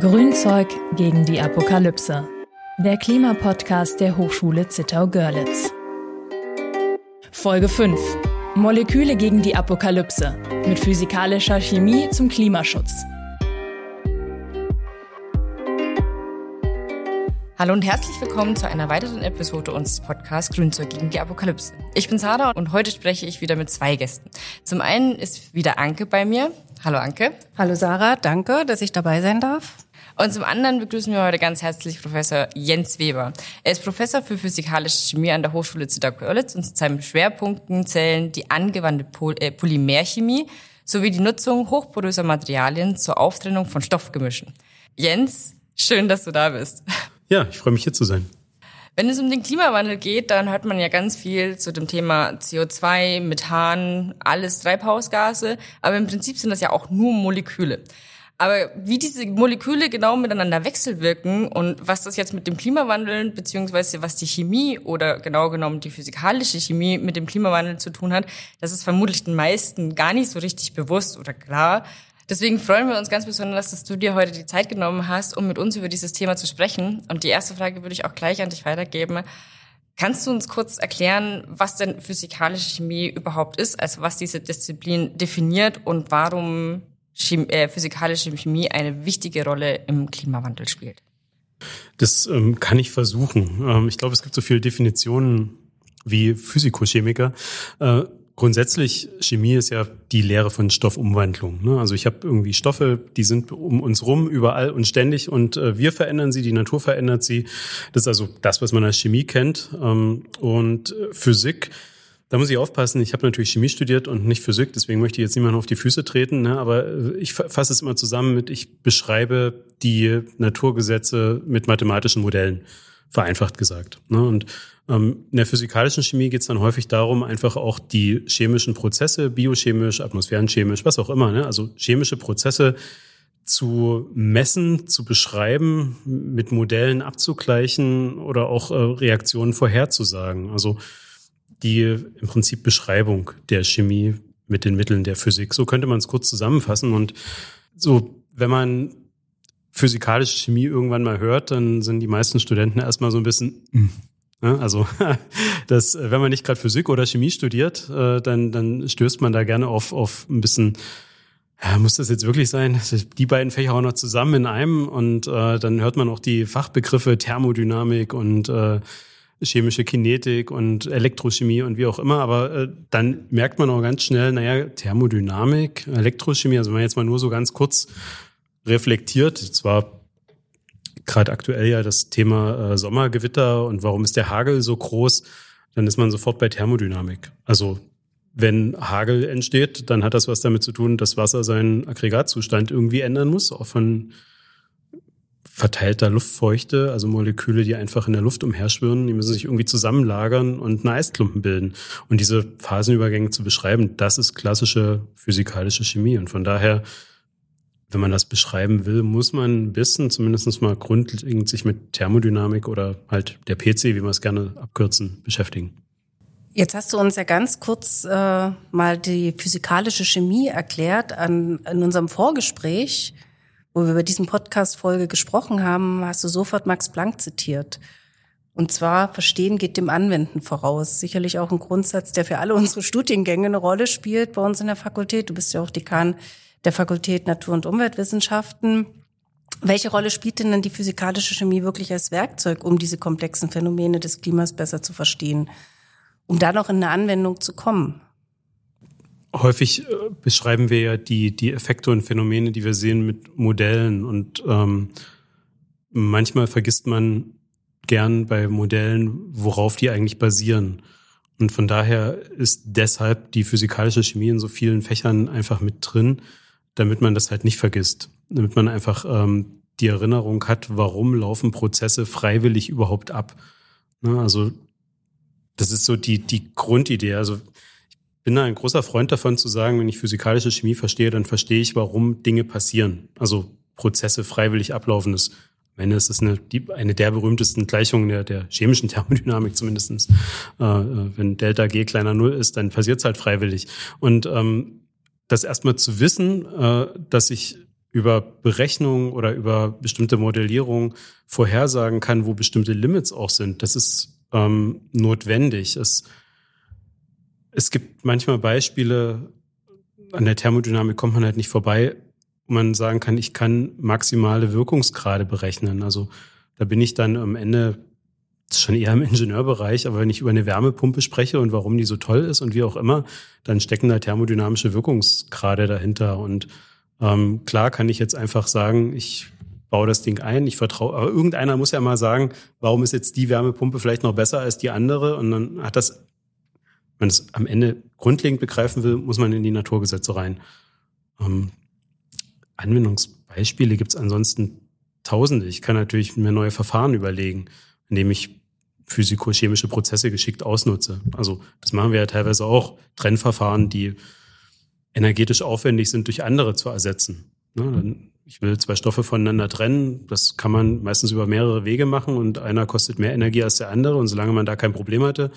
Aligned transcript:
Grünzeug 0.00 0.68
gegen 0.96 1.26
die 1.26 1.38
Apokalypse. 1.42 2.26
Der 2.78 2.96
Klimapodcast 2.96 4.00
der 4.00 4.16
Hochschule 4.16 4.66
Zittau-Görlitz. 4.66 5.70
Folge 7.30 7.68
5. 7.68 8.00
Moleküle 8.54 9.14
gegen 9.14 9.42
die 9.42 9.54
Apokalypse. 9.54 10.38
Mit 10.66 10.80
physikalischer 10.80 11.60
Chemie 11.60 12.08
zum 12.08 12.30
Klimaschutz. 12.30 13.04
Hallo 17.58 17.74
und 17.74 17.82
herzlich 17.82 18.18
willkommen 18.22 18.56
zu 18.56 18.66
einer 18.66 18.88
weiteren 18.88 19.22
Episode 19.22 19.70
unseres 19.72 20.00
Podcasts 20.00 20.56
Grünzeug 20.56 20.88
gegen 20.88 21.10
die 21.10 21.20
Apokalypse. 21.20 21.74
Ich 21.94 22.08
bin 22.08 22.18
Sarah 22.18 22.52
und 22.52 22.72
heute 22.72 22.90
spreche 22.90 23.26
ich 23.26 23.42
wieder 23.42 23.54
mit 23.54 23.68
zwei 23.68 23.96
Gästen. 23.96 24.30
Zum 24.64 24.80
einen 24.80 25.14
ist 25.14 25.52
wieder 25.52 25.78
Anke 25.78 26.06
bei 26.06 26.24
mir. 26.24 26.52
Hallo 26.82 26.96
Anke. 26.96 27.32
Hallo 27.58 27.74
Sarah, 27.74 28.16
danke, 28.16 28.64
dass 28.64 28.80
ich 28.80 28.92
dabei 28.92 29.20
sein 29.20 29.40
darf. 29.40 29.74
Und 30.20 30.34
zum 30.34 30.44
anderen 30.44 30.80
begrüßen 30.80 31.10
wir 31.14 31.22
heute 31.22 31.38
ganz 31.38 31.62
herzlich 31.62 32.02
Professor 32.02 32.46
Jens 32.54 32.98
Weber. 32.98 33.32
Er 33.64 33.72
ist 33.72 33.82
Professor 33.82 34.20
für 34.20 34.36
physikalische 34.36 34.98
Chemie 34.98 35.32
an 35.32 35.40
der 35.40 35.54
Hochschule 35.54 35.88
Zittau-Görlitz 35.88 36.54
und 36.54 36.62
zu 36.62 36.72
seinen 36.74 37.00
Schwerpunkten 37.00 37.86
zählen 37.86 38.30
die 38.30 38.50
angewandte 38.50 39.04
Pol 39.04 39.34
äh, 39.40 39.50
Polymerchemie 39.50 40.46
sowie 40.84 41.10
die 41.10 41.20
Nutzung 41.20 41.70
hochporöser 41.70 42.22
Materialien 42.22 42.98
zur 42.98 43.16
Auftrennung 43.16 43.64
von 43.64 43.80
Stoffgemischen. 43.80 44.52
Jens, 44.94 45.54
schön, 45.74 46.06
dass 46.06 46.24
du 46.24 46.32
da 46.32 46.50
bist. 46.50 46.82
Ja, 47.30 47.46
ich 47.48 47.56
freue 47.56 47.72
mich 47.72 47.84
hier 47.84 47.94
zu 47.94 48.04
sein. 48.04 48.28
Wenn 48.96 49.08
es 49.08 49.18
um 49.18 49.30
den 49.30 49.42
Klimawandel 49.42 49.96
geht, 49.96 50.30
dann 50.30 50.50
hört 50.50 50.66
man 50.66 50.78
ja 50.78 50.88
ganz 50.88 51.16
viel 51.16 51.56
zu 51.56 51.72
dem 51.72 51.86
Thema 51.86 52.32
CO2, 52.32 53.22
Methan, 53.22 54.14
alles 54.18 54.58
Treibhausgase. 54.58 55.56
Aber 55.80 55.96
im 55.96 56.06
Prinzip 56.06 56.36
sind 56.36 56.50
das 56.50 56.60
ja 56.60 56.68
auch 56.68 56.90
nur 56.90 57.14
Moleküle. 57.14 57.84
Aber 58.40 58.70
wie 58.74 58.98
diese 58.98 59.26
Moleküle 59.26 59.90
genau 59.90 60.16
miteinander 60.16 60.64
wechselwirken 60.64 61.48
und 61.48 61.86
was 61.86 62.04
das 62.04 62.16
jetzt 62.16 62.32
mit 62.32 62.46
dem 62.46 62.56
Klimawandel 62.56 63.32
beziehungsweise 63.32 64.00
was 64.00 64.16
die 64.16 64.26
Chemie 64.26 64.78
oder 64.78 65.20
genau 65.20 65.50
genommen 65.50 65.80
die 65.80 65.90
physikalische 65.90 66.58
Chemie 66.58 66.96
mit 66.96 67.16
dem 67.16 67.26
Klimawandel 67.26 67.76
zu 67.76 67.90
tun 67.90 68.14
hat, 68.14 68.24
das 68.58 68.72
ist 68.72 68.82
vermutlich 68.82 69.24
den 69.24 69.34
meisten 69.34 69.94
gar 69.94 70.14
nicht 70.14 70.30
so 70.30 70.38
richtig 70.38 70.72
bewusst 70.72 71.18
oder 71.18 71.34
klar. 71.34 71.84
Deswegen 72.30 72.58
freuen 72.58 72.88
wir 72.88 72.96
uns 72.96 73.10
ganz 73.10 73.26
besonders, 73.26 73.72
dass 73.72 73.84
du 73.84 73.96
dir 73.96 74.14
heute 74.14 74.32
die 74.32 74.46
Zeit 74.46 74.70
genommen 74.70 75.06
hast, 75.06 75.36
um 75.36 75.46
mit 75.46 75.58
uns 75.58 75.76
über 75.76 75.90
dieses 75.90 76.14
Thema 76.14 76.34
zu 76.34 76.46
sprechen. 76.46 77.02
Und 77.10 77.24
die 77.24 77.28
erste 77.28 77.54
Frage 77.54 77.82
würde 77.82 77.92
ich 77.92 78.06
auch 78.06 78.14
gleich 78.14 78.40
an 78.40 78.48
dich 78.48 78.64
weitergeben. 78.64 79.22
Kannst 79.98 80.26
du 80.26 80.30
uns 80.30 80.48
kurz 80.48 80.78
erklären, 80.78 81.44
was 81.46 81.76
denn 81.76 82.00
physikalische 82.00 82.70
Chemie 82.70 83.06
überhaupt 83.06 83.60
ist, 83.60 83.78
also 83.78 84.00
was 84.00 84.16
diese 84.16 84.40
Disziplin 84.40 85.18
definiert 85.18 85.82
und 85.84 86.10
warum 86.10 86.84
Chemie, 87.14 87.48
äh, 87.48 87.68
physikalische 87.68 88.30
Chemie 88.36 88.70
eine 88.70 89.04
wichtige 89.04 89.44
Rolle 89.44 89.84
im 89.86 90.10
Klimawandel 90.10 90.68
spielt? 90.68 91.02
Das 91.98 92.26
ähm, 92.26 92.58
kann 92.60 92.78
ich 92.78 92.90
versuchen. 92.90 93.62
Ähm, 93.62 93.88
ich 93.88 93.98
glaube, 93.98 94.14
es 94.14 94.22
gibt 94.22 94.34
so 94.34 94.40
viele 94.40 94.60
Definitionen 94.60 95.58
wie 96.04 96.34
Physikochemiker. 96.34 97.34
Äh, 97.78 98.04
Grundsätzlich, 98.40 99.10
Chemie 99.20 99.52
ist 99.52 99.68
ja 99.68 99.86
die 100.12 100.22
Lehre 100.22 100.50
von 100.50 100.70
Stoffumwandlung. 100.70 101.62
Ne? 101.62 101.78
Also 101.78 101.94
ich 101.94 102.06
habe 102.06 102.20
irgendwie 102.22 102.54
Stoffe, 102.54 102.98
die 103.14 103.22
sind 103.22 103.52
um 103.52 103.82
uns 103.82 104.06
rum, 104.06 104.30
überall 104.30 104.70
und 104.70 104.86
ständig 104.86 105.30
und 105.30 105.58
äh, 105.58 105.76
wir 105.76 105.92
verändern 105.92 106.32
sie, 106.32 106.40
die 106.40 106.54
Natur 106.54 106.80
verändert 106.80 107.22
sie. 107.22 107.44
Das 107.92 108.04
ist 108.04 108.08
also 108.08 108.30
das, 108.40 108.62
was 108.62 108.72
man 108.72 108.82
als 108.82 108.96
Chemie 108.96 109.24
kennt. 109.24 109.68
Ähm, 109.78 110.22
und 110.38 110.92
äh, 110.92 111.12
Physik, 111.12 111.68
da 112.30 112.38
muss 112.38 112.48
ich 112.48 112.56
aufpassen. 112.56 113.02
Ich 113.02 113.12
habe 113.12 113.26
natürlich 113.26 113.50
Chemie 113.50 113.68
studiert 113.68 114.06
und 114.08 114.24
nicht 114.24 114.42
Physik, 114.42 114.72
deswegen 114.72 115.00
möchte 115.00 115.20
ich 115.20 115.26
jetzt 115.26 115.34
niemanden 115.34 115.58
auf 115.58 115.66
die 115.66 115.76
Füße 115.76 116.04
treten. 116.04 116.42
Ne? 116.42 116.58
Aber 116.58 116.86
äh, 116.86 117.16
ich 117.18 117.34
fasse 117.34 117.72
es 117.72 117.82
immer 117.82 117.96
zusammen 117.96 118.34
mit, 118.34 118.48
ich 118.50 118.82
beschreibe 118.82 119.64
die 119.82 120.20
Naturgesetze 120.38 121.42
mit 121.44 121.66
mathematischen 121.66 122.22
Modellen, 122.22 122.62
vereinfacht 123.10 123.58
gesagt. 123.58 123.98
Ne? 124.08 124.22
Und 124.22 124.46
ähm, 124.88 125.24
in 125.32 125.38
der 125.38 125.46
physikalischen 125.46 126.04
Chemie 126.04 126.30
geht 126.30 126.42
es 126.42 126.46
dann 126.46 126.60
häufig 126.60 126.86
darum, 126.86 127.24
einfach 127.24 127.56
auch 127.56 127.80
die 127.80 128.22
chemischen 128.28 128.74
Prozesse, 128.74 129.28
biochemisch, 129.28 130.00
atmosphärenchemisch, 130.00 130.84
was 130.84 131.00
auch 131.00 131.10
immer, 131.10 131.32
ne? 131.32 131.46
also 131.46 131.70
chemische 131.76 132.16
Prozesse 132.16 132.76
zu 133.42 134.08
messen, 134.14 134.86
zu 134.86 135.04
beschreiben, 135.04 135.96
mit 136.04 136.52
Modellen 136.52 137.02
abzugleichen 137.02 138.18
oder 138.18 138.48
auch 138.48 138.70
äh, 138.70 138.74
Reaktionen 138.74 139.52
vorherzusagen. 139.52 140.50
Also 140.50 140.78
die 141.62 141.82
im 141.82 142.28
Prinzip 142.28 142.62
Beschreibung 142.62 143.32
der 143.48 143.64
Chemie 143.64 144.14
mit 144.46 144.64
den 144.64 144.74
Mitteln 144.74 145.04
der 145.04 145.16
Physik. 145.16 145.54
So 145.54 145.66
könnte 145.66 145.86
man 145.86 145.98
es 145.98 146.08
kurz 146.08 146.28
zusammenfassen. 146.28 146.92
Und 146.92 147.14
so, 147.76 148.22
wenn 148.34 148.50
man 148.50 148.94
physikalische 149.70 150.36
Chemie 150.38 150.64
irgendwann 150.64 151.02
mal 151.02 151.18
hört, 151.18 151.50
dann 151.50 151.82
sind 151.82 152.00
die 152.00 152.08
meisten 152.08 152.40
Studenten 152.40 152.80
erstmal 152.80 153.10
so 153.10 153.18
ein 153.18 153.22
bisschen, 153.22 153.62
hm, 153.70 153.90
Ne? 154.40 154.58
Also 154.58 154.86
das, 155.66 155.96
wenn 156.00 156.20
man 156.20 156.30
nicht 156.30 156.44
gerade 156.44 156.58
Physik 156.58 156.88
oder 156.88 157.06
Chemie 157.06 157.30
studiert, 157.30 157.88
äh, 157.90 158.20
dann, 158.20 158.52
dann 158.52 158.88
stößt 158.88 159.20
man 159.20 159.32
da 159.32 159.44
gerne 159.44 159.68
auf, 159.68 159.92
auf 159.92 160.26
ein 160.28 160.40
bisschen, 160.40 160.74
ja, 161.62 161.78
muss 161.78 161.94
das 161.94 162.08
jetzt 162.08 162.24
wirklich 162.24 162.48
sein? 162.48 162.80
Die 163.18 163.26
beiden 163.26 163.50
Fächer 163.50 163.74
auch 163.74 163.82
noch 163.82 163.92
zusammen 163.92 164.34
in 164.34 164.46
einem 164.46 164.88
und 164.88 165.26
äh, 165.26 165.58
dann 165.58 165.80
hört 165.80 165.96
man 165.96 166.08
auch 166.08 166.20
die 166.20 166.46
Fachbegriffe 166.46 167.18
Thermodynamik 167.18 168.14
und 168.14 168.48
äh, 168.48 168.80
chemische 169.42 169.84
Kinetik 169.84 170.50
und 170.50 170.86
Elektrochemie 170.86 171.62
und 171.62 171.76
wie 171.76 171.86
auch 171.86 171.98
immer, 171.98 172.18
aber 172.18 172.54
äh, 172.54 172.68
dann 172.90 173.26
merkt 173.30 173.58
man 173.58 173.70
auch 173.70 173.80
ganz 173.80 174.02
schnell, 174.02 174.32
naja, 174.32 174.66
Thermodynamik, 174.66 175.86
Elektrochemie, 175.86 176.58
also 176.58 176.70
wenn 176.70 176.74
man 176.74 176.82
jetzt 176.82 176.96
mal 176.96 177.04
nur 177.04 177.18
so 177.18 177.30
ganz 177.30 177.52
kurz 177.52 177.88
reflektiert, 178.66 179.38
zwar 179.38 180.00
gerade 181.06 181.32
aktuell 181.32 181.66
ja 181.66 181.82
das 181.82 182.10
Thema 182.10 182.72
äh, 182.72 182.78
Sommergewitter 182.78 183.66
und 183.66 183.82
warum 183.82 184.04
ist 184.04 184.16
der 184.16 184.28
Hagel 184.28 184.60
so 184.60 184.76
groß, 184.76 185.22
dann 185.74 185.86
ist 185.86 185.96
man 185.96 186.10
sofort 186.10 186.38
bei 186.38 186.48
Thermodynamik. 186.48 187.32
Also 187.44 187.80
wenn 188.34 188.76
Hagel 188.78 189.24
entsteht, 189.28 189.90
dann 189.90 190.04
hat 190.04 190.14
das 190.14 190.28
was 190.28 190.40
damit 190.40 190.62
zu 190.62 190.72
tun, 190.72 190.96
dass 190.96 191.16
Wasser 191.16 191.44
seinen 191.44 191.88
Aggregatzustand 191.88 192.70
irgendwie 192.70 193.00
ändern 193.00 193.28
muss, 193.28 193.52
auch 193.52 193.66
von 193.66 194.12
verteilter 195.60 196.10
Luftfeuchte, 196.10 196.90
also 196.90 197.06
Moleküle, 197.06 197.62
die 197.62 197.76
einfach 197.76 198.06
in 198.06 198.14
der 198.14 198.22
Luft 198.22 198.42
umherschwirren, 198.42 199.06
die 199.06 199.12
müssen 199.12 199.32
sich 199.32 199.44
irgendwie 199.44 199.64
zusammenlagern 199.64 200.58
und 200.58 200.84
eine 200.84 200.94
Eisklumpen 200.94 201.42
bilden. 201.42 201.74
Und 202.08 202.20
diese 202.20 202.44
Phasenübergänge 202.58 203.30
zu 203.30 203.44
beschreiben, 203.44 203.96
das 203.96 204.18
ist 204.18 204.34
klassische 204.34 205.02
physikalische 205.14 205.84
Chemie. 205.84 206.18
Und 206.18 206.30
von 206.30 206.44
daher 206.44 206.82
wenn 207.90 208.00
man 208.00 208.10
das 208.10 208.24
beschreiben 208.24 208.86
will, 208.86 209.02
muss 209.02 209.32
man 209.32 209.64
ein 209.64 209.72
bisschen 209.72 210.10
zumindest 210.10 210.62
mal 210.62 210.76
grundlegend 210.76 211.48
sich 211.48 211.64
mit 211.64 211.92
Thermodynamik 211.92 212.68
oder 212.68 212.96
halt 213.08 213.38
der 213.48 213.56
PC, 213.56 213.84
wie 213.84 214.02
wir 214.02 214.10
es 214.10 214.20
gerne 214.20 214.52
abkürzen, 214.56 215.22
beschäftigen. 215.24 215.76
Jetzt 216.52 216.74
hast 216.74 216.92
du 216.92 216.98
uns 216.98 217.16
ja 217.16 217.24
ganz 217.24 217.60
kurz 217.60 218.04
äh, 218.04 218.50
mal 218.70 218.98
die 218.98 219.34
physikalische 219.36 220.04
Chemie 220.04 220.48
erklärt. 220.48 221.12
An, 221.12 221.60
in 221.70 221.82
unserem 221.82 222.08
Vorgespräch, 222.08 223.14
wo 223.72 223.84
wir 223.84 223.92
über 223.92 224.02
diesen 224.02 224.26
Podcast-Folge 224.26 225.06
gesprochen 225.08 225.62
haben, 225.62 226.04
hast 226.04 226.24
du 226.24 226.28
sofort 226.28 226.66
Max 226.66 226.88
Planck 226.88 227.20
zitiert. 227.20 227.80
Und 228.54 228.72
zwar, 228.72 229.12
Verstehen 229.12 229.58
geht 229.58 229.76
dem 229.76 229.88
Anwenden 229.88 230.42
voraus. 230.42 231.00
Sicherlich 231.00 231.38
auch 231.38 231.52
ein 231.52 231.60
Grundsatz, 231.60 232.12
der 232.12 232.24
für 232.24 232.38
alle 232.38 232.54
unsere 232.54 232.82
Studiengänge 232.82 233.46
eine 233.46 233.56
Rolle 233.56 233.86
spielt 233.86 234.32
bei 234.32 234.42
uns 234.42 234.60
in 234.60 234.66
der 234.66 234.76
Fakultät. 234.76 235.30
Du 235.30 235.34
bist 235.34 235.52
ja 235.52 235.62
auch 235.62 235.70
Dekan 235.70 236.16
der 236.64 236.72
Fakultät 236.72 237.26
Natur- 237.26 237.54
und 237.54 237.66
Umweltwissenschaften. 237.66 238.86
Welche 239.62 239.90
Rolle 239.90 240.10
spielt 240.10 240.38
denn 240.38 240.50
dann 240.50 240.62
die 240.62 240.70
physikalische 240.70 241.34
Chemie 241.34 241.62
wirklich 241.62 241.92
als 241.92 242.10
Werkzeug, 242.10 242.64
um 242.64 242.78
diese 242.78 242.98
komplexen 242.98 243.50
Phänomene 243.50 244.00
des 244.00 244.20
Klimas 244.20 244.54
besser 244.54 244.82
zu 244.82 244.92
verstehen, 244.92 245.50
um 246.26 246.38
da 246.38 246.52
noch 246.52 246.68
in 246.68 246.76
eine 246.76 246.90
Anwendung 246.90 247.40
zu 247.40 247.52
kommen? 247.52 248.00
Häufig 249.34 249.82
äh, 249.82 249.94
beschreiben 250.22 250.70
wir 250.70 250.80
ja 250.80 250.96
die, 250.96 251.34
die 251.34 251.52
Effekte 251.52 251.90
und 251.90 252.02
Phänomene, 252.02 252.52
die 252.52 252.64
wir 252.64 252.74
sehen, 252.74 253.06
mit 253.06 253.36
Modellen. 253.38 254.04
Und 254.04 254.42
ähm, 254.46 254.90
manchmal 255.90 256.46
vergisst 256.46 256.86
man 256.86 257.34
gern 257.86 258.26
bei 258.26 258.48
Modellen, 258.48 259.12
worauf 259.32 259.76
die 259.76 259.90
eigentlich 259.90 260.18
basieren. 260.18 260.82
Und 261.38 261.52
von 261.52 261.66
daher 261.66 262.18
ist 262.32 262.62
deshalb 262.66 263.32
die 263.32 263.44
physikalische 263.44 264.02
Chemie 264.02 264.28
in 264.28 264.38
so 264.38 264.48
vielen 264.48 264.82
Fächern 264.82 265.28
einfach 265.28 265.60
mit 265.60 265.76
drin, 265.80 266.20
damit 266.74 267.00
man 267.00 267.14
das 267.14 267.30
halt 267.30 267.44
nicht 267.44 267.56
vergisst, 267.56 268.10
damit 268.28 268.56
man 268.56 268.68
einfach 268.68 269.04
ähm, 269.08 269.62
die 269.80 269.86
Erinnerung 269.86 270.44
hat, 270.46 270.68
warum 270.76 271.14
laufen 271.14 271.50
Prozesse 271.50 272.04
freiwillig 272.04 272.68
überhaupt 272.68 273.10
ab. 273.10 273.34
Ne? 274.02 274.20
Also 274.20 274.52
das 275.56 275.72
ist 275.72 275.84
so 275.84 275.96
die, 275.96 276.18
die 276.18 276.52
Grundidee. 276.54 277.14
Also 277.14 277.40
bin 278.30 278.38
ein 278.38 278.54
großer 278.54 278.84
Freund 278.84 279.10
davon 279.10 279.36
zu 279.36 279.48
sagen, 279.48 279.80
wenn 279.80 279.88
ich 279.88 279.98
physikalische 279.98 280.52
Chemie 280.52 280.76
verstehe, 280.76 281.10
dann 281.10 281.24
verstehe 281.24 281.60
ich, 281.60 281.74
warum 281.74 282.22
Dinge 282.22 282.44
passieren. 282.44 283.08
Also 283.18 283.50
Prozesse 283.74 284.22
freiwillig 284.22 284.72
ablaufen. 284.72 285.10
Das 285.10 285.32
Ende 285.76 285.96
ist 285.96 286.10
es 286.10 286.20
eine, 286.20 286.38
eine 286.76 286.94
der 286.94 287.10
berühmtesten 287.10 287.66
Gleichungen 287.66 288.08
der, 288.08 288.22
der 288.22 288.46
chemischen 288.48 288.88
Thermodynamik 288.88 289.56
zumindestens. 289.56 290.06
Äh, 290.60 290.64
äh, 290.64 291.10
wenn 291.16 291.38
Delta 291.38 291.66
G 291.66 291.84
kleiner 291.84 292.14
Null 292.14 292.32
ist, 292.34 292.56
dann 292.56 292.70
passiert 292.70 293.00
es 293.00 293.04
halt 293.04 293.16
freiwillig. 293.16 293.66
Und 293.98 294.26
ähm, 294.26 294.82
das 295.26 295.42
erstmal 295.42 295.74
zu 295.74 295.98
wissen, 295.98 296.46
äh, 296.46 296.86
dass 297.08 297.30
ich 297.30 297.58
über 297.90 298.20
Berechnungen 298.20 299.10
oder 299.10 299.34
über 299.34 299.72
bestimmte 299.72 300.18
Modellierung 300.18 300.94
vorhersagen 301.26 301.98
kann, 301.98 302.26
wo 302.26 302.34
bestimmte 302.34 302.74
Limits 302.74 303.12
auch 303.12 303.30
sind. 303.30 303.64
Das 303.64 303.74
ist 303.74 304.20
ähm, 304.32 304.82
notwendig. 304.92 305.74
Es, 305.74 306.04
es 307.52 307.70
gibt 307.70 308.04
manchmal 308.04 308.38
Beispiele, 308.38 309.32
an 310.12 310.24
der 310.24 310.36
Thermodynamik 310.36 310.96
kommt 310.96 311.14
man 311.14 311.24
halt 311.24 311.36
nicht 311.36 311.48
vorbei, 311.48 311.96
wo 312.46 312.54
man 312.54 312.74
sagen 312.74 313.00
kann, 313.00 313.18
ich 313.18 313.32
kann 313.32 313.72
maximale 313.78 314.52
Wirkungsgrade 314.52 315.24
berechnen. 315.24 315.82
Also 315.82 316.08
da 316.58 316.64
bin 316.64 316.80
ich 316.80 316.94
dann 316.94 317.16
am 317.16 317.36
Ende 317.36 317.78
schon 318.52 318.74
eher 318.74 318.92
im 318.92 319.02
Ingenieurbereich, 319.02 319.86
aber 319.86 320.00
wenn 320.00 320.10
ich 320.10 320.20
über 320.20 320.30
eine 320.30 320.46
Wärmepumpe 320.46 321.00
spreche 321.00 321.38
und 321.38 321.52
warum 321.52 321.76
die 321.76 321.84
so 321.84 321.96
toll 321.96 322.24
ist 322.24 322.40
und 322.40 322.54
wie 322.54 322.62
auch 322.62 322.76
immer, 322.76 323.04
dann 323.44 323.60
stecken 323.60 323.88
da 323.88 323.98
thermodynamische 323.98 324.72
Wirkungsgrade 324.72 325.66
dahinter. 325.66 326.18
Und 326.18 326.48
ähm, 327.00 327.44
klar 327.44 327.70
kann 327.70 327.88
ich 327.88 327.98
jetzt 327.98 328.14
einfach 328.16 328.48
sagen, 328.48 328.96
ich 328.96 329.28
baue 329.70 329.86
das 329.86 330.02
Ding 330.02 330.20
ein, 330.20 330.46
ich 330.46 330.56
vertraue, 330.56 330.96
aber 330.96 331.08
irgendeiner 331.08 331.56
muss 331.56 331.70
ja 331.70 331.80
mal 331.80 331.96
sagen, 331.96 332.30
warum 332.58 332.82
ist 332.82 332.92
jetzt 332.92 333.16
die 333.16 333.28
Wärmepumpe 333.28 333.78
vielleicht 333.78 334.02
noch 334.02 334.14
besser 334.14 334.40
als 334.40 334.58
die 334.58 334.70
andere? 334.70 335.16
Und 335.16 335.30
dann 335.30 335.62
hat 335.62 335.76
das, 335.76 336.04
man 337.00 337.08
es 337.08 337.32
am 337.34 337.46
Ende 337.46 337.82
grundlegend 337.96 338.40
begreifen 338.40 338.82
will, 338.82 338.96
muss 338.96 339.18
man 339.18 339.32
in 339.32 339.42
die 339.42 339.50
Naturgesetze 339.50 340.14
rein. 340.14 340.40
Ähm, 341.18 341.50
Anwendungsbeispiele 342.56 343.76
gibt 343.76 343.92
es 343.92 343.96
ansonsten 343.96 344.68
tausende. 345.02 345.46
Ich 345.46 345.62
kann 345.62 345.76
natürlich 345.76 346.16
mir 346.16 346.32
neue 346.32 346.50
Verfahren 346.50 346.94
überlegen, 346.94 347.46
indem 347.88 348.10
ich 348.10 348.40
physiko-chemische 348.86 349.68
Prozesse 349.68 350.10
geschickt 350.10 350.42
ausnutze. 350.42 351.00
Also 351.16 351.42
das 351.60 351.72
machen 351.72 351.92
wir 351.92 352.00
ja 352.00 352.06
teilweise 352.06 352.44
auch, 352.44 352.76
Trennverfahren, 352.96 353.68
die 353.68 353.94
energetisch 354.94 355.42
aufwendig 355.42 355.90
sind, 355.90 356.08
durch 356.08 356.24
andere 356.24 356.54
zu 356.54 356.68
ersetzen. 356.68 357.30
Ne, 357.54 357.96
ich 358.30 358.40
will 358.40 358.56
zwei 358.58 358.76
Stoffe 358.76 359.02
voneinander 359.02 359.48
trennen. 359.48 360.06
Das 360.06 360.36
kann 360.36 360.52
man 360.52 360.84
meistens 360.84 361.10
über 361.10 361.26
mehrere 361.26 361.64
Wege 361.64 361.84
machen 361.84 362.16
und 362.16 362.38
einer 362.38 362.64
kostet 362.64 363.00
mehr 363.00 363.12
Energie 363.12 363.42
als 363.42 363.56
der 363.56 363.70
andere. 363.70 363.96
Und 363.96 364.06
solange 364.06 364.30
man 364.32 364.46
da 364.46 364.54
kein 364.54 364.72
Problem 364.72 365.02
hatte, 365.02 365.32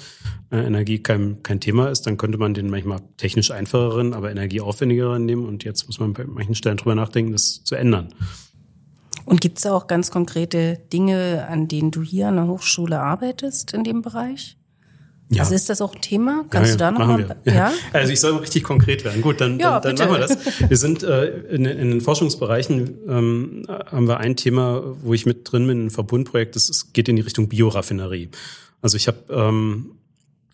äh, 0.52 0.58
Energie 0.58 1.00
kein, 1.00 1.42
kein 1.42 1.60
Thema 1.60 1.90
ist, 1.90 2.04
dann 2.04 2.18
könnte 2.18 2.38
man 2.38 2.54
den 2.54 2.70
manchmal 2.70 3.00
technisch 3.18 3.50
einfacheren, 3.50 4.14
aber 4.14 4.30
energieaufwendigeren 4.30 5.26
nehmen. 5.26 5.44
Und 5.44 5.64
jetzt 5.64 5.88
muss 5.88 6.00
man 6.00 6.14
bei 6.14 6.24
manchen 6.26 6.54
Stellen 6.54 6.78
drüber 6.78 6.94
nachdenken, 6.94 7.32
das 7.32 7.64
zu 7.64 7.74
ändern. 7.74 8.10
Und 9.26 9.42
gibt 9.42 9.58
es 9.58 9.66
auch 9.66 9.88
ganz 9.88 10.12
konkrete 10.12 10.78
Dinge, 10.94 11.48
an 11.50 11.68
denen 11.68 11.90
du 11.90 12.04
hier 12.04 12.28
an 12.28 12.36
der 12.36 12.48
Hochschule 12.48 13.00
arbeitest 13.00 13.74
in 13.74 13.84
dem 13.84 14.04
Bereich? 14.04 14.56
Ja. 15.36 15.44
Also 15.44 15.56
ist 15.56 15.70
das 15.70 15.82
auch 15.82 15.96
ein 15.96 16.02
Thema? 16.02 16.46
Kannst 16.50 16.80
ja, 16.80 16.86
ja, 16.86 16.92
du 16.92 16.98
da 16.98 17.06
nochmal? 17.06 17.36
Ja. 17.46 17.54
ja. 17.54 17.72
Also 17.92 18.12
ich 18.14 18.20
soll 18.20 18.38
richtig 18.38 18.64
konkret 18.64 19.04
werden. 19.04 19.22
Gut, 19.22 19.42
dann, 19.42 19.58
dann, 19.60 19.82
dann 19.82 19.96
machen 19.96 20.12
wir 20.12 20.20
das. 20.20 20.38
Wir 20.70 20.78
sind 20.78 21.04
äh, 21.04 21.28
in, 21.50 21.66
in 21.66 21.92
den 21.92 22.02
Forschungsbereichen 22.02 22.98
ähm, 23.08 23.66
haben 23.68 24.08
wir 24.08 24.20
ein 24.20 24.36
Thema, 24.36 24.84
wo 25.02 25.14
ich 25.14 25.26
mit 25.26 25.52
drin 25.52 25.68
bin, 25.68 25.86
ein 25.86 25.90
Verbundprojekt. 25.90 26.56
Das 26.56 26.94
geht 26.94 27.10
in 27.10 27.16
die 27.16 27.22
Richtung 27.22 27.50
Bioraffinerie. 27.50 28.30
Also 28.82 28.98
ich 28.98 29.08
habe 29.08 29.18
ähm, 29.30 29.92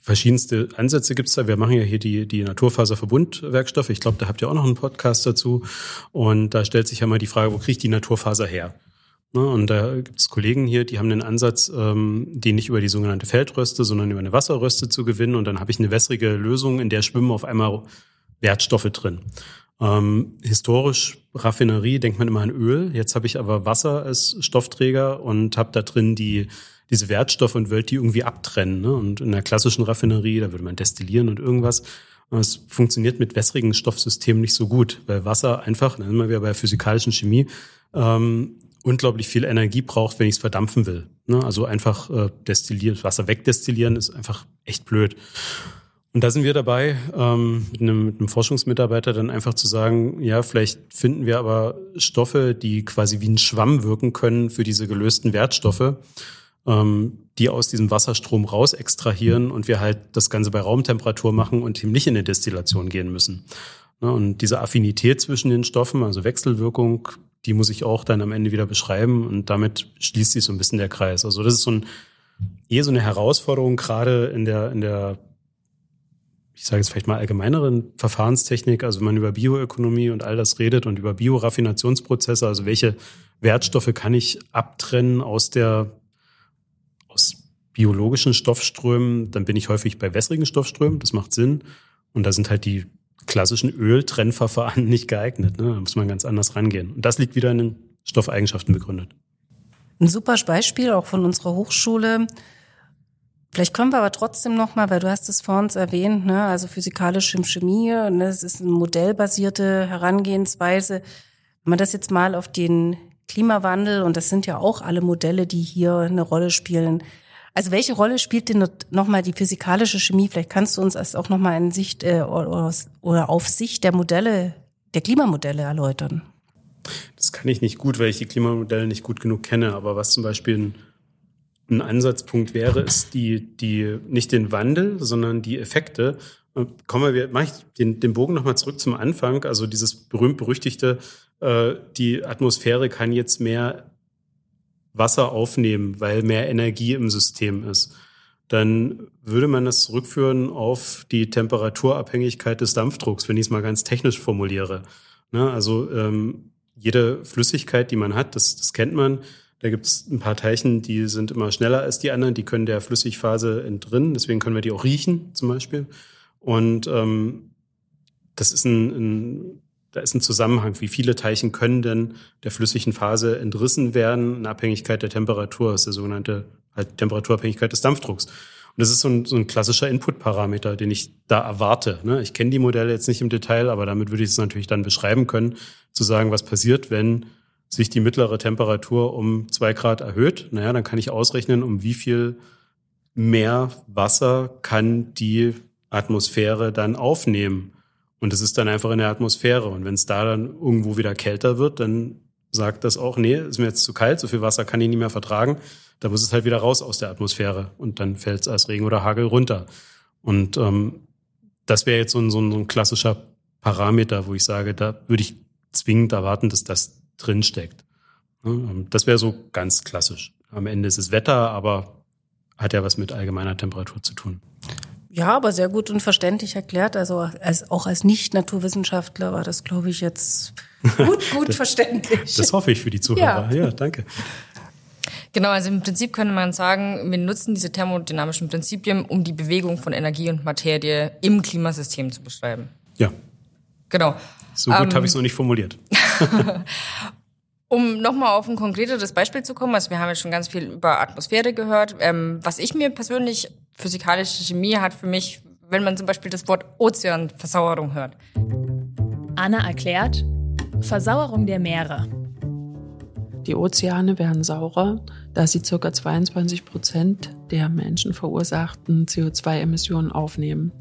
verschiedenste 0.01 0.69
Ansätze 0.75 1.13
gibt's 1.15 1.35
da. 1.35 1.47
Wir 1.47 1.57
machen 1.57 1.73
ja 1.73 1.83
hier 1.83 1.99
die, 1.99 2.27
die 2.27 2.43
Naturfaserverbundwerkstoffe. 2.43 3.89
Ich 3.89 3.99
glaube, 3.99 4.17
da 4.19 4.27
habt 4.27 4.41
ihr 4.41 4.49
auch 4.49 4.53
noch 4.53 4.65
einen 4.65 4.75
Podcast 4.75 5.25
dazu. 5.25 5.63
Und 6.11 6.51
da 6.51 6.65
stellt 6.65 6.87
sich 6.87 7.01
ja 7.01 7.07
mal 7.07 7.19
die 7.19 7.27
Frage, 7.27 7.53
wo 7.53 7.57
kriege 7.57 7.73
ich 7.73 7.77
die 7.77 7.89
Naturfaser 7.89 8.47
her? 8.47 8.73
Ne, 9.31 9.45
und 9.45 9.67
da 9.67 9.95
gibt 9.95 10.19
es 10.19 10.29
Kollegen 10.29 10.65
hier, 10.65 10.85
die 10.85 10.97
haben 10.97 11.09
den 11.09 11.21
Ansatz, 11.21 11.71
ähm, 11.75 12.27
die 12.31 12.51
nicht 12.51 12.69
über 12.69 12.81
die 12.81 12.89
sogenannte 12.89 13.27
Feldröste, 13.27 13.83
sondern 13.83 14.09
über 14.09 14.19
eine 14.19 14.31
Wasserröste 14.31 14.89
zu 14.89 15.05
gewinnen. 15.05 15.35
Und 15.35 15.45
dann 15.45 15.59
habe 15.59 15.69
ich 15.69 15.79
eine 15.79 15.91
wässrige 15.91 16.33
Lösung, 16.33 16.79
in 16.79 16.89
der 16.89 17.03
schwimmen 17.03 17.31
auf 17.31 17.45
einmal 17.45 17.83
Wertstoffe 18.41 18.89
drin. 18.89 19.19
Ähm, 19.79 20.39
historisch 20.41 21.19
Raffinerie 21.35 21.99
denkt 21.99 22.17
man 22.17 22.27
immer 22.27 22.41
an 22.41 22.49
Öl. 22.49 22.91
Jetzt 22.93 23.15
habe 23.15 23.27
ich 23.27 23.37
aber 23.37 23.65
Wasser 23.65 24.03
als 24.03 24.35
Stoffträger 24.39 25.21
und 25.21 25.57
habe 25.57 25.69
da 25.71 25.83
drin 25.83 26.15
die 26.15 26.47
diese 26.89 27.07
Wertstoffe 27.07 27.55
und 27.55 27.69
wollte 27.69 27.87
die 27.87 27.95
irgendwie 27.95 28.23
abtrennen. 28.23 28.81
Ne? 28.81 28.91
Und 28.91 29.21
in 29.21 29.31
der 29.31 29.43
klassischen 29.43 29.83
Raffinerie, 29.83 30.39
da 30.39 30.51
würde 30.51 30.63
man 30.63 30.75
destillieren 30.75 31.29
und 31.29 31.39
irgendwas. 31.39 31.83
Es 32.31 32.65
funktioniert 32.67 33.19
mit 33.19 33.35
wässrigen 33.35 33.73
Stoffsystemen 33.73 34.41
nicht 34.41 34.53
so 34.53 34.67
gut, 34.67 35.01
weil 35.07 35.25
Wasser 35.25 35.63
einfach, 35.63 35.97
dann 35.97 36.07
sind 36.07 36.17
wir 36.17 36.29
wieder 36.29 36.39
bei 36.39 36.53
physikalischen 36.53 37.11
Chemie, 37.11 37.47
ähm, 37.93 38.55
unglaublich 38.83 39.27
viel 39.27 39.43
Energie 39.43 39.81
braucht, 39.81 40.19
wenn 40.19 40.27
ich 40.27 40.35
es 40.35 40.41
verdampfen 40.41 40.85
will. 40.85 41.07
Ne? 41.27 41.43
Also 41.43 41.65
einfach 41.65 42.09
äh, 42.09 42.29
destillieren, 42.47 43.01
Wasser 43.03 43.27
wegdestillieren 43.27 43.95
ist 43.95 44.09
einfach 44.09 44.45
echt 44.63 44.85
blöd. 44.85 45.15
Und 46.11 46.23
da 46.23 46.31
sind 46.31 46.43
wir 46.43 46.55
dabei, 46.55 46.97
ähm, 47.15 47.67
mit, 47.71 47.81
einem, 47.81 48.05
mit 48.05 48.19
einem 48.19 48.29
Forschungsmitarbeiter 48.29 49.13
dann 49.13 49.29
einfach 49.29 49.53
zu 49.53 49.67
sagen, 49.67 50.23
ja, 50.23 50.41
vielleicht 50.41 50.79
finden 50.91 51.27
wir 51.27 51.37
aber 51.37 51.77
Stoffe, 51.97 52.55
die 52.55 52.83
quasi 52.83 53.21
wie 53.21 53.29
ein 53.29 53.37
Schwamm 53.37 53.83
wirken 53.83 54.11
können 54.11 54.49
für 54.49 54.63
diese 54.63 54.87
gelösten 54.87 55.33
Wertstoffe, 55.33 55.97
ähm, 56.65 57.29
die 57.37 57.49
aus 57.49 57.67
diesem 57.67 57.91
Wasserstrom 57.91 58.45
raus 58.45 58.73
extrahieren 58.73 59.51
und 59.51 59.67
wir 59.67 59.79
halt 59.79 59.99
das 60.13 60.31
Ganze 60.31 60.49
bei 60.49 60.61
Raumtemperatur 60.61 61.31
machen 61.31 61.61
und 61.61 61.81
eben 61.83 61.91
nicht 61.91 62.07
in 62.07 62.15
eine 62.15 62.23
Destillation 62.23 62.89
gehen 62.89 63.11
müssen. 63.11 63.45
Ne? 64.01 64.11
Und 64.11 64.39
diese 64.39 64.61
Affinität 64.61 65.21
zwischen 65.21 65.51
den 65.51 65.63
Stoffen, 65.63 66.03
also 66.03 66.23
Wechselwirkung, 66.23 67.07
die 67.45 67.53
muss 67.53 67.69
ich 67.69 67.83
auch 67.83 68.03
dann 68.03 68.21
am 68.21 68.31
Ende 68.31 68.51
wieder 68.51 68.65
beschreiben 68.65 69.27
und 69.27 69.49
damit 69.49 69.87
schließt 69.99 70.33
sich 70.33 70.43
so 70.43 70.51
ein 70.51 70.57
bisschen 70.57 70.77
der 70.77 70.89
Kreis. 70.89 71.25
Also 71.25 71.43
das 71.43 71.53
ist 71.53 71.63
so 71.63 71.71
ein, 71.71 71.85
eher 72.67 72.83
so 72.83 72.91
eine 72.91 73.01
Herausforderung 73.01 73.77
gerade 73.77 74.25
in 74.27 74.45
der, 74.45 74.71
in 74.71 74.81
der, 74.81 75.17
ich 76.53 76.65
sage 76.65 76.81
jetzt 76.81 76.89
vielleicht 76.89 77.07
mal 77.07 77.17
allgemeineren 77.17 77.93
Verfahrenstechnik, 77.97 78.83
also 78.83 78.99
wenn 78.99 79.05
man 79.05 79.17
über 79.17 79.31
Bioökonomie 79.31 80.09
und 80.09 80.23
all 80.23 80.35
das 80.35 80.59
redet 80.59 80.85
und 80.85 80.99
über 80.99 81.13
Bioraffinationsprozesse, 81.13 82.45
also 82.45 82.65
welche 82.65 82.95
Wertstoffe 83.39 83.93
kann 83.93 84.13
ich 84.13 84.39
abtrennen 84.51 85.21
aus 85.21 85.49
der, 85.49 85.91
aus 87.07 87.37
biologischen 87.71 88.33
Stoffströmen, 88.33 89.31
dann 89.31 89.45
bin 89.45 89.55
ich 89.55 89.69
häufig 89.69 89.97
bei 89.97 90.13
wässrigen 90.13 90.45
Stoffströmen, 90.45 90.99
das 90.99 91.13
macht 91.13 91.33
Sinn. 91.33 91.63
Und 92.11 92.23
da 92.23 92.33
sind 92.33 92.49
halt 92.49 92.65
die 92.65 92.85
klassischen 93.29 93.69
Öltrennverfahren 93.69 94.85
nicht 94.85 95.07
geeignet. 95.07 95.57
Ne? 95.57 95.73
Da 95.73 95.79
muss 95.79 95.95
man 95.95 96.07
ganz 96.07 96.25
anders 96.25 96.55
rangehen. 96.55 96.91
Und 96.93 97.05
das 97.05 97.17
liegt 97.17 97.35
wieder 97.35 97.51
in 97.51 97.57
den 97.59 97.75
Stoffeigenschaften 98.03 98.73
begründet. 98.73 99.15
Ein 100.01 100.07
super 100.07 100.35
Beispiel 100.45 100.91
auch 100.91 101.05
von 101.05 101.23
unserer 101.23 101.53
Hochschule. 101.53 102.27
Vielleicht 103.51 103.73
können 103.73 103.91
wir 103.91 103.99
aber 103.99 104.11
trotzdem 104.11 104.55
noch 104.55 104.75
mal, 104.75 104.89
weil 104.89 104.99
du 104.99 105.09
hast 105.09 105.29
es 105.29 105.41
vor 105.41 105.59
uns 105.59 105.75
erwähnt, 105.75 106.25
ne, 106.25 106.43
also 106.43 106.67
physikalische 106.67 107.41
Chemie, 107.43 107.89
ne, 107.89 108.25
es 108.25 108.43
ist 108.43 108.61
eine 108.61 108.69
modellbasierte 108.69 109.87
Herangehensweise. 109.87 111.01
Wenn 111.63 111.71
man 111.71 111.79
das 111.79 111.93
jetzt 111.93 112.11
mal 112.11 112.35
auf 112.35 112.47
den 112.47 112.95
Klimawandel 113.27 114.03
und 114.03 114.17
das 114.17 114.29
sind 114.29 114.45
ja 114.45 114.57
auch 114.57 114.81
alle 114.81 115.01
Modelle, 115.01 115.47
die 115.47 115.61
hier 115.61 115.95
eine 115.97 116.21
Rolle 116.21 116.51
spielen, 116.51 117.03
also 117.59 117.71
welche 117.71 117.91
Rolle 117.91 118.19
spielt 118.19 118.47
denn 118.47 118.65
nochmal 118.89 119.21
die 119.21 119.33
physikalische 119.33 119.99
Chemie? 119.99 120.29
Vielleicht 120.29 120.49
kannst 120.49 120.77
du 120.77 120.81
uns 120.81 120.93
das 120.93 121.13
auch 121.13 121.27
nochmal 121.27 121.57
in 121.57 121.71
Sicht 121.71 122.05
äh, 122.05 122.21
oder, 122.21 122.73
oder 123.01 123.29
auf 123.29 123.49
Sicht 123.49 123.83
der 123.83 123.93
Modelle, 123.93 124.55
der 124.93 125.01
Klimamodelle 125.01 125.63
erläutern. 125.63 126.21
Das 127.17 127.33
kann 127.33 127.49
ich 127.49 127.59
nicht 127.59 127.77
gut, 127.77 127.99
weil 127.99 128.07
ich 128.07 128.17
die 128.17 128.27
Klimamodelle 128.27 128.87
nicht 128.87 129.03
gut 129.03 129.19
genug 129.19 129.43
kenne. 129.43 129.73
Aber 129.73 129.97
was 129.97 130.11
zum 130.11 130.23
Beispiel 130.23 130.57
ein, 130.57 130.75
ein 131.69 131.81
Ansatzpunkt 131.81 132.53
wäre, 132.53 132.79
ist 132.79 133.13
die, 133.13 133.57
die, 133.57 133.99
nicht 134.07 134.31
den 134.31 134.53
Wandel, 134.53 134.95
sondern 135.03 135.41
die 135.41 135.59
Effekte. 135.59 136.17
Kommen 136.87 137.13
wir, 137.13 137.27
mache 137.27 137.43
ich 137.43 137.51
den, 137.77 137.99
den 137.99 138.13
Bogen 138.13 138.35
nochmal 138.35 138.55
zurück 138.55 138.79
zum 138.79 138.93
Anfang. 138.93 139.43
Also 139.43 139.67
dieses 139.67 139.95
berühmt-berüchtigte, 139.95 140.99
äh, 141.41 141.73
die 141.97 142.23
Atmosphäre 142.23 142.87
kann 142.87 143.11
jetzt 143.11 143.41
mehr 143.41 143.91
Wasser 144.93 145.31
aufnehmen, 145.31 145.99
weil 145.99 146.23
mehr 146.23 146.49
Energie 146.49 146.93
im 146.93 147.09
System 147.09 147.67
ist, 147.67 147.95
dann 148.47 149.07
würde 149.21 149.47
man 149.47 149.65
das 149.65 149.81
zurückführen 149.81 150.49
auf 150.49 151.05
die 151.11 151.29
Temperaturabhängigkeit 151.29 152.59
des 152.61 152.73
Dampfdrucks, 152.73 153.29
wenn 153.29 153.37
ich 153.37 153.45
es 153.45 153.49
mal 153.51 153.61
ganz 153.61 153.83
technisch 153.83 154.19
formuliere. 154.19 154.83
Ne? 155.31 155.49
Also 155.51 155.89
ähm, 155.91 156.51
jede 156.75 157.23
Flüssigkeit, 157.25 157.91
die 157.91 157.95
man 157.95 158.15
hat, 158.15 158.35
das, 158.35 158.55
das 158.55 158.73
kennt 158.73 158.93
man. 158.93 159.19
Da 159.59 159.69
gibt 159.69 159.85
es 159.85 160.07
ein 160.09 160.19
paar 160.19 160.35
Teilchen, 160.35 160.81
die 160.81 161.07
sind 161.07 161.31
immer 161.31 161.51
schneller 161.51 161.81
als 161.81 161.99
die 161.99 162.11
anderen, 162.11 162.33
die 162.33 162.45
können 162.45 162.65
der 162.65 162.81
Flüssigphase 162.81 163.63
entrinnen, 163.63 164.13
deswegen 164.13 164.39
können 164.39 164.55
wir 164.55 164.61
die 164.61 164.71
auch 164.71 164.85
riechen 164.85 165.35
zum 165.35 165.49
Beispiel. 165.49 165.85
Und 166.39 166.87
ähm, 166.87 167.51
das 168.35 168.51
ist 168.51 168.65
ein, 168.65 168.89
ein 168.89 169.61
da 169.91 170.01
ist 170.01 170.13
ein 170.13 170.21
Zusammenhang, 170.21 170.79
wie 170.81 170.87
viele 170.87 171.15
Teilchen 171.15 171.51
können 171.51 171.81
denn 171.81 172.15
der 172.43 172.51
flüssigen 172.51 172.93
Phase 172.93 173.39
entrissen 173.39 173.93
werden 173.93 174.37
in 174.37 174.45
Abhängigkeit 174.45 175.01
der 175.01 175.09
Temperatur, 175.09 175.71
das 175.71 175.81
ist 175.81 175.85
der 175.85 175.93
sogenannte 175.93 176.45
halt 176.75 176.97
Temperaturabhängigkeit 176.97 177.71
des 177.71 177.81
Dampfdrucks. 177.81 178.25
Und 178.25 178.33
das 178.77 178.91
ist 178.91 178.99
so 178.99 179.09
ein, 179.09 179.25
so 179.25 179.35
ein 179.35 179.47
klassischer 179.47 179.89
Input-Parameter, 179.89 180.75
den 180.75 180.91
ich 180.91 181.11
da 181.27 181.39
erwarte. 181.39 181.99
Ne? 182.03 182.21
Ich 182.21 182.33
kenne 182.33 182.51
die 182.51 182.59
Modelle 182.59 182.91
jetzt 182.91 183.07
nicht 183.07 183.21
im 183.21 183.29
Detail, 183.29 183.69
aber 183.69 183.85
damit 183.85 184.11
würde 184.11 184.23
ich 184.23 184.29
es 184.29 184.37
natürlich 184.37 184.67
dann 184.67 184.83
beschreiben 184.83 185.27
können, 185.27 185.55
zu 185.91 186.03
sagen, 186.03 186.31
was 186.31 186.43
passiert, 186.43 186.91
wenn 186.91 187.25
sich 187.67 187.89
die 187.89 187.99
mittlere 187.99 188.37
Temperatur 188.37 189.13
um 189.13 189.51
zwei 189.51 189.73
Grad 189.73 190.01
erhöht. 190.01 190.49
Naja, 190.51 190.71
dann 190.71 190.83
kann 190.83 190.99
ich 190.99 191.09
ausrechnen, 191.09 191.63
um 191.63 191.83
wie 191.83 191.93
viel 191.93 192.37
mehr 193.15 193.71
Wasser 193.87 194.49
kann 194.61 195.13
die 195.13 195.55
Atmosphäre 195.89 196.71
dann 196.71 196.95
aufnehmen 196.95 197.73
Und 198.19 198.33
es 198.33 198.41
ist 198.41 198.57
dann 198.57 198.67
einfach 198.67 198.91
in 198.91 198.97
der 198.97 199.09
Atmosphäre. 199.09 199.67
Und 199.67 199.85
wenn 199.85 199.93
es 199.93 200.05
da 200.05 200.25
dann 200.25 200.47
irgendwo 200.47 200.97
wieder 200.97 201.15
kälter 201.15 201.57
wird, 201.57 201.79
dann 201.79 202.21
sagt 202.51 202.83
das 202.83 202.97
auch, 202.97 203.17
nee, 203.17 203.35
ist 203.35 203.59
mir 203.59 203.65
jetzt 203.65 203.83
zu 203.83 203.93
kalt, 203.93 204.19
so 204.19 204.27
viel 204.27 204.41
Wasser 204.41 204.65
kann 204.65 204.81
ich 204.81 204.89
nicht 204.89 204.97
mehr 204.97 205.09
vertragen. 205.09 205.57
Da 205.99 206.09
muss 206.09 206.23
es 206.23 206.33
halt 206.33 206.45
wieder 206.45 206.57
raus 206.57 206.81
aus 206.81 206.97
der 206.97 207.09
Atmosphäre. 207.09 207.71
Und 207.77 207.99
dann 207.99 208.15
fällt 208.15 208.41
es 208.41 208.47
als 208.47 208.67
Regen 208.67 208.85
oder 208.85 209.03
Hagel 209.03 209.25
runter. 209.25 209.65
Und 210.21 210.57
ähm, 210.57 211.07
das 211.65 211.85
wäre 211.85 211.99
jetzt 211.99 212.11
so 212.11 212.19
ein, 212.19 212.31
so 212.31 212.39
ein 212.39 212.67
klassischer 212.67 213.17
Parameter, 213.61 214.25
wo 214.27 214.33
ich 214.33 214.43
sage, 214.43 214.73
da 214.73 214.99
würde 215.07 215.21
ich 215.21 215.35
zwingend 215.71 216.11
erwarten, 216.13 216.49
dass 216.49 216.63
das 216.63 217.01
drinsteckt. 217.17 217.83
Ähm, 218.43 218.87
das 218.89 219.07
wäre 219.07 219.17
so 219.17 219.35
ganz 219.51 219.83
klassisch. 219.83 220.33
Am 220.51 220.67
Ende 220.67 220.87
ist 220.87 220.97
es 220.97 221.11
Wetter, 221.11 221.51
aber 221.51 222.03
hat 222.57 222.73
ja 222.73 222.83
was 222.83 222.97
mit 222.97 223.11
allgemeiner 223.11 223.55
Temperatur 223.55 224.01
zu 224.01 224.13
tun. 224.13 224.41
Ja, 225.11 225.35
aber 225.35 225.51
sehr 225.51 225.69
gut 225.69 225.89
und 225.89 226.01
verständlich 226.01 226.55
erklärt. 226.55 226.95
Also 226.95 227.19
als, 227.41 227.69
auch 227.71 227.87
als 227.87 228.03
Nicht-Naturwissenschaftler 228.03 229.33
war 229.33 229.43
das, 229.43 229.63
glaube 229.63 229.89
ich, 229.89 230.01
jetzt 230.01 230.53
gut, 230.97 231.23
gut 231.33 231.53
verständlich. 231.53 232.35
Das 232.35 232.53
hoffe 232.53 232.71
ich 232.71 232.81
für 232.81 232.91
die 232.91 232.99
Zuhörer. 233.01 233.49
Ja, 233.51 233.65
ja 233.65 233.71
danke. 233.71 234.05
Genau, 235.33 235.49
also 235.49 235.69
im 235.69 235.81
Prinzip 235.81 236.13
könnte 236.13 236.33
man 236.33 236.53
sagen, 236.53 237.11
wir 237.11 237.17
nutzen 237.17 237.55
diese 237.55 237.71
thermodynamischen 237.71 238.49
Prinzipien, 238.49 239.05
um 239.05 239.23
die 239.23 239.33
Bewegung 239.33 239.77
von 239.77 239.93
Energie 239.93 240.29
und 240.29 240.43
Materie 240.43 241.11
im 241.21 241.41
Klimasystem 241.41 242.11
zu 242.11 242.21
beschreiben. 242.21 242.69
Ja. 242.97 243.11
Genau. 243.89 244.15
So 244.53 244.71
gut 244.71 244.81
ähm, 244.81 244.93
habe 244.93 245.05
ich 245.05 245.11
es 245.11 245.15
noch 245.15 245.21
nicht 245.21 245.33
formuliert. 245.33 245.77
um 247.69 248.01
nochmal 248.01 248.37
auf 248.37 248.49
ein 248.49 248.55
konkreteres 248.55 249.13
Beispiel 249.13 249.43
zu 249.43 249.53
kommen, 249.53 249.75
also 249.75 249.89
wir 249.89 249.99
haben 249.99 250.09
ja 250.09 250.15
schon 250.15 250.31
ganz 250.31 250.47
viel 250.47 250.63
über 250.63 250.99
Atmosphäre 250.99 251.53
gehört. 251.53 251.95
Ähm, 251.99 252.39
was 252.43 252.59
ich 252.59 252.73
mir 252.73 252.89
persönlich, 252.89 253.47
physikalische 253.73 254.43
Chemie 254.43 254.75
hat 254.75 254.93
für 254.93 255.07
mich, 255.07 255.41
wenn 255.69 255.83
man 255.83 255.95
zum 255.95 256.07
Beispiel 256.07 256.31
das 256.31 256.47
Wort 256.47 256.65
Ozeanversauerung 256.79 257.93
hört. 257.93 258.17
Anna 259.35 259.65
erklärt, 259.65 260.25
Versauerung 260.81 261.45
der 261.45 261.59
Meere. 261.59 262.07
Die 263.45 263.55
Ozeane 263.55 264.19
werden 264.19 264.43
saurer, 264.43 264.99
da 265.33 265.47
sie 265.47 265.61
ca. 265.61 265.91
22 265.91 266.65
Prozent 266.65 267.31
der 267.51 267.69
menschenverursachten 267.69 269.05
CO2-Emissionen 269.05 270.11
aufnehmen. 270.11 270.71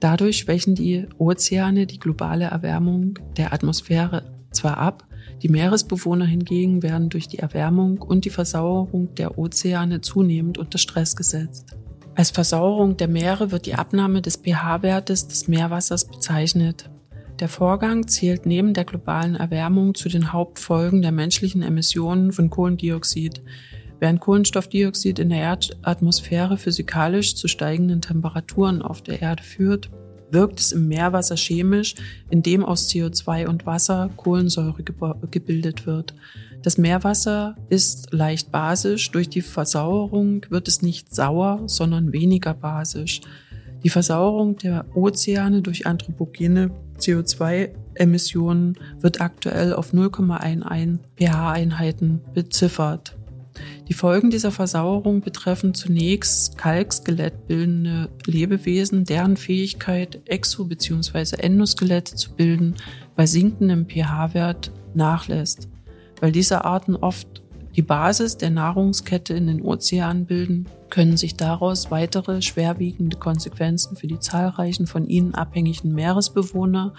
Dadurch 0.00 0.38
schwächen 0.38 0.74
die 0.74 1.06
Ozeane 1.18 1.86
die 1.86 1.98
globale 1.98 2.46
Erwärmung 2.46 3.18
der 3.36 3.52
Atmosphäre 3.52 4.22
zwar 4.50 4.78
ab, 4.78 5.06
die 5.42 5.48
Meeresbewohner 5.48 6.24
hingegen 6.24 6.82
werden 6.82 7.08
durch 7.08 7.28
die 7.28 7.38
Erwärmung 7.38 7.98
und 7.98 8.24
die 8.24 8.30
Versauerung 8.30 9.14
der 9.14 9.38
Ozeane 9.38 10.00
zunehmend 10.00 10.58
unter 10.58 10.78
Stress 10.78 11.16
gesetzt. 11.16 11.76
Als 12.14 12.30
Versauerung 12.30 12.96
der 12.96 13.08
Meere 13.08 13.52
wird 13.52 13.66
die 13.66 13.74
Abnahme 13.74 14.22
des 14.22 14.36
pH-Wertes 14.36 15.28
des 15.28 15.48
Meerwassers 15.48 16.06
bezeichnet. 16.06 16.88
Der 17.40 17.48
Vorgang 17.48 18.08
zählt 18.08 18.46
neben 18.46 18.72
der 18.72 18.86
globalen 18.86 19.36
Erwärmung 19.36 19.94
zu 19.94 20.08
den 20.08 20.32
Hauptfolgen 20.32 21.02
der 21.02 21.12
menschlichen 21.12 21.62
Emissionen 21.62 22.32
von 22.32 22.48
Kohlendioxid. 22.48 23.42
Während 24.00 24.20
Kohlenstoffdioxid 24.20 25.18
in 25.18 25.28
der 25.28 25.40
Erdatmosphäre 25.40 26.56
physikalisch 26.56 27.36
zu 27.36 27.48
steigenden 27.48 28.00
Temperaturen 28.00 28.80
auf 28.80 29.02
der 29.02 29.20
Erde 29.20 29.42
führt, 29.42 29.90
wirkt 30.30 30.60
es 30.60 30.72
im 30.72 30.88
Meerwasser 30.88 31.36
chemisch, 31.36 31.94
indem 32.30 32.64
aus 32.64 32.88
CO2 32.88 33.46
und 33.46 33.66
Wasser 33.66 34.10
Kohlensäure 34.16 34.82
gebildet 35.30 35.86
wird. 35.86 36.14
Das 36.62 36.78
Meerwasser 36.78 37.56
ist 37.68 38.12
leicht 38.12 38.50
basisch, 38.50 39.10
durch 39.10 39.28
die 39.28 39.42
Versauerung 39.42 40.44
wird 40.50 40.68
es 40.68 40.82
nicht 40.82 41.14
sauer, 41.14 41.62
sondern 41.66 42.12
weniger 42.12 42.54
basisch. 42.54 43.20
Die 43.84 43.90
Versauerung 43.90 44.56
der 44.56 44.84
Ozeane 44.96 45.62
durch 45.62 45.86
anthropogene 45.86 46.70
CO2-Emissionen 46.98 48.78
wird 49.00 49.20
aktuell 49.20 49.74
auf 49.74 49.92
0,11 49.92 50.98
pH-Einheiten 51.16 52.20
beziffert. 52.34 53.16
Die 53.88 53.94
Folgen 53.94 54.30
dieser 54.30 54.50
Versauerung 54.50 55.20
betreffen 55.20 55.72
zunächst 55.72 56.58
kalkskelettbildende 56.58 58.08
Lebewesen, 58.26 59.04
deren 59.04 59.36
Fähigkeit, 59.36 60.20
Exo- 60.28 60.66
bzw. 60.66 61.36
Endoskelette 61.36 62.16
zu 62.16 62.32
bilden, 62.34 62.74
bei 63.14 63.26
sinkendem 63.26 63.86
pH-Wert 63.86 64.72
nachlässt. 64.94 65.68
Weil 66.20 66.32
diese 66.32 66.64
Arten 66.64 66.96
oft 66.96 67.42
die 67.76 67.82
Basis 67.82 68.38
der 68.38 68.50
Nahrungskette 68.50 69.34
in 69.34 69.46
den 69.46 69.62
Ozeanen 69.62 70.24
bilden, 70.24 70.66
können 70.88 71.16
sich 71.16 71.36
daraus 71.36 71.90
weitere 71.90 72.42
schwerwiegende 72.42 73.18
Konsequenzen 73.18 73.96
für 73.96 74.06
die 74.06 74.18
zahlreichen 74.18 74.86
von 74.86 75.06
ihnen 75.06 75.34
abhängigen 75.34 75.92
Meeresbewohner 75.92 76.94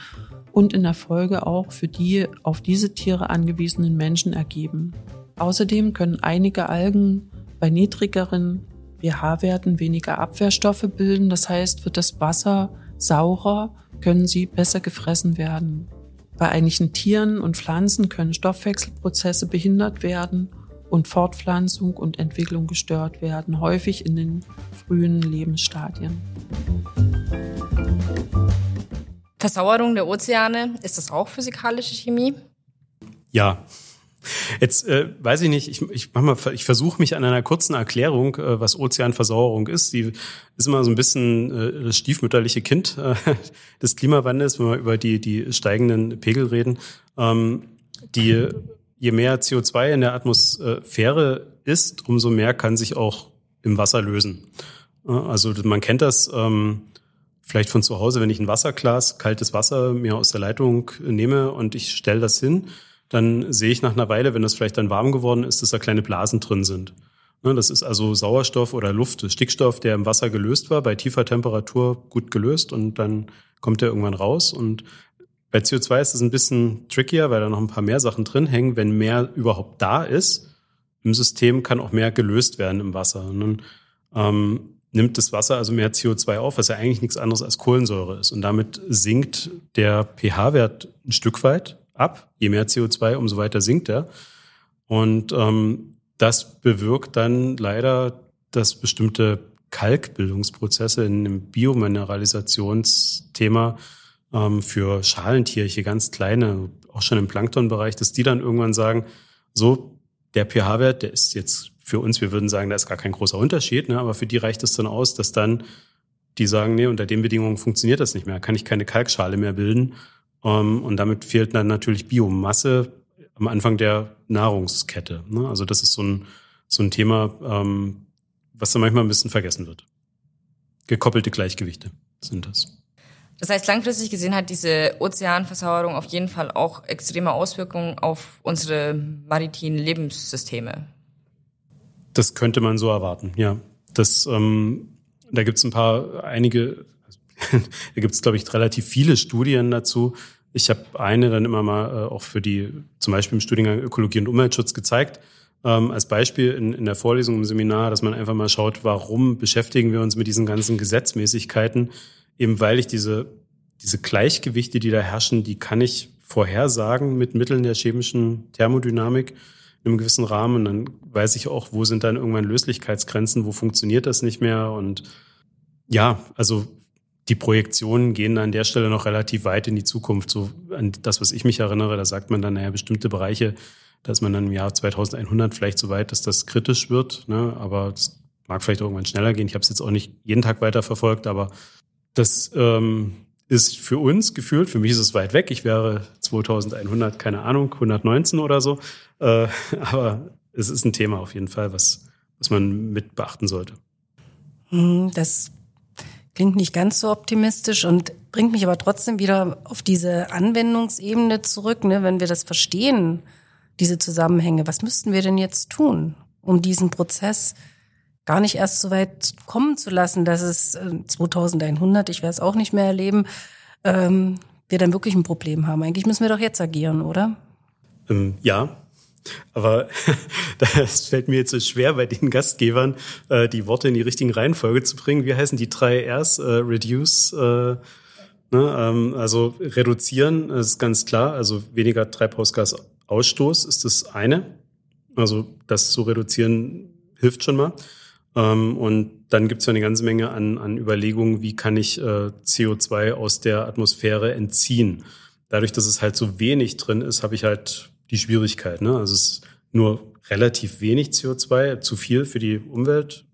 und 0.52 0.74
in 0.74 0.84
der 0.84 0.94
Folge 0.94 1.46
auch 1.48 1.72
für 1.72 1.88
die 1.88 2.28
auf 2.44 2.62
diese 2.62 2.94
Tiere 2.94 3.30
angewiesenen 3.30 3.98
Menschen 3.98 4.34
ergeben. 4.34 4.94
Außerdem 5.38 5.94
können 5.94 6.20
einige 6.22 6.70
Algen 6.70 7.32
bei 7.60 7.70
niedrigeren 7.70 8.66
pH-Werten 9.02 9.80
weniger 9.80 10.18
Abwehrstoffe 10.20 10.88
bilden, 10.96 11.30
das 11.30 11.50
heißt, 11.50 11.86
wird 11.86 11.98
das 11.98 12.20
Wasser 12.20 12.72
saurer, 12.98 13.76
können 14.02 14.28
sie 14.28 14.48
besser 14.48 14.80
gefressen 14.80 15.38
werden. 15.38 15.88
Bei 16.38 16.50
einigen 16.50 16.94
Tieren 16.94 17.40
und 17.40 17.58
Pflanzen 17.58 18.10
können 18.10 18.34
Stoffwechselprozesse 18.34 19.48
behindert 19.48 20.04
werden 20.04 20.50
und 20.90 21.08
Fortpflanzung 21.08 21.96
und 21.96 22.20
Entwicklung 22.20 22.68
gestört 22.68 23.22
werden, 23.22 23.60
häufig 23.60 24.06
in 24.06 24.16
den 24.16 24.46
frühen 24.72 25.22
Lebensstadien. 25.22 26.22
Versauerung 29.40 29.96
der 29.96 30.08
Ozeane, 30.08 30.76
ist 30.82 30.98
das 30.98 31.12
auch 31.12 31.28
physikalische 31.28 31.94
Chemie? 31.94 32.34
Ja. 33.32 33.64
Jetzt 34.60 34.88
äh, 34.88 35.10
weiß 35.20 35.42
ich 35.42 35.50
nicht, 35.50 35.68
ich, 35.68 35.82
ich, 35.82 36.10
ich 36.54 36.66
versuche 36.66 37.00
mich 37.00 37.16
an 37.16 37.24
einer 37.24 37.42
kurzen 37.42 37.76
Erklärung, 37.76 38.36
äh, 38.36 38.60
was 38.60 38.78
Ozeanversauerung 38.78 39.68
ist. 39.68 39.94
Die 39.94 40.12
ist 40.58 40.68
immer 40.68 40.84
so 40.84 40.90
ein 40.90 40.96
bisschen 40.96 41.52
äh, 41.52 41.84
das 41.84 41.98
stiefmütterliche 41.98 42.62
Kind 42.62 42.98
äh, 42.98 43.16
des 43.82 43.96
Klimawandels, 43.96 44.60
wenn 44.60 44.68
wir 44.68 44.78
über 44.78 44.98
die, 44.98 45.22
die 45.22 45.54
steigenden 45.54 46.20
Pegel 46.20 46.48
reden. 46.48 46.80
Ähm, 47.18 47.64
die 48.16 48.48
je 49.00 49.12
mehr 49.12 49.42
CO2 49.42 49.94
in 49.94 50.02
der 50.02 50.14
Atmosphäre 50.14 51.48
ist, 51.64 52.08
umso 52.08 52.30
mehr 52.30 52.54
kann 52.54 52.78
sich 52.78 52.96
auch 52.96 53.28
im 53.64 53.78
Wasser 53.78 54.02
lösen. 54.02 54.48
Also 55.04 55.54
man 55.64 55.82
kennt 55.82 56.02
das 56.02 56.30
ähm, 56.34 56.82
vielleicht 57.42 57.70
von 57.70 57.82
zu 57.82 58.00
Hause, 58.00 58.22
wenn 58.22 58.30
ich 58.30 58.40
ein 58.40 58.48
Wasserglas, 58.48 59.18
kaltes 59.18 59.54
Wasser 59.54 59.94
mir 59.94 60.16
aus 60.16 60.32
der 60.32 60.42
Leitung 60.42 60.92
nehme 61.00 61.52
und 61.52 61.76
ich 61.76 61.92
stelle 61.92 62.20
das 62.20 62.40
hin, 62.40 62.68
dann 63.10 63.52
sehe 63.54 63.72
ich 63.72 63.82
nach 63.82 63.94
einer 63.94 64.10
Weile, 64.10 64.34
wenn 64.34 64.42
das 64.42 64.56
vielleicht 64.56 64.78
dann 64.78 64.90
warm 64.90 65.12
geworden 65.12 65.44
ist, 65.44 65.62
dass 65.62 65.70
da 65.70 65.80
kleine 65.80 66.02
Blasen 66.02 66.40
drin 66.40 66.64
sind. 66.64 66.94
Das 67.44 67.70
ist 67.70 67.84
also 67.84 68.14
Sauerstoff 68.14 68.74
oder 68.74 68.92
Luft, 68.92 69.32
Stickstoff, 69.32 69.80
der 69.80 69.96
im 69.96 70.06
Wasser 70.06 70.30
gelöst 70.30 70.70
war, 70.70 70.82
bei 70.82 70.96
tiefer 70.96 71.24
Temperatur 71.24 72.04
gut 72.10 72.32
gelöst 72.32 72.74
und 72.74 72.96
dann 72.96 73.28
kommt 73.62 73.82
der 73.82 73.90
irgendwann 73.90 74.16
raus 74.16 74.52
und 74.52 74.84
bei 75.52 75.60
CO2 75.60 76.02
ist 76.02 76.14
es 76.14 76.22
ein 76.22 76.30
bisschen 76.30 76.88
trickier, 76.90 77.30
weil 77.30 77.40
da 77.40 77.50
noch 77.50 77.58
ein 77.58 77.68
paar 77.68 77.84
mehr 77.84 78.00
Sachen 78.00 78.26
drin 78.26 78.48
hängen. 78.48 78.76
Wenn 78.76 78.98
mehr 78.98 79.32
überhaupt 79.36 79.82
da 79.82 80.04
ist 80.04 80.56
im 81.04 81.14
System, 81.14 81.64
kann 81.64 81.80
auch 81.80 81.92
mehr 81.92 82.12
gelöst 82.12 82.60
werden 82.60 82.82
im 82.82 82.94
Wasser. 82.94 83.26
Und 83.26 83.40
dann 83.40 83.62
ähm, 84.14 84.60
nimmt 84.92 85.18
das 85.18 85.32
Wasser 85.32 85.56
also 85.56 85.72
mehr 85.72 85.94
CO2 85.94 86.38
auf, 86.38 86.58
was 86.58 86.68
ja 86.68 86.76
eigentlich 86.76 87.02
nichts 87.02 87.18
anderes 87.18 87.42
als 87.42 87.58
Kohlensäure 87.58 88.20
ist. 88.20 88.32
Und 88.32 88.42
damit 88.42 88.82
sinkt 88.90 89.50
der 89.76 90.04
pH-Wert 90.04 90.90
ein 91.06 91.12
Stück 91.14 91.44
weit 91.44 91.77
ab. 91.98 92.32
Je 92.38 92.50
mehr 92.50 92.68
CO2, 92.68 93.16
umso 93.16 93.38
weiter 93.38 93.62
sinkt 93.62 93.90
er. 93.90 94.10
Und 94.88 95.34
ähm, 95.34 95.98
das 96.18 96.60
bewirkt 96.62 97.16
dann 97.16 97.58
leider, 97.58 98.24
dass 98.52 98.80
bestimmte 98.80 99.52
Kalkbildungsprozesse 99.70 101.06
in 101.06 101.24
dem 101.24 101.52
Biomineralisationsthema 101.52 103.78
ähm, 104.34 104.62
für 104.62 105.04
Schalentierche, 105.04 105.84
ganz 105.84 106.12
kleine, 106.12 106.70
auch 106.92 107.02
schon 107.02 107.18
im 107.18 107.28
Planktonbereich, 107.28 107.96
dass 107.96 108.14
die 108.14 108.24
dann 108.24 108.40
irgendwann 108.40 108.74
sagen, 108.74 109.06
so, 109.54 110.00
der 110.34 110.46
pH-Wert, 110.46 111.04
der 111.04 111.14
ist 111.14 111.34
jetzt 111.34 111.72
für 111.84 112.00
uns, 112.00 112.22
wir 112.22 112.32
würden 112.32 112.50
sagen, 112.50 112.70
da 112.70 112.76
ist 112.76 112.86
gar 112.86 112.98
kein 112.98 113.14
großer 113.14 113.38
Unterschied, 113.38 113.90
ne, 113.90 114.00
aber 114.00 114.14
für 114.14 114.28
die 114.28 114.38
reicht 114.38 114.64
es 114.64 114.74
dann 114.74 114.88
aus, 114.88 115.16
dass 115.16 115.32
dann 115.32 115.64
die 116.38 116.48
sagen, 116.48 116.76
nee, 116.76 116.86
unter 116.86 117.06
den 117.06 117.22
Bedingungen 117.22 117.58
funktioniert 117.58 118.00
das 118.00 118.14
nicht 118.14 118.28
mehr, 118.28 118.40
kann 118.40 118.56
ich 118.56 118.66
keine 118.66 118.86
Kalkschale 118.86 119.38
mehr 119.38 119.54
bilden. 119.54 119.94
Ähm, 120.48 120.84
und 120.84 120.98
damit 120.98 121.26
fehlt 121.26 121.54
dann 121.54 121.68
natürlich 121.68 122.08
Biomasse 122.08 122.94
am 123.36 123.48
Anfang 123.48 123.78
der 123.78 124.16
Nahrungskette. 124.30 125.24
Ne? 125.28 125.48
Also 125.48 125.66
das 125.66 125.84
ist 125.84 125.92
so 125.92 126.04
ein, 126.04 126.26
so 126.68 126.84
ein 126.84 126.92
Thema, 126.92 127.36
ähm, 127.44 128.08
was 128.54 128.72
dann 128.72 128.82
manchmal 128.82 129.04
ein 129.04 129.10
bisschen 129.10 129.30
vergessen 129.30 129.68
wird. 129.68 129.86
Gekoppelte 130.88 131.32
Gleichgewichte 131.32 131.92
sind 132.22 132.46
das. 132.48 132.78
Das 133.40 133.50
heißt, 133.50 133.68
langfristig 133.68 134.10
gesehen 134.10 134.34
hat 134.34 134.50
diese 134.50 134.96
Ozeanversauerung 135.00 135.96
auf 135.96 136.06
jeden 136.06 136.30
Fall 136.30 136.50
auch 136.50 136.86
extreme 136.86 137.34
Auswirkungen 137.34 138.00
auf 138.00 138.40
unsere 138.42 138.96
maritimen 139.28 139.78
Lebenssysteme. 139.78 140.88
Das 142.14 142.34
könnte 142.34 142.62
man 142.62 142.78
so 142.78 142.90
erwarten, 142.90 143.34
ja. 143.36 143.60
Das, 143.94 144.26
ähm, 144.26 144.98
da 145.32 145.44
gibt 145.44 145.58
es 145.60 145.64
ein 145.64 145.72
paar, 145.72 146.24
einige, 146.24 146.86
da 147.52 148.02
gibt 148.02 148.16
es, 148.16 148.22
glaube 148.22 148.38
ich, 148.38 148.54
relativ 148.54 148.88
viele 148.88 149.18
Studien 149.18 149.70
dazu. 149.70 150.16
Ich 150.54 150.70
habe 150.70 150.86
eine 150.94 151.30
dann 151.30 151.46
immer 151.46 151.64
mal 151.64 151.90
äh, 151.90 152.08
auch 152.08 152.22
für 152.22 152.42
die, 152.42 152.74
zum 153.00 153.12
Beispiel 153.12 153.38
im 153.38 153.42
Studiengang 153.42 153.80
Ökologie 153.80 154.20
und 154.20 154.28
Umweltschutz 154.28 154.74
gezeigt, 154.74 155.20
ähm, 155.64 155.92
als 155.92 156.08
Beispiel 156.08 156.52
in, 156.54 156.74
in 156.74 156.86
der 156.86 156.96
Vorlesung 156.96 157.36
im 157.36 157.46
Seminar, 157.46 157.90
dass 157.90 158.02
man 158.02 158.14
einfach 158.14 158.34
mal 158.34 158.50
schaut, 158.50 158.84
warum 158.84 159.38
beschäftigen 159.38 159.92
wir 159.92 160.02
uns 160.02 160.16
mit 160.16 160.28
diesen 160.28 160.46
ganzen 160.46 160.78
Gesetzmäßigkeiten, 160.78 161.92
eben 162.38 162.60
weil 162.60 162.80
ich 162.80 162.88
diese, 162.88 163.28
diese 163.82 164.00
Gleichgewichte, 164.00 164.80
die 164.80 164.92
da 164.92 165.02
herrschen, 165.02 165.44
die 165.44 165.60
kann 165.60 165.82
ich 165.82 166.10
vorhersagen 166.22 167.18
mit 167.18 167.36
Mitteln 167.36 167.64
der 167.64 167.74
chemischen 167.74 168.52
Thermodynamik 168.52 169.32
in 169.84 169.92
einem 169.92 169.98
gewissen 169.98 170.26
Rahmen. 170.26 170.66
Dann 170.66 170.90
weiß 171.02 171.36
ich 171.36 171.48
auch, 171.48 171.70
wo 171.72 171.86
sind 171.86 172.04
dann 172.04 172.18
irgendwann 172.18 172.44
Löslichkeitsgrenzen, 172.44 173.46
wo 173.46 173.52
funktioniert 173.52 174.06
das 174.06 174.22
nicht 174.22 174.42
mehr. 174.42 174.72
Und 174.72 175.04
ja, 175.88 176.20
also 176.36 176.68
die 177.30 177.36
Projektionen 177.36 178.14
gehen 178.14 178.38
an 178.38 178.52
der 178.52 178.64
Stelle 178.64 178.90
noch 178.90 179.06
relativ 179.06 179.44
weit 179.44 179.68
in 179.68 179.76
die 179.76 179.84
Zukunft. 179.84 180.30
So 180.30 180.50
an 180.72 180.94
das, 181.02 181.20
was 181.20 181.32
ich 181.32 181.44
mich 181.44 181.60
erinnere, 181.60 181.98
da 181.98 182.06
sagt 182.06 182.30
man 182.30 182.42
dann, 182.42 182.54
naja, 182.54 182.70
bestimmte 182.70 183.10
Bereiche, 183.10 183.56
da 184.04 184.12
ist 184.12 184.22
man 184.22 184.34
dann 184.34 184.48
im 184.48 184.52
Jahr 184.54 184.74
2100 184.74 185.54
vielleicht 185.54 185.80
so 185.80 185.90
weit, 185.90 186.12
dass 186.12 186.22
das 186.22 186.46
kritisch 186.46 186.90
wird. 186.90 187.28
Ne? 187.28 187.56
Aber 187.60 187.92
das 187.92 188.22
mag 188.48 188.64
vielleicht 188.64 188.82
irgendwann 188.82 189.06
schneller 189.06 189.34
gehen. 189.34 189.48
Ich 189.48 189.56
habe 189.56 189.64
es 189.64 189.70
jetzt 189.70 189.82
auch 189.82 189.92
nicht 189.92 190.14
jeden 190.24 190.42
Tag 190.42 190.62
weiter 190.62 190.84
verfolgt, 190.84 191.28
aber 191.28 191.52
das 192.14 192.52
ähm, 192.56 193.14
ist 193.50 193.78
für 193.78 193.98
uns 193.98 194.34
gefühlt, 194.34 194.70
für 194.70 194.80
mich 194.80 194.92
ist 194.92 194.98
es 194.98 195.14
weit 195.14 195.34
weg. 195.34 195.52
Ich 195.52 195.66
wäre 195.66 196.08
2100, 196.22 197.20
keine 197.20 197.42
Ahnung, 197.42 197.74
119 197.74 198.40
oder 198.40 198.62
so. 198.62 198.80
Äh, 199.20 199.48
aber 199.82 200.32
es 200.54 200.70
ist 200.70 200.86
ein 200.86 200.94
Thema 200.94 201.20
auf 201.20 201.34
jeden 201.34 201.48
Fall, 201.48 201.74
was, 201.74 202.06
was 202.40 202.50
man 202.50 202.92
mit 202.92 203.16
beachten 203.16 203.48
sollte. 203.48 203.74
Hm, 204.70 205.12
das 205.14 205.52
klingt 206.38 206.56
nicht 206.56 206.72
ganz 206.72 207.00
so 207.00 207.10
optimistisch 207.10 207.84
und 207.84 208.12
bringt 208.32 208.52
mich 208.52 208.64
aber 208.64 208.78
trotzdem 208.78 209.18
wieder 209.18 209.58
auf 209.64 209.82
diese 209.82 210.32
Anwendungsebene 210.32 211.42
zurück, 211.42 211.84
ne, 211.84 212.04
wenn 212.04 212.20
wir 212.20 212.28
das 212.28 212.44
verstehen, 212.44 213.24
diese 213.80 213.98
Zusammenhänge. 213.98 214.68
Was 214.68 214.84
müssten 214.84 215.14
wir 215.14 215.24
denn 215.24 215.40
jetzt 215.40 215.72
tun, 215.72 216.14
um 216.44 216.62
diesen 216.62 216.92
Prozess 216.92 217.56
gar 218.26 218.40
nicht 218.40 218.54
erst 218.54 218.82
so 218.82 218.92
weit 218.92 219.34
kommen 219.48 219.78
zu 219.78 219.90
lassen, 219.90 220.26
dass 220.26 220.42
es 220.44 220.78
2100, 221.08 222.08
äh, 222.08 222.12
ich 222.12 222.22
werde 222.22 222.34
es 222.34 222.40
auch 222.40 222.54
nicht 222.54 222.72
mehr 222.72 222.86
erleben, 222.86 223.26
ähm, 223.84 224.36
wir 224.70 224.78
dann 224.78 224.94
wirklich 224.94 225.16
ein 225.16 225.24
Problem 225.24 225.66
haben. 225.66 225.82
Eigentlich 225.82 226.06
müssen 226.06 226.22
wir 226.24 226.30
doch 226.30 226.38
jetzt 226.38 226.62
agieren, 226.62 227.02
oder? 227.02 227.36
Ähm, 228.12 228.36
ja, 228.44 228.78
aber 229.54 229.88
das 230.58 231.08
fällt 231.08 231.28
mir 231.28 231.38
jetzt 231.38 231.52
so 231.52 231.60
schwer, 231.60 231.94
bei 231.94 232.06
den 232.06 232.30
Gastgebern 232.30 232.96
äh, 233.30 233.48
die 233.50 233.68
Worte 233.68 233.88
in 233.88 233.94
die 233.94 234.02
richtigen 234.02 234.32
Reihenfolge 234.32 234.84
zu 234.84 234.96
bringen. 234.96 235.26
Wie 235.26 235.36
heißen 235.36 235.58
die 235.58 235.70
drei 235.70 236.12
Rs? 236.12 236.40
Äh, 236.40 236.44
reduce, 236.44 237.34
äh, 237.34 237.38
ne? 237.38 237.80
ähm, 238.52 239.14
also 239.16 239.56
reduzieren, 239.60 240.50
ist 240.50 240.80
ganz 240.80 241.06
klar. 241.06 241.34
Also 241.34 241.64
weniger 241.74 242.10
Treibhausgasausstoß 242.10 243.66
ist 243.66 243.86
das 243.86 244.06
eine. 244.06 244.58
Also 245.16 245.56
das 245.68 245.92
zu 245.92 246.04
reduzieren 246.04 246.94
hilft 247.20 247.44
schon 247.44 247.56
mal. 247.56 247.74
Ähm, 248.36 248.78
und 248.78 249.26
dann 249.30 249.48
gibt 249.48 249.62
es 249.62 249.66
ja 249.66 249.72
eine 249.72 249.82
ganze 249.82 250.04
Menge 250.04 250.30
an, 250.30 250.58
an 250.58 250.78
Überlegungen, 250.78 251.42
wie 251.42 251.56
kann 251.56 251.76
ich 251.76 251.98
äh, 252.00 252.32
CO2 252.46 253.14
aus 253.14 253.42
der 253.42 253.68
Atmosphäre 253.68 254.34
entziehen. 254.34 255.04
Dadurch, 255.50 255.72
dass 255.72 255.86
es 255.86 256.02
halt 256.02 256.16
so 256.16 256.40
wenig 256.40 256.78
drin 256.78 257.02
ist, 257.02 257.24
habe 257.24 257.36
ich 257.36 257.44
halt 257.44 257.90
die 258.12 258.18
Schwierigkeit. 258.18 258.82
Ne? 258.82 258.96
Also 258.98 259.14
es 259.14 259.22
ist 259.22 259.48
nur 259.72 260.14
relativ 260.30 260.82
wenig 260.82 261.10
CO2, 261.10 261.80
zu 261.80 261.96
viel 261.96 262.26
für 262.26 262.40
die 262.40 262.58
Umwelt. 262.58 263.26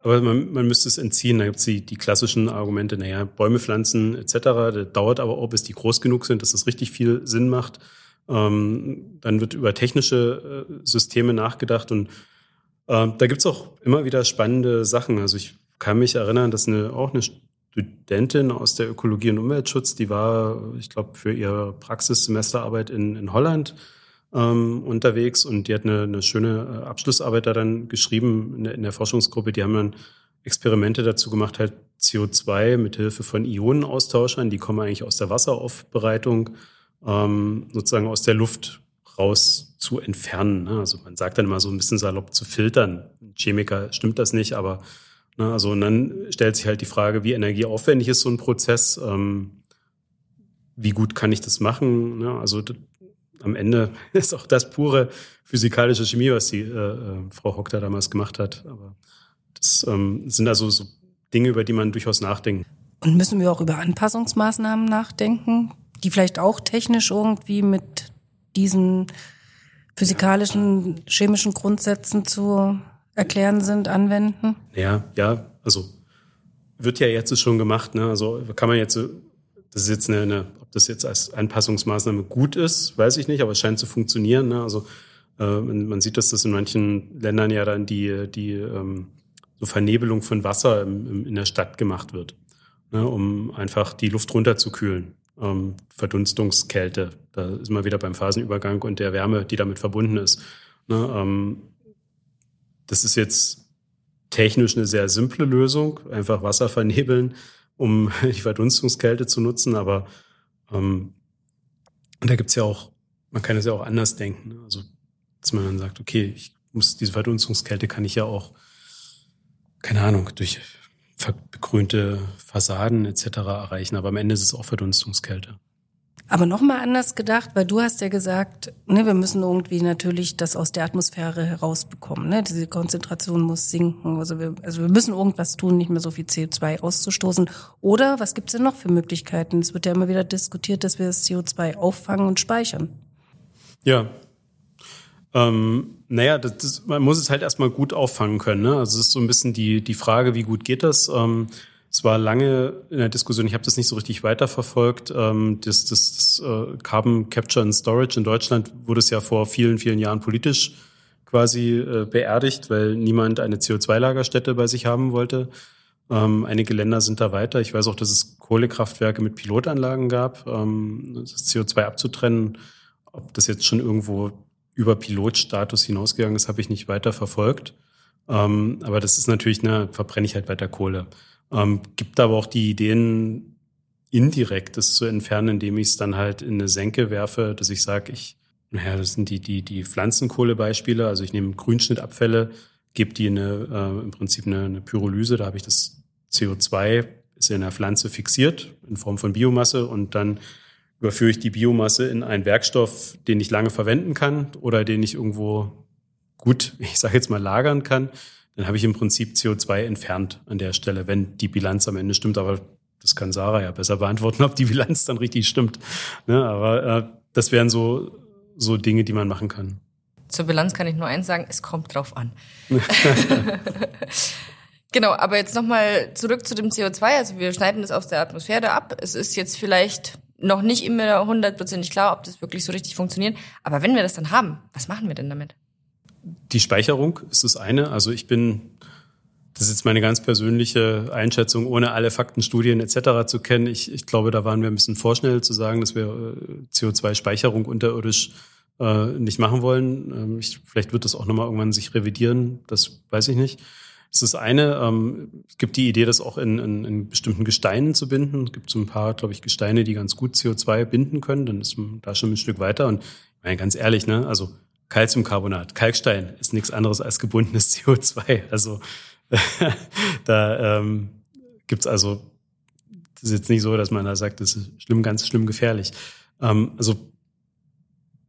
Aber 0.00 0.20
man, 0.20 0.52
man 0.52 0.66
müsste 0.68 0.88
es 0.88 0.98
entziehen. 0.98 1.38
Da 1.38 1.46
gibt 1.46 1.56
es 1.56 1.64
die, 1.64 1.84
die 1.84 1.96
klassischen 1.96 2.48
Argumente, 2.48 2.98
naja, 2.98 3.24
Bäume 3.24 3.58
pflanzen 3.58 4.14
etc. 4.14 4.34
Das 4.34 4.92
dauert 4.92 5.18
aber 5.18 5.38
auch, 5.38 5.48
bis 5.48 5.62
die 5.62 5.72
groß 5.72 6.00
genug 6.00 6.26
sind, 6.26 6.42
dass 6.42 6.52
das 6.52 6.66
richtig 6.66 6.90
viel 6.90 7.22
Sinn 7.26 7.48
macht. 7.48 7.78
Ähm, 8.28 9.18
dann 9.20 9.40
wird 9.40 9.54
über 9.54 9.74
technische 9.74 10.66
äh, 10.68 10.72
Systeme 10.84 11.32
nachgedacht 11.32 11.90
und 11.90 12.08
äh, 12.86 13.08
da 13.18 13.26
gibt's 13.26 13.46
auch 13.46 13.72
immer 13.82 14.04
wieder 14.04 14.24
spannende 14.24 14.84
Sachen. 14.84 15.18
Also 15.18 15.36
ich 15.36 15.54
kann 15.78 15.98
mich 15.98 16.14
erinnern, 16.14 16.50
dass 16.50 16.68
eine, 16.68 16.92
auch 16.92 17.12
eine 17.12 17.22
Studentin 17.74 18.52
aus 18.52 18.76
der 18.76 18.88
Ökologie 18.88 19.30
und 19.30 19.38
Umweltschutz, 19.38 19.96
die 19.96 20.08
war, 20.08 20.74
ich 20.78 20.90
glaube, 20.90 21.10
für 21.14 21.32
ihre 21.32 21.72
Praxissemesterarbeit 21.72 22.88
in, 22.88 23.16
in 23.16 23.32
Holland 23.32 23.74
ähm, 24.32 24.84
unterwegs 24.84 25.44
und 25.44 25.66
die 25.66 25.74
hat 25.74 25.84
eine, 25.84 26.02
eine 26.02 26.22
schöne 26.22 26.82
äh, 26.82 26.86
Abschlussarbeit 26.86 27.46
da 27.46 27.52
dann 27.52 27.88
geschrieben 27.88 28.54
in 28.58 28.64
der, 28.64 28.74
in 28.74 28.82
der 28.82 28.92
Forschungsgruppe. 28.92 29.52
Die 29.52 29.64
haben 29.64 29.74
dann 29.74 29.96
Experimente 30.44 31.02
dazu 31.02 31.30
gemacht, 31.30 31.58
halt 31.58 31.72
CO2 32.00 32.76
mit 32.76 32.96
Hilfe 32.96 33.24
von 33.24 33.44
Ionenaustauschern, 33.44 34.50
die 34.50 34.58
kommen 34.58 34.80
eigentlich 34.80 35.02
aus 35.02 35.16
der 35.16 35.30
Wasseraufbereitung, 35.30 36.50
ähm, 37.04 37.70
sozusagen 37.72 38.06
aus 38.06 38.22
der 38.22 38.34
Luft 38.34 38.82
raus 39.18 39.74
zu 39.78 39.98
entfernen. 39.98 40.64
Ne? 40.64 40.78
Also 40.78 40.98
man 41.02 41.16
sagt 41.16 41.38
dann 41.38 41.46
immer 41.46 41.58
so 41.58 41.70
ein 41.70 41.76
bisschen 41.76 41.98
salopp 41.98 42.32
zu 42.34 42.44
filtern. 42.44 43.10
Chemiker 43.34 43.92
stimmt 43.92 44.20
das 44.20 44.32
nicht, 44.32 44.52
aber 44.52 44.80
also 45.36 45.72
und 45.72 45.80
dann 45.80 46.26
stellt 46.30 46.56
sich 46.56 46.66
halt 46.66 46.80
die 46.80 46.86
Frage, 46.86 47.24
wie 47.24 47.32
energieaufwendig 47.32 48.08
ist 48.08 48.20
so 48.20 48.28
ein 48.28 48.36
Prozess? 48.36 49.00
Ähm, 49.02 49.62
wie 50.76 50.90
gut 50.90 51.14
kann 51.14 51.32
ich 51.32 51.40
das 51.40 51.60
machen? 51.60 52.18
Ne? 52.18 52.38
Also 52.38 52.62
am 53.42 53.56
Ende 53.56 53.90
ist 54.12 54.34
auch 54.34 54.46
das 54.46 54.70
pure 54.70 55.10
physikalische 55.44 56.04
Chemie, 56.06 56.30
was 56.30 56.48
die 56.48 56.60
äh, 56.60 56.64
äh, 56.64 57.30
Frau 57.30 57.56
Hock 57.56 57.68
da 57.68 57.80
damals 57.80 58.10
gemacht 58.10 58.38
hat. 58.38 58.64
Aber 58.66 58.96
das 59.54 59.84
ähm, 59.88 60.28
sind 60.28 60.48
also 60.48 60.70
so 60.70 60.84
Dinge, 61.32 61.48
über 61.48 61.64
die 61.64 61.72
man 61.72 61.92
durchaus 61.92 62.20
nachdenkt. 62.20 62.66
Und 63.00 63.16
müssen 63.16 63.40
wir 63.40 63.52
auch 63.52 63.60
über 63.60 63.78
Anpassungsmaßnahmen 63.78 64.86
nachdenken, 64.86 65.72
die 66.02 66.10
vielleicht 66.10 66.38
auch 66.38 66.60
technisch 66.60 67.10
irgendwie 67.10 67.62
mit 67.62 68.12
diesen 68.56 69.08
physikalischen, 69.96 71.02
chemischen 71.06 71.52
Grundsätzen 71.52 72.24
zu 72.24 72.78
erklären 73.14 73.60
sind, 73.60 73.88
anwenden? 73.88 74.56
Ja, 74.74 75.04
ja, 75.16 75.46
also 75.62 75.88
wird 76.78 76.98
ja 76.98 77.06
jetzt 77.06 77.36
schon 77.38 77.58
gemacht. 77.58 77.94
Ne? 77.94 78.08
Also 78.08 78.42
kann 78.56 78.68
man 78.68 78.78
jetzt, 78.78 78.96
das 78.96 79.82
ist 79.82 79.88
jetzt 79.88 80.10
eine, 80.10 80.22
eine, 80.22 80.46
ob 80.60 80.70
das 80.72 80.88
jetzt 80.88 81.04
als 81.04 81.32
Anpassungsmaßnahme 81.32 82.24
gut 82.24 82.56
ist, 82.56 82.98
weiß 82.98 83.16
ich 83.16 83.28
nicht, 83.28 83.40
aber 83.40 83.52
es 83.52 83.60
scheint 83.60 83.78
zu 83.78 83.86
funktionieren. 83.86 84.48
Ne? 84.48 84.62
Also 84.62 84.86
äh, 85.38 85.60
man 85.60 86.00
sieht, 86.00 86.16
dass 86.16 86.30
das 86.30 86.44
in 86.44 86.50
manchen 86.50 87.20
Ländern 87.20 87.50
ja 87.50 87.64
dann 87.64 87.86
die, 87.86 88.28
die 88.28 88.52
ähm, 88.52 89.08
so 89.60 89.66
Vernebelung 89.66 90.22
von 90.22 90.44
Wasser 90.44 90.82
im, 90.82 91.06
im, 91.06 91.26
in 91.26 91.34
der 91.34 91.46
Stadt 91.46 91.78
gemacht 91.78 92.12
wird, 92.12 92.34
ne? 92.90 93.06
um 93.06 93.52
einfach 93.52 93.92
die 93.92 94.08
Luft 94.08 94.34
runterzukühlen 94.34 95.14
ähm, 95.40 95.74
Verdunstungskälte. 95.94 97.10
Da 97.32 97.56
ist 97.56 97.70
man 97.70 97.84
wieder 97.84 97.98
beim 97.98 98.14
Phasenübergang 98.14 98.82
und 98.82 98.98
der 98.98 99.12
Wärme, 99.12 99.44
die 99.44 99.56
damit 99.56 99.78
verbunden 99.78 100.16
ist. 100.16 100.40
Ne, 100.86 101.10
ähm, 101.14 101.62
das 102.86 103.04
ist 103.04 103.14
jetzt 103.14 103.68
technisch 104.30 104.76
eine 104.76 104.86
sehr 104.86 105.08
simple 105.08 105.44
Lösung, 105.44 106.00
einfach 106.10 106.42
Wasser 106.42 106.68
vernebeln, 106.68 107.34
um 107.76 108.10
die 108.22 108.32
Verdunstungskälte 108.40 109.26
zu 109.26 109.40
nutzen, 109.40 109.74
aber 109.74 110.06
ähm, 110.72 111.14
da 112.20 112.36
gibt's 112.36 112.54
ja 112.54 112.62
auch, 112.62 112.90
man 113.30 113.42
kann 113.42 113.56
es 113.56 113.64
ja 113.64 113.72
auch 113.72 113.82
anders 113.82 114.16
denken. 114.16 114.48
Ne? 114.48 114.60
Also, 114.64 114.82
dass 115.40 115.52
man 115.52 115.64
dann 115.64 115.78
sagt, 115.78 116.00
okay, 116.00 116.32
ich 116.34 116.54
muss 116.72 116.96
diese 116.96 117.12
Verdunstungskälte 117.12 117.86
kann 117.86 118.04
ich 118.04 118.14
ja 118.14 118.24
auch, 118.24 118.54
keine 119.82 120.00
Ahnung, 120.00 120.30
durch 120.34 120.60
begrünte 121.50 122.20
Fassaden 122.38 123.04
etc. 123.06 123.26
erreichen. 123.38 123.96
Aber 123.96 124.08
am 124.08 124.16
Ende 124.16 124.34
ist 124.34 124.42
es 124.42 124.54
auch 124.54 124.64
Verdunstungskälte. 124.64 125.58
Aber 126.26 126.46
nochmal 126.46 126.80
anders 126.80 127.14
gedacht, 127.14 127.50
weil 127.54 127.66
du 127.66 127.80
hast 127.80 128.00
ja 128.00 128.08
gesagt, 128.08 128.72
ne, 128.86 129.04
wir 129.04 129.12
müssen 129.12 129.42
irgendwie 129.42 129.82
natürlich 129.82 130.38
das 130.38 130.56
aus 130.56 130.72
der 130.72 130.84
Atmosphäre 130.84 131.44
herausbekommen. 131.44 132.30
Ne? 132.30 132.42
Diese 132.42 132.66
Konzentration 132.66 133.42
muss 133.42 133.70
sinken. 133.70 134.18
Also 134.18 134.38
wir, 134.38 134.54
also 134.62 134.80
wir 134.80 134.88
müssen 134.88 135.12
irgendwas 135.12 135.56
tun, 135.58 135.76
nicht 135.76 135.90
mehr 135.90 136.00
so 136.00 136.10
viel 136.10 136.24
CO2 136.24 136.80
auszustoßen. 136.80 137.50
Oder 137.82 138.20
was 138.20 138.34
gibt's 138.34 138.52
denn 138.52 138.62
noch 138.62 138.74
für 138.74 138.90
Möglichkeiten? 138.90 139.58
Es 139.58 139.74
wird 139.74 139.84
ja 139.84 139.92
immer 139.92 140.08
wieder 140.08 140.24
diskutiert, 140.24 140.82
dass 140.82 140.98
wir 140.98 141.06
das 141.06 141.26
CO2 141.26 141.76
auffangen 141.76 142.26
und 142.26 142.40
speichern. 142.40 142.88
Ja, 143.84 144.08
ähm, 145.34 145.98
naja, 146.08 146.38
das, 146.38 146.56
das, 146.56 146.86
man 146.86 147.02
muss 147.02 147.18
es 147.18 147.28
halt 147.28 147.42
erstmal 147.42 147.68
gut 147.68 147.92
auffangen 147.92 148.38
können. 148.38 148.62
Ne? 148.62 148.76
Also 148.76 148.98
es 148.98 149.06
ist 149.06 149.12
so 149.12 149.18
ein 149.18 149.26
bisschen 149.26 149.52
die, 149.52 149.82
die 149.82 149.94
Frage, 149.94 150.34
wie 150.34 150.44
gut 150.44 150.64
geht 150.64 150.84
das? 150.84 151.10
Ähm, 151.12 151.48
es 151.94 152.02
war 152.02 152.18
lange 152.18 152.72
in 152.90 152.98
der 152.98 153.08
Diskussion, 153.08 153.46
ich 153.46 153.54
habe 153.54 153.62
das 153.62 153.76
nicht 153.76 153.86
so 153.86 153.94
richtig 153.94 154.24
weiterverfolgt. 154.24 155.12
Ähm, 155.14 155.60
das 155.64 155.84
das, 155.84 156.16
das 156.16 156.42
äh, 156.44 156.76
Carbon 156.82 157.30
Capture 157.30 157.64
and 157.64 157.72
Storage 157.72 158.18
in 158.18 158.24
Deutschland 158.24 158.72
wurde 158.84 158.98
es 158.98 159.10
ja 159.10 159.20
vor 159.20 159.46
vielen, 159.46 159.78
vielen 159.78 160.00
Jahren 160.00 160.18
politisch 160.18 160.74
quasi 161.24 161.78
äh, 161.78 162.04
beerdigt, 162.04 162.68
weil 162.68 162.96
niemand 162.96 163.38
eine 163.38 163.58
CO2-Lagerstätte 163.58 164.54
bei 164.54 164.66
sich 164.66 164.86
haben 164.86 165.12
wollte. 165.12 165.50
Ähm, 166.10 166.44
einige 166.44 166.74
Länder 166.74 167.00
sind 167.00 167.20
da 167.20 167.30
weiter. 167.30 167.60
Ich 167.60 167.72
weiß 167.72 167.86
auch, 167.86 167.94
dass 167.94 168.10
es 168.10 168.40
Kohlekraftwerke 168.40 169.22
mit 169.22 169.36
Pilotanlagen 169.36 170.08
gab, 170.08 170.48
ähm, 170.48 171.12
das 171.20 171.46
CO2 171.46 171.84
abzutrennen. 171.84 172.58
Ob 173.12 173.32
das 173.34 173.46
jetzt 173.46 173.64
schon 173.64 173.78
irgendwo 173.78 174.32
über 174.74 174.96
Pilotstatus 174.96 175.84
hinausgegangen 175.84 176.34
ist, 176.34 176.48
habe 176.48 176.60
ich 176.60 176.68
nicht 176.68 176.88
weiter 176.88 177.12
verfolgt. 177.12 177.74
Aber 178.26 179.00
das 179.00 179.18
ist 179.18 179.28
natürlich, 179.28 179.62
ne, 179.62 179.86
verbrenne 179.92 180.24
ich 180.24 180.34
halt 180.34 180.48
weiter 180.48 180.66
Kohle. 180.66 181.06
Ähm, 181.54 181.80
gibt 181.96 182.20
aber 182.20 182.34
auch 182.34 182.46
die 182.46 182.70
Ideen, 182.70 183.56
indirekt 184.10 184.76
das 184.76 184.94
zu 184.94 185.06
entfernen, 185.06 185.48
indem 185.48 185.78
ich 185.78 185.88
es 185.88 185.96
dann 185.96 186.14
halt 186.14 186.42
in 186.42 186.54
eine 186.54 186.68
Senke 186.68 187.10
werfe, 187.10 187.54
dass 187.56 187.70
ich 187.70 187.82
sage, 187.82 188.12
ich, 188.12 188.36
naja, 188.70 188.96
das 188.96 189.14
sind 189.14 189.28
die, 189.28 189.40
die, 189.40 189.62
die 189.62 189.84
Pflanzenkohlebeispiele, 189.84 191.06
also 191.06 191.24
ich 191.24 191.32
nehme 191.32 191.52
Grünschnittabfälle, 191.52 192.50
gebe 192.92 193.12
die 193.12 193.26
eine, 193.26 193.68
äh, 193.72 194.02
im 194.04 194.10
Prinzip 194.12 194.46
eine, 194.46 194.66
eine 194.66 194.80
Pyrolyse, 194.80 195.36
da 195.36 195.46
habe 195.46 195.56
ich 195.56 195.64
das 195.64 196.02
CO2 196.32 197.08
ist 197.36 197.50
in 197.50 197.60
der 197.60 197.72
Pflanze 197.72 198.08
fixiert 198.08 198.72
in 198.88 198.96
Form 198.96 199.18
von 199.18 199.32
Biomasse 199.32 199.86
und 199.86 200.14
dann 200.14 200.40
überführe 201.00 201.30
ich 201.30 201.38
die 201.38 201.50
Biomasse 201.50 202.06
in 202.06 202.22
einen 202.22 202.44
Werkstoff, 202.44 203.18
den 203.26 203.40
ich 203.40 203.50
lange 203.50 203.70
verwenden 203.70 204.14
kann 204.14 204.48
oder 204.60 204.84
den 204.84 205.02
ich 205.02 205.14
irgendwo 205.14 205.72
gut, 206.38 206.74
ich 206.78 206.98
sage 206.98 207.14
jetzt 207.14 207.30
mal, 207.30 207.42
lagern 207.42 207.82
kann. 207.82 208.10
Dann 208.56 208.66
habe 208.66 208.76
ich 208.76 208.84
im 208.84 208.94
Prinzip 208.94 209.34
CO2 209.34 209.84
entfernt 209.84 210.40
an 210.46 210.58
der 210.58 210.72
Stelle, 210.72 211.06
wenn 211.06 211.36
die 211.38 211.48
Bilanz 211.48 211.88
am 211.88 211.96
Ende 211.96 212.14
stimmt. 212.14 212.38
Aber 212.38 212.60
das 213.02 213.16
kann 213.16 213.32
Sarah 213.32 213.62
ja 213.62 213.70
besser 213.72 213.96
beantworten, 213.96 214.42
ob 214.44 214.54
die 214.54 214.66
Bilanz 214.66 215.04
dann 215.04 215.18
richtig 215.18 215.48
stimmt. 215.48 215.78
Ne, 216.26 216.44
aber 216.44 216.84
äh, 216.84 217.04
das 217.32 217.52
wären 217.52 217.68
so, 217.68 218.18
so 218.56 218.76
Dinge, 218.76 219.04
die 219.04 219.12
man 219.12 219.28
machen 219.28 219.48
kann. 219.48 219.80
Zur 220.28 220.46
Bilanz 220.46 220.72
kann 220.74 220.86
ich 220.86 220.94
nur 220.94 221.06
eins 221.06 221.26
sagen, 221.26 221.46
es 221.48 221.62
kommt 221.62 221.94
drauf 221.94 222.16
an. 222.16 222.32
Genau, 224.94 225.10
aber 225.10 225.38
jetzt 225.38 225.56
nochmal 225.56 226.14
zurück 226.14 226.46
zu 226.46 226.54
dem 226.54 226.68
CO2. 226.68 227.02
Also 227.02 227.36
wir 227.40 227.52
schneiden 227.52 227.82
das 227.82 227.90
aus 227.90 228.06
der 228.06 228.20
Atmosphäre 228.20 228.70
ab. 228.70 228.96
Es 229.00 229.16
ist 229.16 229.34
jetzt 229.34 229.58
vielleicht 229.58 230.20
noch 230.38 230.62
nicht 230.62 230.84
immer 230.84 231.26
hundertprozentig 231.26 231.90
klar, 231.90 232.16
ob 232.16 232.22
das 232.22 232.40
wirklich 232.40 232.64
so 232.64 232.70
richtig 232.70 232.94
funktioniert. 232.94 233.36
Aber 233.64 233.82
wenn 233.82 233.96
wir 233.96 234.04
das 234.04 234.14
dann 234.14 234.30
haben, 234.30 234.58
was 234.72 234.86
machen 234.86 235.08
wir 235.08 235.16
denn 235.16 235.28
damit? 235.28 235.56
Die 236.24 236.60
Speicherung 236.60 237.20
ist 237.30 237.44
das 237.44 237.56
eine. 237.56 237.90
Also 237.90 238.10
ich 238.10 238.26
bin, 238.26 238.62
das 239.52 239.64
ist 239.64 239.70
jetzt 239.70 239.84
meine 239.84 240.00
ganz 240.00 240.22
persönliche 240.22 241.10
Einschätzung, 241.12 241.66
ohne 241.66 241.92
alle 241.92 242.10
Fakten, 242.10 242.42
Studien 242.42 242.80
etc. 242.80 243.26
zu 243.26 243.40
kennen. 243.40 243.66
Ich, 243.66 243.92
ich 243.92 244.06
glaube, 244.06 244.30
da 244.30 244.44
waren 244.44 244.62
wir 244.62 244.68
ein 244.70 244.74
bisschen 244.74 244.96
vorschnell 244.96 245.42
zu 245.42 245.52
sagen, 245.52 245.80
dass 245.80 245.94
wir 245.94 246.06
äh, 246.06 246.66
CO2-Speicherung 246.72 247.66
unterirdisch 247.66 248.32
äh, 248.80 249.06
nicht 249.06 249.38
machen 249.38 249.62
wollen. 249.62 250.12
Ähm, 250.12 250.38
ich, 250.38 250.60
vielleicht 250.64 250.92
wird 250.92 251.04
das 251.04 251.14
auch 251.14 251.26
nochmal 251.26 251.46
irgendwann 251.46 251.72
sich 251.72 251.94
revidieren. 251.94 252.60
Das 252.66 253.02
weiß 253.10 253.28
ich 253.28 253.36
nicht. 253.36 253.60
Das 254.10 254.22
ist 254.22 254.34
das 254.34 254.40
eine. 254.40 254.76
Ähm, 254.76 255.44
es 255.48 255.58
gibt 255.58 255.76
die 255.76 255.88
Idee, 255.88 256.04
das 256.04 256.20
auch 256.20 256.38
in, 256.38 256.58
in, 256.58 256.84
in 256.84 257.08
bestimmten 257.08 257.44
Gesteinen 257.44 257.94
zu 257.94 258.08
binden. 258.08 258.44
Es 258.44 258.52
gibt 258.52 258.70
so 258.70 258.78
ein 258.78 258.86
paar, 258.86 259.14
glaube 259.14 259.34
ich, 259.34 259.42
Gesteine, 259.42 259.84
die 259.84 259.94
ganz 259.94 260.16
gut 260.16 260.36
CO2 260.36 260.84
binden 260.84 261.20
können. 261.20 261.46
Dann 261.46 261.60
ist 261.60 261.76
man 261.76 262.00
da 262.00 262.14
schon 262.14 262.32
ein 262.32 262.36
Stück 262.36 262.58
weiter. 262.58 262.86
Und 262.86 263.02
ich 263.02 263.42
meine, 263.42 263.56
ganz 263.56 263.74
ehrlich, 263.74 264.06
ne, 264.06 264.26
also 264.26 264.54
Calciumcarbonat, 264.94 265.74
Kalkstein 265.74 266.34
ist 266.38 266.52
nichts 266.52 266.70
anderes 266.70 267.00
als 267.00 267.18
gebundenes 267.18 267.76
CO2. 267.76 268.48
Also 268.52 268.78
da 270.24 270.78
ähm, 270.78 271.08
gibt's 271.66 271.88
also, 271.88 272.22
das 273.14 273.24
ist 273.24 273.32
jetzt 273.32 273.50
nicht 273.50 273.62
so, 273.62 273.76
dass 273.76 273.90
man 273.90 274.04
da 274.04 274.14
sagt, 274.14 274.40
das 274.40 274.54
ist 274.54 274.70
schlimm, 274.80 275.02
ganz 275.02 275.26
schlimm 275.26 275.46
gefährlich. 275.46 275.90
Ähm, 276.40 276.74
also 276.76 276.94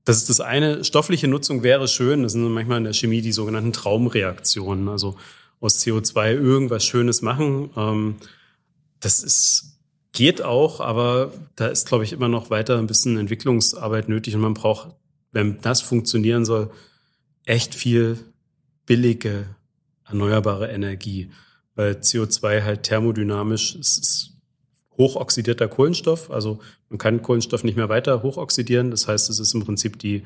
das 0.06 0.18
ist 0.18 0.30
das 0.30 0.40
eine. 0.40 0.84
Stoffliche 0.84 1.28
Nutzung 1.28 1.62
wäre 1.62 1.88
schön. 1.88 2.24
Das 2.24 2.32
sind 2.32 2.42
manchmal 2.52 2.80
in 2.80 2.84
der 2.86 2.94
Chemie 2.94 3.22
die 3.22 3.32
sogenannten 3.32 3.72
Traumreaktionen. 3.72 4.90
Also 4.90 5.18
aus 5.60 5.78
CO2 5.78 6.32
irgendwas 6.32 6.84
Schönes 6.84 7.22
machen. 7.22 7.70
Ähm, 7.78 8.16
das 9.02 9.22
ist, 9.22 9.78
geht 10.14 10.42
auch, 10.42 10.80
aber 10.80 11.32
da 11.58 11.68
ist, 11.68 11.88
glaube 11.88 12.06
ich, 12.06 12.12
immer 12.12 12.28
noch 12.28 12.50
weiter 12.50 12.80
ein 12.80 12.88
bisschen 12.88 13.18
Entwicklungsarbeit 13.18 14.10
nötig 14.10 14.34
und 14.34 14.42
man 14.42 14.56
braucht, 14.56 14.96
wenn 15.36 15.62
das 15.62 15.82
funktionieren 15.82 16.46
soll, 16.46 16.72
echt 17.46 17.76
viel 17.76 18.18
billige 18.86 19.46
erneuerbare 20.08 20.72
Energie, 20.72 21.30
weil 21.76 21.94
CO2 21.94 22.64
halt 22.64 22.84
thermodynamisch 22.84 23.76
es 23.76 23.98
ist 23.98 24.32
hochoxidierter 24.98 25.68
Kohlenstoff, 25.68 26.32
also 26.32 26.60
man 26.90 26.98
kann 26.98 27.22
Kohlenstoff 27.22 27.64
nicht 27.64 27.76
mehr 27.76 27.90
weiter 27.90 28.24
hochoxidieren, 28.24 28.92
das 28.92 29.08
heißt, 29.08 29.30
es 29.30 29.40
ist 29.40 29.54
im 29.54 29.66
Prinzip 29.66 30.00
die 30.00 30.24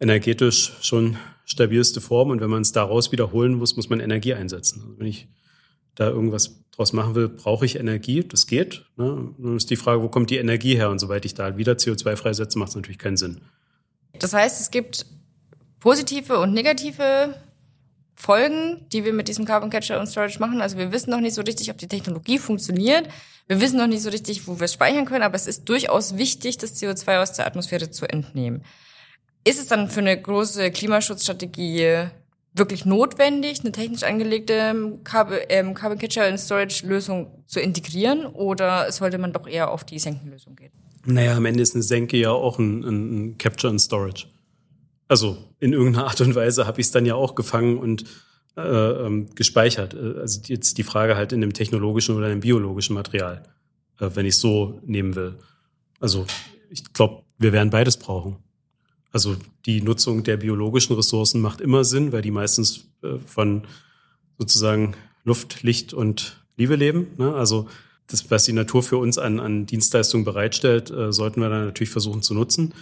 energetisch 0.00 0.72
schon 0.82 1.16
stabilste 1.44 2.00
Form. 2.00 2.30
Und 2.30 2.40
wenn 2.40 2.50
man 2.50 2.62
es 2.62 2.72
daraus 2.72 3.12
wiederholen 3.12 3.54
muss, 3.54 3.76
muss 3.76 3.88
man 3.88 4.00
Energie 4.00 4.34
einsetzen. 4.34 4.82
Also 4.82 4.98
wenn 4.98 5.06
ich 5.06 5.28
da 5.94 6.08
irgendwas 6.08 6.64
draus 6.72 6.92
machen 6.92 7.14
will, 7.14 7.28
brauche 7.28 7.64
ich 7.64 7.76
Energie. 7.76 8.22
Das 8.22 8.46
geht. 8.46 8.84
Ne? 8.96 9.34
Nun 9.38 9.56
ist 9.56 9.70
die 9.70 9.76
Frage, 9.76 10.02
wo 10.02 10.08
kommt 10.08 10.30
die 10.30 10.36
Energie 10.36 10.76
her? 10.76 10.90
Und 10.90 10.98
soweit 10.98 11.24
ich 11.24 11.34
da 11.34 11.56
wieder 11.56 11.74
CO2 11.74 12.16
freisetze, 12.16 12.58
macht 12.58 12.70
es 12.70 12.76
natürlich 12.76 12.98
keinen 12.98 13.16
Sinn. 13.16 13.40
Das 14.22 14.32
heißt, 14.32 14.60
es 14.60 14.70
gibt 14.70 15.06
positive 15.80 16.38
und 16.38 16.52
negative 16.52 17.34
Folgen, 18.14 18.86
die 18.92 19.04
wir 19.04 19.12
mit 19.12 19.28
diesem 19.28 19.44
Carbon 19.44 19.70
Capture 19.70 20.00
und 20.00 20.06
Storage 20.06 20.38
machen. 20.40 20.62
Also 20.62 20.78
wir 20.78 20.90
wissen 20.90 21.10
noch 21.10 21.20
nicht 21.20 21.34
so 21.34 21.42
richtig, 21.42 21.70
ob 21.70 21.78
die 21.78 21.86
Technologie 21.86 22.38
funktioniert. 22.38 23.08
Wir 23.46 23.60
wissen 23.60 23.76
noch 23.76 23.86
nicht 23.86 24.02
so 24.02 24.10
richtig, 24.10 24.48
wo 24.48 24.58
wir 24.58 24.64
es 24.64 24.72
speichern 24.72 25.04
können, 25.04 25.22
aber 25.22 25.36
es 25.36 25.46
ist 25.46 25.68
durchaus 25.68 26.16
wichtig, 26.16 26.56
das 26.56 26.80
CO2 26.80 27.22
aus 27.22 27.32
der 27.32 27.46
Atmosphäre 27.46 27.90
zu 27.90 28.06
entnehmen. 28.06 28.64
Ist 29.44 29.60
es 29.60 29.68
dann 29.68 29.88
für 29.88 30.00
eine 30.00 30.20
große 30.20 30.70
Klimaschutzstrategie 30.70 32.08
wirklich 32.54 32.86
notwendig, 32.86 33.60
eine 33.60 33.70
technisch 33.70 34.02
angelegte 34.02 34.98
Carbon, 35.04 35.38
ähm, 35.48 35.74
Carbon 35.74 35.98
Catcher 35.98 36.24
and 36.24 36.40
Storage 36.40 36.86
Lösung 36.86 37.44
zu 37.46 37.60
integrieren 37.60 38.26
oder 38.26 38.90
sollte 38.90 39.18
man 39.18 39.32
doch 39.32 39.46
eher 39.46 39.70
auf 39.70 39.84
die 39.84 39.98
Senkenlösung 39.98 40.56
gehen? 40.56 40.72
Naja, 41.06 41.36
am 41.36 41.46
Ende 41.46 41.62
ist 41.62 41.74
eine 41.74 41.82
Senke 41.82 42.16
ja 42.16 42.30
auch 42.30 42.58
ein, 42.58 42.84
ein 42.84 43.38
Capture 43.38 43.70
and 43.70 43.80
Storage. 43.80 44.26
Also 45.08 45.38
in 45.60 45.72
irgendeiner 45.72 46.06
Art 46.06 46.20
und 46.20 46.34
Weise 46.34 46.66
habe 46.66 46.80
ich 46.80 46.88
es 46.88 46.92
dann 46.92 47.06
ja 47.06 47.14
auch 47.14 47.34
gefangen 47.34 47.78
und 47.78 48.04
äh, 48.56 48.60
ähm, 48.60 49.28
gespeichert. 49.34 49.94
Äh, 49.94 50.18
also 50.20 50.40
jetzt 50.46 50.78
die 50.78 50.82
Frage 50.82 51.16
halt 51.16 51.32
in 51.32 51.40
dem 51.40 51.52
technologischen 51.52 52.16
oder 52.16 52.28
dem 52.28 52.40
biologischen 52.40 52.94
Material, 52.94 53.42
äh, 54.00 54.10
wenn 54.14 54.26
ich 54.26 54.36
so 54.36 54.80
nehmen 54.84 55.14
will. 55.14 55.34
Also 56.00 56.26
ich 56.70 56.92
glaube, 56.92 57.22
wir 57.38 57.52
werden 57.52 57.70
beides 57.70 57.96
brauchen. 57.96 58.36
Also 59.12 59.36
die 59.64 59.80
Nutzung 59.80 60.24
der 60.24 60.36
biologischen 60.36 60.96
Ressourcen 60.96 61.40
macht 61.40 61.60
immer 61.60 61.84
Sinn, 61.84 62.12
weil 62.12 62.22
die 62.22 62.30
meistens 62.30 62.88
äh, 63.02 63.18
von 63.24 63.62
sozusagen 64.38 64.94
Luft, 65.24 65.62
Licht 65.62 65.94
und 65.94 66.44
Liebe 66.56 66.76
leben. 66.76 67.08
Ne? 67.16 67.34
Also 67.34 67.68
das, 68.06 68.30
was 68.30 68.44
die 68.44 68.52
Natur 68.52 68.82
für 68.82 68.98
uns 68.98 69.18
an, 69.18 69.40
an 69.40 69.66
Dienstleistungen 69.66 70.24
bereitstellt, 70.24 70.90
äh, 70.90 71.12
sollten 71.12 71.40
wir 71.40 71.48
dann 71.48 71.66
natürlich 71.66 71.90
versuchen 71.90 72.22
zu 72.22 72.34
nutzen. 72.34 72.74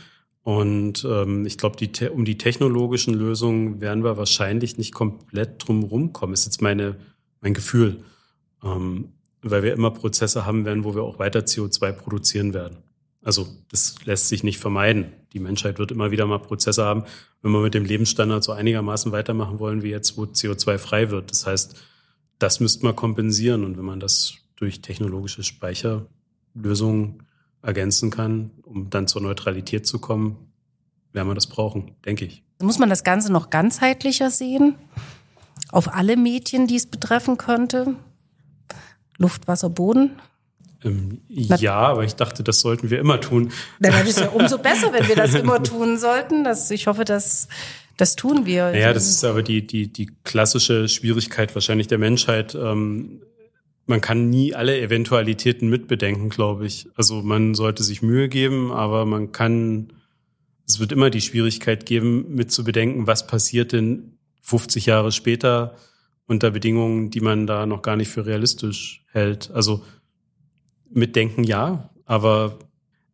Und 0.42 1.06
ähm, 1.08 1.46
ich 1.46 1.56
glaube, 1.56 1.76
die, 1.76 2.08
um 2.08 2.26
die 2.26 2.36
technologischen 2.36 3.14
Lösungen 3.14 3.80
werden 3.80 4.04
wir 4.04 4.18
wahrscheinlich 4.18 4.76
nicht 4.76 4.92
komplett 4.92 5.66
drum 5.66 5.82
rumkommen. 5.82 6.34
Ist 6.34 6.44
jetzt 6.44 6.60
meine, 6.60 6.96
mein 7.40 7.54
Gefühl. 7.54 8.04
Ähm, 8.62 9.14
weil 9.40 9.62
wir 9.62 9.74
immer 9.74 9.90
Prozesse 9.90 10.46
haben 10.46 10.64
werden, 10.64 10.84
wo 10.84 10.94
wir 10.94 11.02
auch 11.02 11.18
weiter 11.18 11.40
CO2 11.40 11.92
produzieren 11.92 12.54
werden. 12.54 12.78
Also 13.22 13.46
das 13.70 13.96
lässt 14.04 14.28
sich 14.28 14.42
nicht 14.42 14.58
vermeiden. 14.58 15.12
Die 15.32 15.38
Menschheit 15.38 15.78
wird 15.78 15.92
immer 15.92 16.10
wieder 16.10 16.26
mal 16.26 16.38
Prozesse 16.38 16.84
haben, 16.84 17.04
wenn 17.42 17.52
wir 17.52 17.60
mit 17.60 17.74
dem 17.74 17.84
Lebensstandard 17.84 18.44
so 18.44 18.52
einigermaßen 18.52 19.12
weitermachen 19.12 19.58
wollen 19.58 19.82
wie 19.82 19.90
jetzt, 19.90 20.16
wo 20.16 20.24
CO2 20.24 20.78
frei 20.78 21.10
wird. 21.10 21.30
Das 21.30 21.46
heißt, 21.46 21.74
das 22.38 22.60
müsste 22.60 22.84
man 22.84 22.96
kompensieren. 22.96 23.64
Und 23.64 23.78
wenn 23.78 23.84
man 23.84 24.00
das 24.00 24.34
durch 24.56 24.80
technologische 24.80 25.42
Speicherlösungen 25.42 27.22
ergänzen 27.62 28.10
kann, 28.10 28.50
um 28.62 28.90
dann 28.90 29.06
zur 29.06 29.22
Neutralität 29.22 29.86
zu 29.86 29.98
kommen, 29.98 30.36
werden 31.12 31.28
wir 31.28 31.34
das 31.34 31.46
brauchen, 31.46 31.92
denke 32.04 32.24
ich. 32.24 32.42
Muss 32.60 32.78
man 32.78 32.88
das 32.88 33.04
Ganze 33.04 33.32
noch 33.32 33.50
ganzheitlicher 33.50 34.30
sehen? 34.30 34.74
Auf 35.70 35.92
alle 35.92 36.16
Medien, 36.16 36.66
die 36.66 36.76
es 36.76 36.86
betreffen 36.86 37.36
könnte? 37.36 37.96
Luft, 39.18 39.48
Wasser, 39.48 39.70
Boden? 39.70 40.12
Ähm, 40.84 41.22
ja, 41.28 41.76
aber 41.76 42.04
ich 42.04 42.14
dachte, 42.14 42.42
das 42.42 42.60
sollten 42.60 42.90
wir 42.90 42.98
immer 42.98 43.20
tun. 43.20 43.50
Dann 43.80 44.06
ist 44.06 44.20
ja 44.20 44.28
umso 44.32 44.58
besser, 44.58 44.92
wenn 44.92 45.08
wir 45.08 45.16
das 45.16 45.34
immer 45.34 45.62
tun 45.62 45.98
sollten. 45.98 46.44
Das, 46.44 46.70
ich 46.70 46.86
hoffe, 46.86 47.04
dass 47.04 47.48
das 47.96 48.16
tun 48.16 48.44
wir. 48.44 48.70
Naja, 48.70 48.92
das 48.92 49.08
ist 49.08 49.24
aber 49.24 49.42
die, 49.42 49.66
die, 49.66 49.92
die 49.92 50.10
klassische 50.24 50.88
Schwierigkeit 50.88 51.54
wahrscheinlich 51.54 51.86
der 51.86 51.98
Menschheit. 51.98 52.54
Ähm, 52.54 53.22
man 53.86 54.00
kann 54.00 54.30
nie 54.30 54.54
alle 54.54 54.80
Eventualitäten 54.80 55.68
mitbedenken, 55.68 56.30
glaube 56.30 56.66
ich. 56.66 56.88
Also 56.94 57.22
man 57.22 57.54
sollte 57.54 57.82
sich 57.82 58.02
Mühe 58.02 58.28
geben, 58.28 58.72
aber 58.72 59.04
man 59.04 59.32
kann, 59.32 59.92
es 60.66 60.80
wird 60.80 60.92
immer 60.92 61.10
die 61.10 61.20
Schwierigkeit 61.20 61.84
geben, 61.86 62.34
mitzubedenken, 62.34 63.06
was 63.06 63.26
passiert 63.26 63.72
denn 63.72 64.18
50 64.40 64.86
Jahre 64.86 65.12
später 65.12 65.76
unter 66.26 66.50
Bedingungen, 66.50 67.10
die 67.10 67.20
man 67.20 67.46
da 67.46 67.66
noch 67.66 67.82
gar 67.82 67.96
nicht 67.96 68.08
für 68.08 68.24
realistisch 68.24 69.04
hält. 69.12 69.50
Also 69.50 69.84
mitdenken 70.90 71.44
ja, 71.44 71.90
aber 72.06 72.58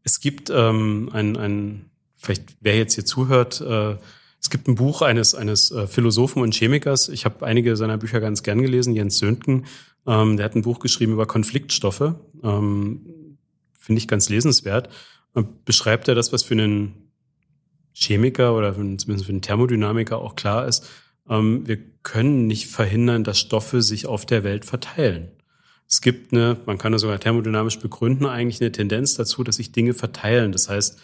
es 0.04 0.20
gibt 0.20 0.50
ähm, 0.50 1.10
ein, 1.12 1.36
ein, 1.36 1.90
vielleicht 2.14 2.56
wer 2.60 2.76
jetzt 2.76 2.94
hier 2.94 3.04
zuhört, 3.04 3.60
äh, 3.60 3.96
es 4.40 4.48
gibt 4.48 4.68
ein 4.68 4.74
Buch 4.74 5.02
eines, 5.02 5.34
eines 5.34 5.70
äh, 5.70 5.86
Philosophen 5.86 6.40
und 6.42 6.54
Chemikers. 6.54 7.10
Ich 7.10 7.26
habe 7.26 7.44
einige 7.44 7.76
seiner 7.76 7.98
Bücher 7.98 8.20
ganz 8.20 8.42
gern 8.42 8.62
gelesen, 8.62 8.94
Jens 8.94 9.18
Söntgen. 9.18 9.66
Ähm, 10.06 10.36
der 10.36 10.44
hat 10.44 10.54
ein 10.54 10.62
Buch 10.62 10.78
geschrieben 10.78 11.12
über 11.12 11.26
Konfliktstoffe. 11.26 12.14
Ähm, 12.42 13.36
Finde 13.72 13.98
ich 13.98 14.08
ganz 14.08 14.28
lesenswert. 14.28 14.88
Und 15.32 15.64
beschreibt 15.64 16.08
er 16.08 16.14
das, 16.14 16.32
was 16.32 16.42
für 16.42 16.54
einen 16.54 17.10
Chemiker 17.92 18.56
oder 18.56 18.74
für, 18.74 18.96
zumindest 18.96 19.26
für 19.26 19.32
einen 19.32 19.42
Thermodynamiker 19.42 20.18
auch 20.18 20.34
klar 20.36 20.66
ist. 20.66 20.88
Ähm, 21.28 21.66
wir 21.66 21.78
können 22.02 22.46
nicht 22.46 22.66
verhindern, 22.66 23.24
dass 23.24 23.38
Stoffe 23.38 23.82
sich 23.82 24.06
auf 24.06 24.26
der 24.26 24.44
Welt 24.44 24.64
verteilen. 24.64 25.30
es 25.88 26.00
gibt 26.00 26.32
eine, 26.32 26.56
man 26.66 26.78
kann 26.78 26.92
das 26.92 27.02
sogar 27.02 27.18
thermodynamisch 27.18 27.78
begründen, 27.78 28.26
eigentlich 28.26 28.60
eine 28.60 28.72
Tendenz 28.72 29.14
dazu, 29.14 29.42
dass 29.44 29.56
sich 29.56 29.72
Dinge 29.72 29.92
verteilen. 29.92 30.52
Das 30.52 30.68
heißt, 30.68 30.98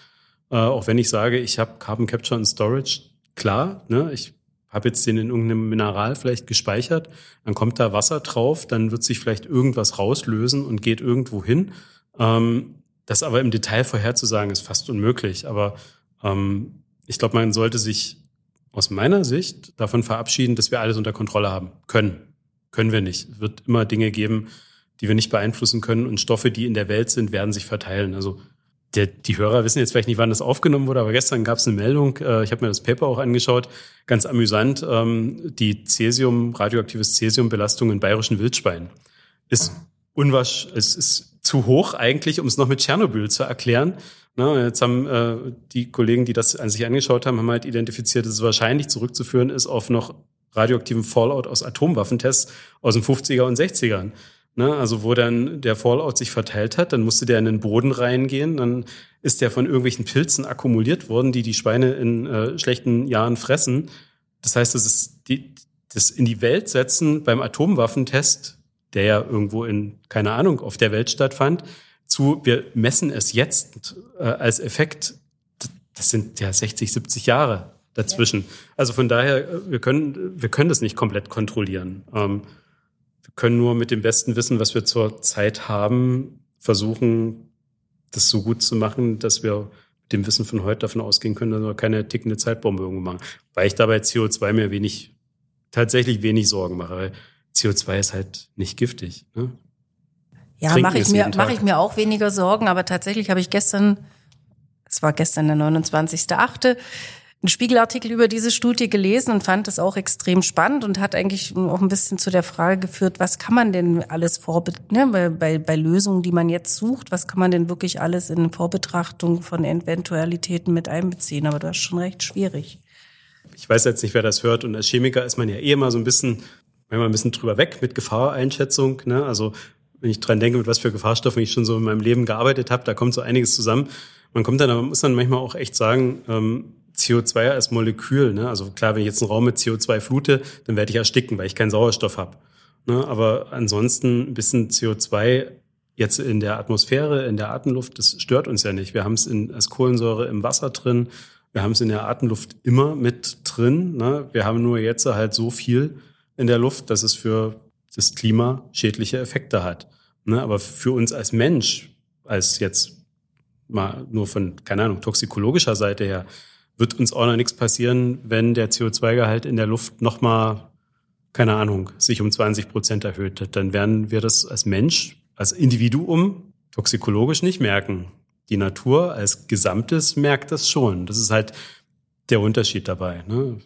äh, 0.50 0.56
auch 0.56 0.86
wenn 0.86 0.98
ich 0.98 1.08
sage, 1.08 1.38
ich 1.38 1.58
habe 1.58 1.78
Carbon 1.78 2.06
Capture 2.06 2.36
and 2.36 2.46
Storage, 2.46 3.02
klar, 3.34 3.84
ne, 3.88 4.10
ich 4.12 4.35
habe 4.76 4.88
jetzt 4.88 5.04
den 5.06 5.16
in 5.16 5.30
irgendeinem 5.30 5.68
Mineral 5.68 6.14
vielleicht 6.14 6.46
gespeichert, 6.46 7.08
dann 7.44 7.54
kommt 7.54 7.80
da 7.80 7.92
Wasser 7.92 8.20
drauf, 8.20 8.66
dann 8.66 8.92
wird 8.92 9.02
sich 9.02 9.18
vielleicht 9.18 9.46
irgendwas 9.46 9.98
rauslösen 9.98 10.64
und 10.64 10.82
geht 10.82 11.00
irgendwo 11.00 11.42
hin. 11.42 11.72
Ähm, 12.18 12.76
das 13.06 13.22
aber 13.22 13.40
im 13.40 13.50
Detail 13.50 13.84
vorherzusagen, 13.84 14.50
ist 14.50 14.60
fast 14.60 14.90
unmöglich. 14.90 15.48
Aber 15.48 15.76
ähm, 16.22 16.82
ich 17.06 17.18
glaube, 17.18 17.36
man 17.36 17.52
sollte 17.52 17.78
sich 17.78 18.18
aus 18.72 18.90
meiner 18.90 19.24
Sicht 19.24 19.80
davon 19.80 20.02
verabschieden, 20.02 20.56
dass 20.56 20.70
wir 20.70 20.80
alles 20.80 20.96
unter 20.98 21.12
Kontrolle 21.12 21.50
haben 21.50 21.72
können. 21.86 22.34
Können 22.70 22.92
wir 22.92 23.00
nicht. 23.00 23.30
Es 23.30 23.40
wird 23.40 23.62
immer 23.66 23.86
Dinge 23.86 24.10
geben, 24.10 24.48
die 25.00 25.08
wir 25.08 25.14
nicht 25.14 25.30
beeinflussen 25.30 25.80
können. 25.80 26.06
Und 26.06 26.20
Stoffe, 26.20 26.50
die 26.50 26.66
in 26.66 26.74
der 26.74 26.88
Welt 26.88 27.10
sind, 27.10 27.32
werden 27.32 27.52
sich 27.52 27.64
verteilen. 27.64 28.14
Also 28.14 28.40
der, 28.96 29.06
die 29.06 29.36
Hörer 29.36 29.64
wissen 29.64 29.78
jetzt 29.78 29.92
vielleicht 29.92 30.08
nicht, 30.08 30.18
wann 30.18 30.30
das 30.30 30.42
aufgenommen 30.42 30.86
wurde, 30.86 31.00
aber 31.00 31.12
gestern 31.12 31.44
gab 31.44 31.58
es 31.58 31.66
eine 31.66 31.76
Meldung, 31.76 32.16
äh, 32.18 32.42
ich 32.42 32.50
habe 32.50 32.64
mir 32.64 32.68
das 32.68 32.82
Paper 32.82 33.06
auch 33.06 33.18
angeschaut, 33.18 33.68
ganz 34.06 34.26
amüsant, 34.26 34.84
ähm, 34.88 35.54
die 35.54 35.84
Cäsium, 35.84 36.54
radioaktives 36.54 37.16
Cäsiumbelastung 37.16 37.92
in 37.92 38.00
bayerischen 38.00 38.38
Wildschweinen 38.38 38.90
ist 39.48 39.72
unwasch, 40.14 40.68
es 40.74 40.96
ist 40.96 41.38
zu 41.42 41.66
hoch 41.66 41.94
eigentlich, 41.94 42.40
um 42.40 42.46
es 42.46 42.56
noch 42.56 42.66
mit 42.66 42.80
Tschernobyl 42.80 43.30
zu 43.30 43.44
erklären. 43.44 43.94
Na, 44.34 44.64
jetzt 44.64 44.82
haben 44.82 45.06
äh, 45.06 45.36
die 45.72 45.90
Kollegen, 45.90 46.24
die 46.24 46.32
das 46.32 46.56
an 46.56 46.68
sich 46.68 46.84
angeschaut 46.84 47.26
haben, 47.26 47.38
haben 47.38 47.50
halt 47.50 47.64
identifiziert, 47.64 48.26
dass 48.26 48.34
es 48.34 48.42
wahrscheinlich 48.42 48.88
zurückzuführen 48.88 49.50
ist 49.50 49.66
auf 49.66 49.88
noch 49.88 50.14
radioaktiven 50.52 51.04
Fallout 51.04 51.46
aus 51.46 51.62
Atomwaffentests 51.62 52.52
aus 52.80 52.94
den 52.94 53.04
50er 53.04 53.42
und 53.42 53.58
60ern. 53.58 54.12
Ne? 54.56 54.74
Also 54.74 55.02
wo 55.02 55.14
dann 55.14 55.60
der 55.60 55.76
Fallout 55.76 56.16
sich 56.16 56.30
verteilt 56.30 56.78
hat, 56.78 56.92
dann 56.92 57.02
musste 57.02 57.26
der 57.26 57.38
in 57.38 57.44
den 57.44 57.60
Boden 57.60 57.92
reingehen, 57.92 58.56
dann 58.56 58.86
ist 59.22 59.42
der 59.42 59.50
von 59.50 59.66
irgendwelchen 59.66 60.06
Pilzen 60.06 60.46
akkumuliert 60.46 61.08
worden, 61.10 61.30
die 61.30 61.42
die 61.42 61.54
Schweine 61.54 61.92
in 61.92 62.26
äh, 62.26 62.58
schlechten 62.58 63.06
Jahren 63.06 63.36
fressen. 63.36 63.90
Das 64.40 64.56
heißt, 64.56 64.74
das 64.74 64.86
ist 64.86 65.28
die, 65.28 65.54
das 65.92 66.10
in 66.10 66.24
die 66.24 66.40
Welt 66.40 66.70
setzen 66.70 67.22
beim 67.22 67.42
Atomwaffentest, 67.42 68.58
der 68.94 69.04
ja 69.04 69.20
irgendwo 69.20 69.64
in, 69.64 69.98
keine 70.08 70.32
Ahnung, 70.32 70.60
auf 70.60 70.78
der 70.78 70.90
Welt 70.90 71.10
stattfand, 71.10 71.62
zu, 72.06 72.40
wir 72.44 72.64
messen 72.74 73.10
es 73.10 73.32
jetzt 73.34 73.96
äh, 74.18 74.24
als 74.24 74.58
Effekt, 74.58 75.14
das 75.94 76.08
sind 76.08 76.40
ja 76.40 76.52
60, 76.52 76.92
70 76.92 77.26
Jahre 77.26 77.72
dazwischen. 77.92 78.44
Also 78.76 78.94
von 78.94 79.08
daher, 79.08 79.48
äh, 79.48 79.70
wir 79.70 79.80
können, 79.80 80.40
wir 80.40 80.48
können 80.48 80.70
das 80.70 80.80
nicht 80.80 80.96
komplett 80.96 81.28
kontrollieren. 81.28 82.04
Ähm, 82.14 82.42
können 83.36 83.58
nur 83.58 83.74
mit 83.74 83.90
dem 83.90 84.02
besten 84.02 84.34
Wissen, 84.34 84.58
was 84.58 84.74
wir 84.74 84.84
zur 84.84 85.22
Zeit 85.22 85.68
haben, 85.68 86.40
versuchen, 86.58 87.52
das 88.10 88.28
so 88.28 88.42
gut 88.42 88.62
zu 88.62 88.74
machen, 88.74 89.18
dass 89.18 89.42
wir 89.42 89.70
mit 90.04 90.12
dem 90.12 90.26
Wissen 90.26 90.44
von 90.44 90.62
heute 90.62 90.80
davon 90.80 91.02
ausgehen 91.02 91.34
können, 91.34 91.52
dass 91.52 91.60
wir 91.60 91.74
keine 91.74 92.08
tickende 92.08 92.38
Zeitbombe 92.38 92.82
irgendwo 92.82 93.02
machen. 93.02 93.20
Weil 93.54 93.66
ich 93.66 93.74
dabei 93.74 93.98
CO2 93.98 94.52
mir 94.52 94.70
wenig, 94.70 95.14
tatsächlich 95.70 96.22
wenig 96.22 96.48
Sorgen 96.48 96.76
mache. 96.76 96.96
Weil 96.96 97.12
CO2 97.54 97.98
ist 97.98 98.14
halt 98.14 98.48
nicht 98.56 98.78
giftig. 98.78 99.26
Ne? 99.34 99.52
Ja, 100.58 100.76
mache 100.78 100.98
ich, 100.98 101.08
mir, 101.08 101.30
mach 101.36 101.50
ich 101.50 101.60
mir 101.60 101.78
auch 101.78 101.98
weniger 101.98 102.30
Sorgen, 102.30 102.68
aber 102.68 102.86
tatsächlich 102.86 103.28
habe 103.28 103.40
ich 103.40 103.50
gestern, 103.50 103.98
es 104.88 105.02
war 105.02 105.12
gestern 105.12 105.48
der 105.48 105.56
29.8., 105.56 106.76
einen 107.42 107.48
Spiegelartikel 107.48 108.10
über 108.10 108.28
diese 108.28 108.50
Studie 108.50 108.88
gelesen 108.88 109.30
und 109.30 109.44
fand 109.44 109.68
das 109.68 109.78
auch 109.78 109.96
extrem 109.96 110.42
spannend 110.42 110.84
und 110.84 110.98
hat 110.98 111.14
eigentlich 111.14 111.54
auch 111.54 111.80
ein 111.80 111.88
bisschen 111.88 112.18
zu 112.18 112.30
der 112.30 112.42
Frage 112.42 112.80
geführt, 112.80 113.20
was 113.20 113.38
kann 113.38 113.54
man 113.54 113.72
denn 113.72 114.02
alles 114.08 114.38
vorbe 114.38 114.72
ne, 114.90 115.06
bei, 115.38 115.58
bei, 115.58 115.76
Lösungen, 115.76 116.22
die 116.22 116.32
man 116.32 116.48
jetzt 116.48 116.74
sucht, 116.76 117.10
was 117.10 117.28
kann 117.28 117.38
man 117.38 117.50
denn 117.50 117.68
wirklich 117.68 118.00
alles 118.00 118.30
in 118.30 118.50
Vorbetrachtung 118.50 119.42
von 119.42 119.64
Eventualitäten 119.64 120.72
mit 120.72 120.88
einbeziehen? 120.88 121.46
Aber 121.46 121.58
das 121.58 121.76
ist 121.76 121.82
schon 121.82 121.98
recht 121.98 122.22
schwierig. 122.22 122.78
Ich 123.54 123.68
weiß 123.68 123.84
jetzt 123.84 124.02
nicht, 124.02 124.14
wer 124.14 124.22
das 124.22 124.42
hört 124.42 124.64
und 124.64 124.74
als 124.74 124.86
Chemiker 124.88 125.24
ist 125.24 125.36
man 125.36 125.48
ja 125.48 125.56
eh 125.56 125.72
immer 125.72 125.90
so 125.90 125.98
ein 125.98 126.04
bisschen, 126.04 126.42
manchmal 126.88 127.08
ein 127.08 127.12
bisschen 127.12 127.32
drüber 127.32 127.58
weg 127.58 127.78
mit 127.82 127.94
Gefahreinschätzung. 127.94 129.02
Ne? 129.04 129.24
Also 129.24 129.52
wenn 130.00 130.10
ich 130.10 130.20
dran 130.20 130.40
denke, 130.40 130.58
mit 130.58 130.66
was 130.66 130.78
für 130.78 130.90
Gefahrstoffen 130.90 131.42
ich 131.42 131.52
schon 131.52 131.64
so 131.64 131.76
in 131.76 131.84
meinem 131.84 132.00
Leben 132.00 132.26
gearbeitet 132.26 132.70
habe, 132.70 132.84
da 132.84 132.94
kommt 132.94 133.14
so 133.14 133.20
einiges 133.20 133.54
zusammen. 133.54 133.88
Man 134.32 134.42
kommt 134.42 134.60
dann, 134.60 134.68
man 134.68 134.86
muss 134.86 135.00
dann 135.00 135.14
manchmal 135.14 135.38
auch 135.38 135.54
echt 135.54 135.74
sagen, 135.74 136.22
ähm, 136.28 136.72
CO2 136.96 137.50
als 137.50 137.70
Molekül. 137.70 138.32
Ne? 138.32 138.48
Also 138.48 138.70
klar, 138.70 138.94
wenn 138.94 139.02
ich 139.02 139.06
jetzt 139.06 139.22
einen 139.22 139.30
Raum 139.30 139.44
mit 139.44 139.56
CO2 139.56 140.00
flute, 140.00 140.42
dann 140.64 140.76
werde 140.76 140.90
ich 140.90 140.96
ersticken, 140.96 141.38
weil 141.38 141.46
ich 141.46 141.54
keinen 141.54 141.70
Sauerstoff 141.70 142.16
habe. 142.16 142.36
Ne? 142.86 143.06
Aber 143.06 143.48
ansonsten 143.50 144.30
ein 144.30 144.34
bisschen 144.34 144.68
CO2 144.68 145.48
jetzt 145.96 146.18
in 146.18 146.40
der 146.40 146.58
Atmosphäre, 146.58 147.26
in 147.26 147.36
der 147.36 147.50
Atemluft, 147.50 147.98
das 147.98 148.16
stört 148.18 148.48
uns 148.48 148.62
ja 148.62 148.72
nicht. 148.72 148.94
Wir 148.94 149.04
haben 149.04 149.14
es 149.14 149.28
als 149.52 149.70
Kohlensäure 149.70 150.26
im 150.26 150.42
Wasser 150.42 150.70
drin. 150.70 151.08
Wir 151.52 151.62
haben 151.62 151.72
es 151.72 151.80
in 151.80 151.88
der 151.88 152.06
Atemluft 152.06 152.56
immer 152.62 152.94
mit 152.94 153.38
drin. 153.44 153.96
Ne? 153.96 154.28
Wir 154.32 154.44
haben 154.44 154.62
nur 154.62 154.78
jetzt 154.78 155.06
halt 155.06 155.34
so 155.34 155.50
viel 155.50 155.98
in 156.36 156.46
der 156.46 156.58
Luft, 156.58 156.90
dass 156.90 157.02
es 157.02 157.14
für 157.14 157.56
das 157.94 158.14
Klima 158.14 158.68
schädliche 158.72 159.18
Effekte 159.18 159.64
hat. 159.64 159.88
Ne? 160.24 160.40
Aber 160.42 160.58
für 160.58 160.92
uns 160.92 161.12
als 161.12 161.32
Mensch, 161.32 161.90
als 162.24 162.58
jetzt 162.58 162.96
mal 163.68 164.06
nur 164.10 164.26
von, 164.26 164.62
keine 164.64 164.84
Ahnung, 164.84 165.00
toxikologischer 165.00 165.74
Seite 165.74 166.04
her, 166.04 166.26
wird 166.78 166.94
uns 166.94 167.12
auch 167.12 167.26
noch 167.26 167.36
nichts 167.36 167.54
passieren, 167.54 168.18
wenn 168.22 168.54
der 168.54 168.70
CO2-Gehalt 168.70 169.46
in 169.46 169.56
der 169.56 169.66
Luft 169.66 170.02
nochmal, 170.02 170.68
keine 171.32 171.54
Ahnung, 171.54 171.90
sich 171.98 172.20
um 172.20 172.30
20 172.30 172.68
Prozent 172.68 173.04
erhöht. 173.04 173.48
Dann 173.52 173.72
werden 173.72 174.10
wir 174.10 174.20
das 174.20 174.46
als 174.46 174.66
Mensch, 174.66 175.16
als 175.34 175.52
Individuum 175.52 176.52
toxikologisch 176.70 177.42
nicht 177.42 177.60
merken. 177.60 178.06
Die 178.48 178.56
Natur 178.56 179.14
als 179.14 179.48
Gesamtes 179.48 180.16
merkt 180.16 180.52
das 180.52 180.68
schon. 180.68 181.06
Das 181.06 181.18
ist 181.18 181.30
halt 181.30 181.52
der 182.28 182.40
Unterschied 182.40 182.88
dabei. 182.88 183.24
Ne? 183.26 183.58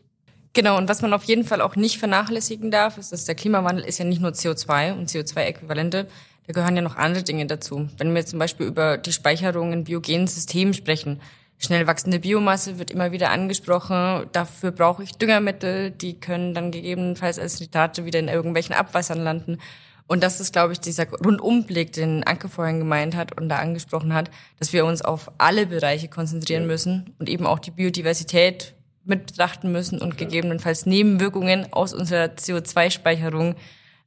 Genau, 0.53 0.79
und 0.79 0.89
was 0.89 1.03
man 1.03 1.13
auf 1.13 1.25
jeden 1.25 1.45
Fall 1.45 1.61
auch 1.61 1.77
nicht 1.77 1.99
vernachlässigen 1.99 2.71
darf, 2.71 2.99
ist, 2.99 3.13
dass 3.13 3.25
der 3.25 3.35
Klimawandel 3.35 3.85
ist 3.85 3.99
ja 3.99 4.05
nicht 4.05 4.21
nur 4.21 4.33
CO2 4.33 4.95
und 4.95 5.09
CO2-Äquivalente, 5.09 6.07
da 6.47 6.53
gehören 6.53 6.75
ja 6.75 6.83
noch 6.83 6.97
andere 6.97 7.23
Dinge 7.23 7.47
dazu. 7.47 7.89
Wenn 7.99 8.15
wir 8.15 8.27
zum 8.27 8.39
Beispiel 8.39 8.67
über 8.67 8.99
die 8.99 9.13
Speicherung 9.13 9.73
in 9.73 9.85
biogenen 9.85 10.27
Systemen 10.27 10.75
sprechen, 10.75 11.21
schnell 11.61 11.87
wachsende 11.87 12.19
Biomasse 12.19 12.79
wird 12.79 12.91
immer 12.91 13.13
wieder 13.13 13.31
angesprochen. 13.31 14.27
Dafür 14.33 14.73
brauche 14.73 15.03
ich 15.03 15.13
Düngermittel, 15.13 15.91
die 15.91 16.19
können 16.19 16.55
dann 16.55 16.73
gegebenenfalls 16.73 17.39
als 17.39 17.61
Nitrate 17.61 18.05
wieder 18.05 18.19
in 18.19 18.29
irgendwelchen 18.29 18.75
Abwassern 18.75 19.21
landen. 19.21 19.59
Und 20.07 20.25
das 20.25 20.41
ist, 20.41 20.53
glaube 20.53 20.73
ich, 20.73 20.81
dieser 20.81 21.09
Rundumblick, 21.09 21.93
den 21.93 22.25
Anke 22.25 22.49
vorhin 22.49 22.81
gemeint 22.81 23.15
hat 23.15 23.41
und 23.41 23.49
da 23.49 23.59
angesprochen 23.59 24.13
hat, 24.13 24.29
dass 24.59 24.73
wir 24.73 24.85
uns 24.85 25.03
auf 25.03 25.31
alle 25.39 25.67
Bereiche 25.67 26.09
konzentrieren 26.09 26.67
müssen 26.67 27.15
und 27.21 27.29
eben 27.29 27.47
auch 27.47 27.61
die 27.61 27.71
Biodiversität 27.71 28.75
mit 29.05 29.27
betrachten 29.27 29.71
müssen 29.71 30.01
und 30.01 30.19
gegebenenfalls 30.19 30.87
Nebenwirkungen 30.87 31.73
aus 31.73 31.95
unserer 31.95 32.25
CO2-Speicherung 32.25 33.55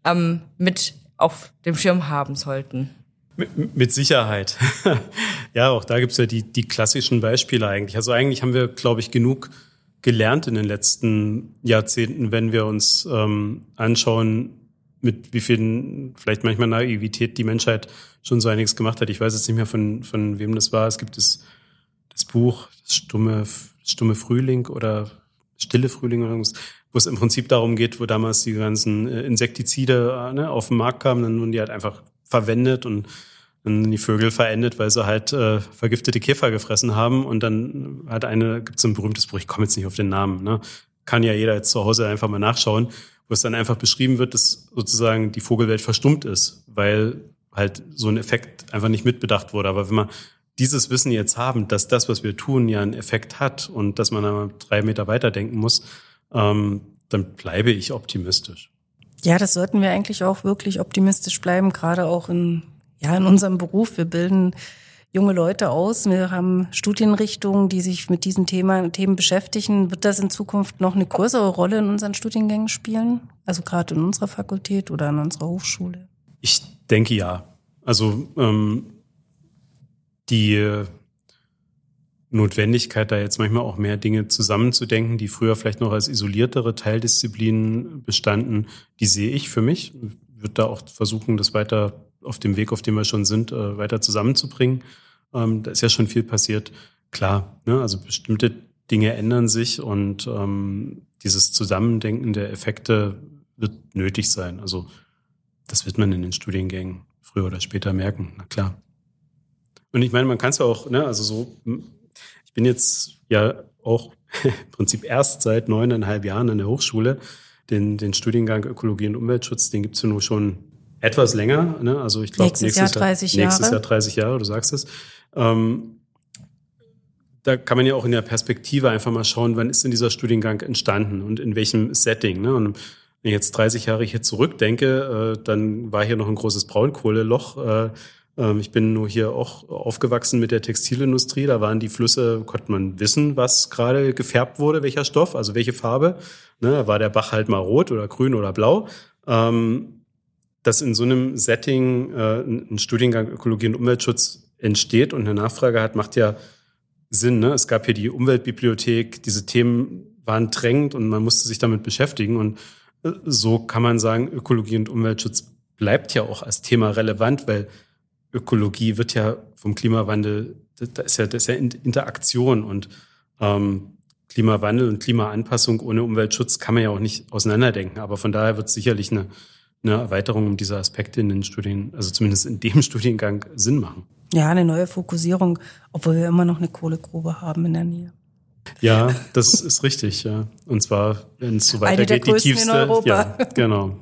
ähm, 0.04 0.42
mit 0.58 0.96
auf 1.16 1.54
dem 1.66 1.76
Schirm 1.76 2.10
haben 2.10 2.36
sollten. 2.36 2.90
Mit, 3.36 3.92
Sicherheit. 3.92 4.58
ja, 5.54 5.70
auch 5.72 5.86
da 5.86 6.00
gibt's 6.00 6.18
ja 6.18 6.26
die, 6.26 6.44
die 6.44 6.68
klassischen 6.68 7.20
Beispiele 7.20 7.68
eigentlich. 7.68 7.96
Also 7.96 8.12
eigentlich 8.12 8.44
haben 8.44 8.54
wir, 8.54 8.68
glaube 8.68 9.00
ich, 9.00 9.10
genug 9.10 9.50
gelernt 10.04 10.48
in 10.48 10.54
den 10.54 10.66
letzten 10.66 11.56
Jahrzehnten, 11.64 12.32
wenn 12.32 12.52
wir 12.52 12.66
uns 12.66 13.08
ähm, 13.12 13.62
anschauen, 13.76 14.52
mit 15.02 15.34
wie 15.34 15.42
viel 15.42 16.14
vielleicht 16.16 16.44
manchmal 16.44 16.68
Naivität 16.68 17.38
die 17.38 17.44
Menschheit 17.44 17.88
schon 18.22 18.40
so 18.40 18.50
einiges 18.50 18.76
gemacht 18.76 19.02
hat. 19.02 19.10
Ich 19.10 19.20
weiß 19.20 19.34
jetzt 19.34 19.48
nicht 19.48 19.58
mehr 19.58 19.66
von, 19.66 20.04
von 20.04 20.40
wem 20.40 20.56
das 20.56 20.72
war. 20.72 20.88
Es 20.88 20.98
gibt 20.98 21.18
das, 21.18 21.44
das 22.10 22.26
Buch, 22.26 22.68
das 22.84 22.96
stumme, 22.96 23.44
stumme 23.84 24.16
Frühling 24.16 24.68
oder 24.68 25.12
Stille 25.58 25.90
Frühling 25.90 26.22
oder 26.22 26.32
irgendwas, 26.32 26.54
wo 26.92 26.98
es 26.98 27.06
im 27.06 27.16
Prinzip 27.16 27.48
darum 27.50 27.76
geht, 27.76 28.00
wo 28.00 28.06
damals 28.06 28.44
die 28.44 28.54
ganzen 28.54 29.08
äh, 29.08 29.22
Insektizide 29.22 30.30
äh, 30.30 30.34
ne, 30.34 30.50
auf 30.50 30.68
den 30.68 30.78
Markt 30.78 31.02
kamen, 31.02 31.24
dann 31.24 31.40
wurden 31.40 31.52
die 31.52 31.60
halt 31.60 31.70
einfach 31.70 32.04
verwendet 32.26 32.86
und 32.86 33.08
dann 33.64 33.90
die 33.90 33.98
Vögel 33.98 34.32
verendet, 34.32 34.78
weil 34.80 34.92
sie 34.92 35.06
halt 35.06 35.32
äh, 35.34 35.62
vergiftete 35.62 36.20
Käfer 36.20 36.52
gefressen 36.52 36.96
haben. 36.96 37.26
Und 37.26 37.42
dann 37.42 38.04
hat 38.08 38.26
eine, 38.26 38.62
gibt 38.62 38.78
es 38.78 38.84
ein 38.84 38.94
berühmtes 38.94 39.28
Buch, 39.28 39.40
ich 39.40 39.48
komme 39.48 39.66
jetzt 39.66 39.78
nicht 39.78 39.86
auf 39.86 39.96
den 39.96 40.10
Namen, 40.10 40.44
ne? 40.44 40.60
kann 41.06 41.24
ja 41.24 41.34
jeder 41.34 41.56
jetzt 41.56 41.72
zu 41.72 41.84
Hause 41.84 42.08
einfach 42.08 42.28
mal 42.30 42.40
nachschauen, 42.40 42.88
wo 43.28 43.34
es 43.34 43.42
dann 43.42 43.56
einfach 43.56 43.76
beschrieben 43.76 44.18
wird, 44.18 44.34
dass 44.34 44.70
sozusagen 44.74 45.32
die 45.32 45.40
Vogelwelt 45.40 45.82
verstummt 45.82 46.26
ist, 46.26 46.64
weil 46.68 47.22
halt 47.52 47.84
so 47.94 48.10
ein 48.10 48.18
Effekt 48.18 48.74
einfach 48.74 48.90
nicht 48.90 49.06
mitbedacht 49.06 49.54
wurde. 49.54 49.70
Aber 49.70 49.88
wenn 49.90 49.96
man 49.96 50.10
dieses 50.60 50.90
Wissen 50.90 51.12
jetzt 51.12 51.38
haben, 51.38 51.68
dass 51.68 51.88
das, 51.88 52.10
was 52.10 52.24
wir 52.24 52.38
tun, 52.38 52.70
ja 52.70 52.82
einen 52.82 52.94
Effekt 52.94 53.40
hat 53.40 53.70
und 53.70 54.00
dass 54.00 54.12
man 54.12 54.24
dann 54.24 54.54
drei 54.60 54.82
Meter 54.82 55.08
weiter 55.08 55.32
denken 55.32 55.58
muss, 55.58 55.84
ähm, 56.32 56.82
dann 57.10 57.36
bleibe 57.36 57.72
ich 57.72 57.92
optimistisch. 57.92 58.73
Ja, 59.24 59.38
das 59.38 59.54
sollten 59.54 59.82
wir 59.82 59.90
eigentlich 59.90 60.24
auch 60.24 60.44
wirklich 60.44 60.80
optimistisch 60.80 61.40
bleiben, 61.40 61.72
gerade 61.72 62.06
auch 62.06 62.30
in, 62.30 62.64
ja, 63.00 63.16
in 63.16 63.26
unserem 63.26 63.58
Beruf. 63.58 63.98
Wir 63.98 64.06
bilden 64.06 64.54
junge 65.14 65.34
Leute 65.34 65.70
aus. 65.70 66.10
Wir 66.10 66.32
haben 66.32 66.68
Studienrichtungen, 66.72 67.70
die 67.70 67.82
sich 67.82 68.10
mit 68.10 68.26
diesen 68.26 68.46
Thema, 68.46 68.92
Themen 68.92 69.16
beschäftigen. 69.16 69.92
Wird 69.92 70.04
das 70.04 70.20
in 70.20 70.30
Zukunft 70.30 70.82
noch 70.82 70.96
eine 70.96 71.06
größere 71.06 71.50
Rolle 71.50 71.78
in 71.78 71.88
unseren 71.88 72.16
Studiengängen 72.16 72.68
spielen? 72.68 73.22
Also 73.46 73.62
gerade 73.62 73.96
in 73.96 74.04
unserer 74.04 74.28
Fakultät 74.28 74.92
oder 74.92 75.10
in 75.10 75.20
unserer 75.20 75.48
Hochschule? 75.48 76.10
Ich 76.42 76.62
denke 76.90 77.14
ja. 77.14 77.46
Also 77.86 78.28
ähm, 78.38 78.88
die 80.30 80.84
Notwendigkeit, 82.34 83.12
da 83.12 83.20
jetzt 83.20 83.38
manchmal 83.38 83.64
auch 83.64 83.78
mehr 83.78 83.98
Dinge 83.98 84.28
zusammenzudenken, 84.28 85.18
die 85.18 85.28
früher 85.28 85.56
vielleicht 85.56 85.80
noch 85.80 85.92
als 85.92 86.08
isoliertere 86.08 86.76
Teildisziplinen 86.76 88.04
bestanden, 88.04 88.68
die 89.00 89.06
sehe 89.06 89.32
ich 89.32 89.50
für 89.50 89.62
mich. 89.62 89.94
Wird 90.38 90.58
da 90.58 90.66
auch 90.66 90.88
versuchen, 90.88 91.38
das 91.38 91.54
weiter 91.54 91.94
auf 92.24 92.40
dem 92.40 92.56
Weg, 92.56 92.72
auf 92.72 92.82
dem 92.82 92.96
wir 92.96 93.06
schon 93.06 93.26
sind, 93.26 93.52
äh, 93.52 93.78
weiter 93.78 94.02
zusammenzubringen. 94.02 94.84
Ähm, 95.34 95.64
da 95.64 95.72
ist 95.72 95.82
ja 95.82 95.90
schon 95.90 96.08
viel 96.08 96.24
passiert. 96.24 96.72
Klar, 97.12 97.62
ne? 97.66 97.80
also 97.82 98.00
bestimmte 98.00 98.52
Dinge 98.90 99.14
ändern 99.14 99.48
sich 99.48 99.82
und 99.82 100.28
ähm, 100.28 101.04
dieses 101.24 101.52
Zusammendenken 101.52 102.34
der 102.34 102.52
Effekte 102.52 103.16
wird 103.56 103.96
nötig 103.96 104.30
sein. 104.30 104.60
Also 104.60 104.88
das 105.68 105.86
wird 105.86 105.98
man 105.98 106.12
in 106.12 106.22
den 106.22 106.34
Studiengängen 106.34 107.02
früher 107.22 107.46
oder 107.46 107.62
später 107.62 107.94
merken, 107.94 108.34
na 108.38 108.46
klar. 108.46 108.82
Und 109.92 110.02
ich 110.02 110.12
meine, 110.12 110.28
man 110.28 110.40
kann 110.40 110.50
es 110.50 110.58
ja 110.58 110.66
auch, 110.66 110.90
ne, 110.90 111.06
also 111.06 111.24
so, 111.24 111.56
ich 112.54 112.56
bin 112.56 112.66
jetzt 112.66 113.18
ja 113.30 113.64
auch 113.82 114.14
im 114.44 114.52
Prinzip 114.72 115.04
erst 115.04 115.42
seit 115.42 115.70
neuneinhalb 115.70 116.24
Jahren 116.24 116.52
an 116.52 116.60
der 116.60 116.68
Hochschule. 116.68 117.18
Den, 117.72 117.98
den 117.98 118.14
Studiengang 118.14 118.64
Ökologie 118.64 119.08
und 119.08 119.16
Umweltschutz, 119.16 119.72
den 119.72 119.82
gibt's 119.82 120.04
ja 120.04 120.10
nur 120.10 120.22
schon 120.22 120.60
etwas 121.00 121.34
länger. 121.34 121.80
Ne? 121.82 122.00
Also 122.00 122.22
ich 122.22 122.32
glaube 122.32 122.50
nächstes, 122.50 122.78
nächstes, 122.78 122.94
Jahr 122.94 123.02
30 123.08 123.34
Jahre. 123.34 123.48
Nächstes 123.48 123.72
Jahr 123.72 123.80
30 123.80 124.16
Jahre, 124.18 124.38
du 124.38 124.46
sagst 124.46 124.72
es. 124.72 124.86
Ähm, 125.36 126.02
da 127.42 127.58
kann 127.58 127.76
man 127.76 127.88
ja 127.88 127.96
auch 127.96 128.06
in 128.06 128.12
der 128.12 128.22
Perspektive 128.22 128.92
einfach 128.92 129.12
mal 129.12 129.24
schauen, 129.24 129.56
wann 129.56 129.72
ist 129.72 129.84
denn 129.84 129.90
dieser 129.90 130.12
Studiengang 130.12 130.62
entstanden 130.62 131.24
und 131.24 131.40
in 131.40 131.56
welchem 131.56 131.96
Setting. 131.96 132.40
Ne? 132.40 132.54
Und 132.54 132.78
wenn 133.24 133.30
ich 133.30 133.32
jetzt 133.32 133.52
30 133.54 133.88
Jahre 133.88 134.04
hier 134.04 134.22
zurückdenke, 134.22 135.36
äh, 135.40 135.44
dann 135.44 135.92
war 135.92 136.06
hier 136.06 136.18
noch 136.18 136.28
ein 136.28 136.36
großes 136.36 136.68
Braunkohleloch. 136.68 137.58
Äh, 137.58 137.90
ich 138.36 138.72
bin 138.72 138.94
nur 138.94 139.08
hier 139.08 139.32
auch 139.32 139.70
aufgewachsen 139.70 140.40
mit 140.40 140.52
der 140.52 140.62
Textilindustrie. 140.62 141.46
Da 141.46 141.62
waren 141.62 141.80
die 141.80 141.90
Flüsse, 141.90 142.42
konnte 142.46 142.72
man 142.72 143.00
wissen, 143.00 143.36
was 143.36 143.70
gerade 143.70 144.14
gefärbt 144.14 144.60
wurde, 144.60 144.82
welcher 144.82 145.06
Stoff, 145.06 145.36
also 145.36 145.54
welche 145.54 145.74
Farbe. 145.74 146.18
Ne? 146.60 146.88
War 146.88 146.98
der 146.98 147.10
Bach 147.10 147.32
halt 147.32 147.48
mal 147.48 147.60
rot 147.60 147.92
oder 147.92 148.08
grün 148.08 148.34
oder 148.34 148.52
blau. 148.52 148.88
Ähm, 149.28 150.02
dass 150.64 150.82
in 150.82 150.96
so 150.96 151.04
einem 151.04 151.38
Setting 151.38 152.12
äh, 152.14 152.40
ein 152.40 152.80
Studiengang 152.80 153.28
Ökologie 153.28 153.68
und 153.68 153.76
Umweltschutz 153.76 154.52
entsteht 154.58 155.14
und 155.14 155.22
eine 155.22 155.34
Nachfrage 155.34 155.82
hat, 155.82 155.96
macht 155.96 156.16
ja 156.16 156.36
Sinn. 157.10 157.40
Ne? 157.40 157.54
Es 157.54 157.68
gab 157.68 157.86
hier 157.86 157.94
die 157.94 158.10
Umweltbibliothek, 158.10 159.22
diese 159.22 159.46
Themen 159.46 160.18
waren 160.24 160.50
drängend 160.50 160.96
und 160.96 161.08
man 161.10 161.24
musste 161.24 161.48
sich 161.48 161.60
damit 161.60 161.84
beschäftigen. 161.84 162.38
Und 162.38 162.58
äh, 163.04 163.12
so 163.26 163.60
kann 163.60 163.84
man 163.84 164.00
sagen, 164.00 164.30
Ökologie 164.30 164.78
und 164.78 164.90
Umweltschutz 164.90 165.52
bleibt 165.78 166.14
ja 166.14 166.24
auch 166.24 166.42
als 166.42 166.62
Thema 166.62 166.92
relevant, 166.92 167.48
weil 167.48 167.68
Ökologie 168.34 168.98
wird 168.98 169.14
ja 169.14 169.38
vom 169.56 169.76
Klimawandel, 169.76 170.56
da 170.80 171.04
ist 171.04 171.18
ja, 171.18 171.28
das 171.28 171.44
ist 171.44 171.48
ja 171.48 171.56
Interaktion 171.56 172.64
und 172.64 172.90
ähm, 173.40 173.94
Klimawandel 174.30 174.90
und 174.90 175.00
Klimaanpassung 175.00 175.80
ohne 175.80 176.02
Umweltschutz 176.02 176.58
kann 176.58 176.74
man 176.74 176.84
ja 176.84 176.90
auch 176.90 177.00
nicht 177.00 177.32
auseinanderdenken. 177.32 178.00
Aber 178.00 178.18
von 178.18 178.32
daher 178.32 178.58
wird 178.58 178.70
sicherlich 178.70 179.12
eine, 179.12 179.28
eine 179.84 179.94
Erweiterung 179.94 180.48
um 180.48 180.58
diese 180.58 180.78
Aspekte 180.78 181.22
in 181.22 181.30
den 181.30 181.44
Studien, 181.44 181.94
also 181.96 182.10
zumindest 182.10 182.48
in 182.48 182.60
dem 182.60 182.82
Studiengang 182.82 183.46
Sinn 183.56 183.80
machen. 183.80 184.08
Ja, 184.34 184.50
eine 184.50 184.66
neue 184.66 184.88
Fokussierung, 184.88 185.60
obwohl 185.92 186.16
wir 186.16 186.28
immer 186.28 186.46
noch 186.46 186.58
eine 186.58 186.68
Kohlegrube 186.68 187.42
haben 187.42 187.66
in 187.68 187.74
der 187.74 187.84
Nähe. 187.84 188.14
Ja, 188.82 189.14
das 189.34 189.54
ist 189.62 189.84
richtig, 189.84 190.24
ja. 190.24 190.48
Und 190.66 190.82
zwar, 190.82 191.28
wenn 191.38 191.58
es 191.58 191.68
so 191.68 191.80
weitergeht, 191.82 192.26
die 192.26 192.34
tiefste. 192.34 192.72
In 192.72 192.76
Europa. 192.76 193.08
Ja, 193.08 193.38
genau. 193.54 194.00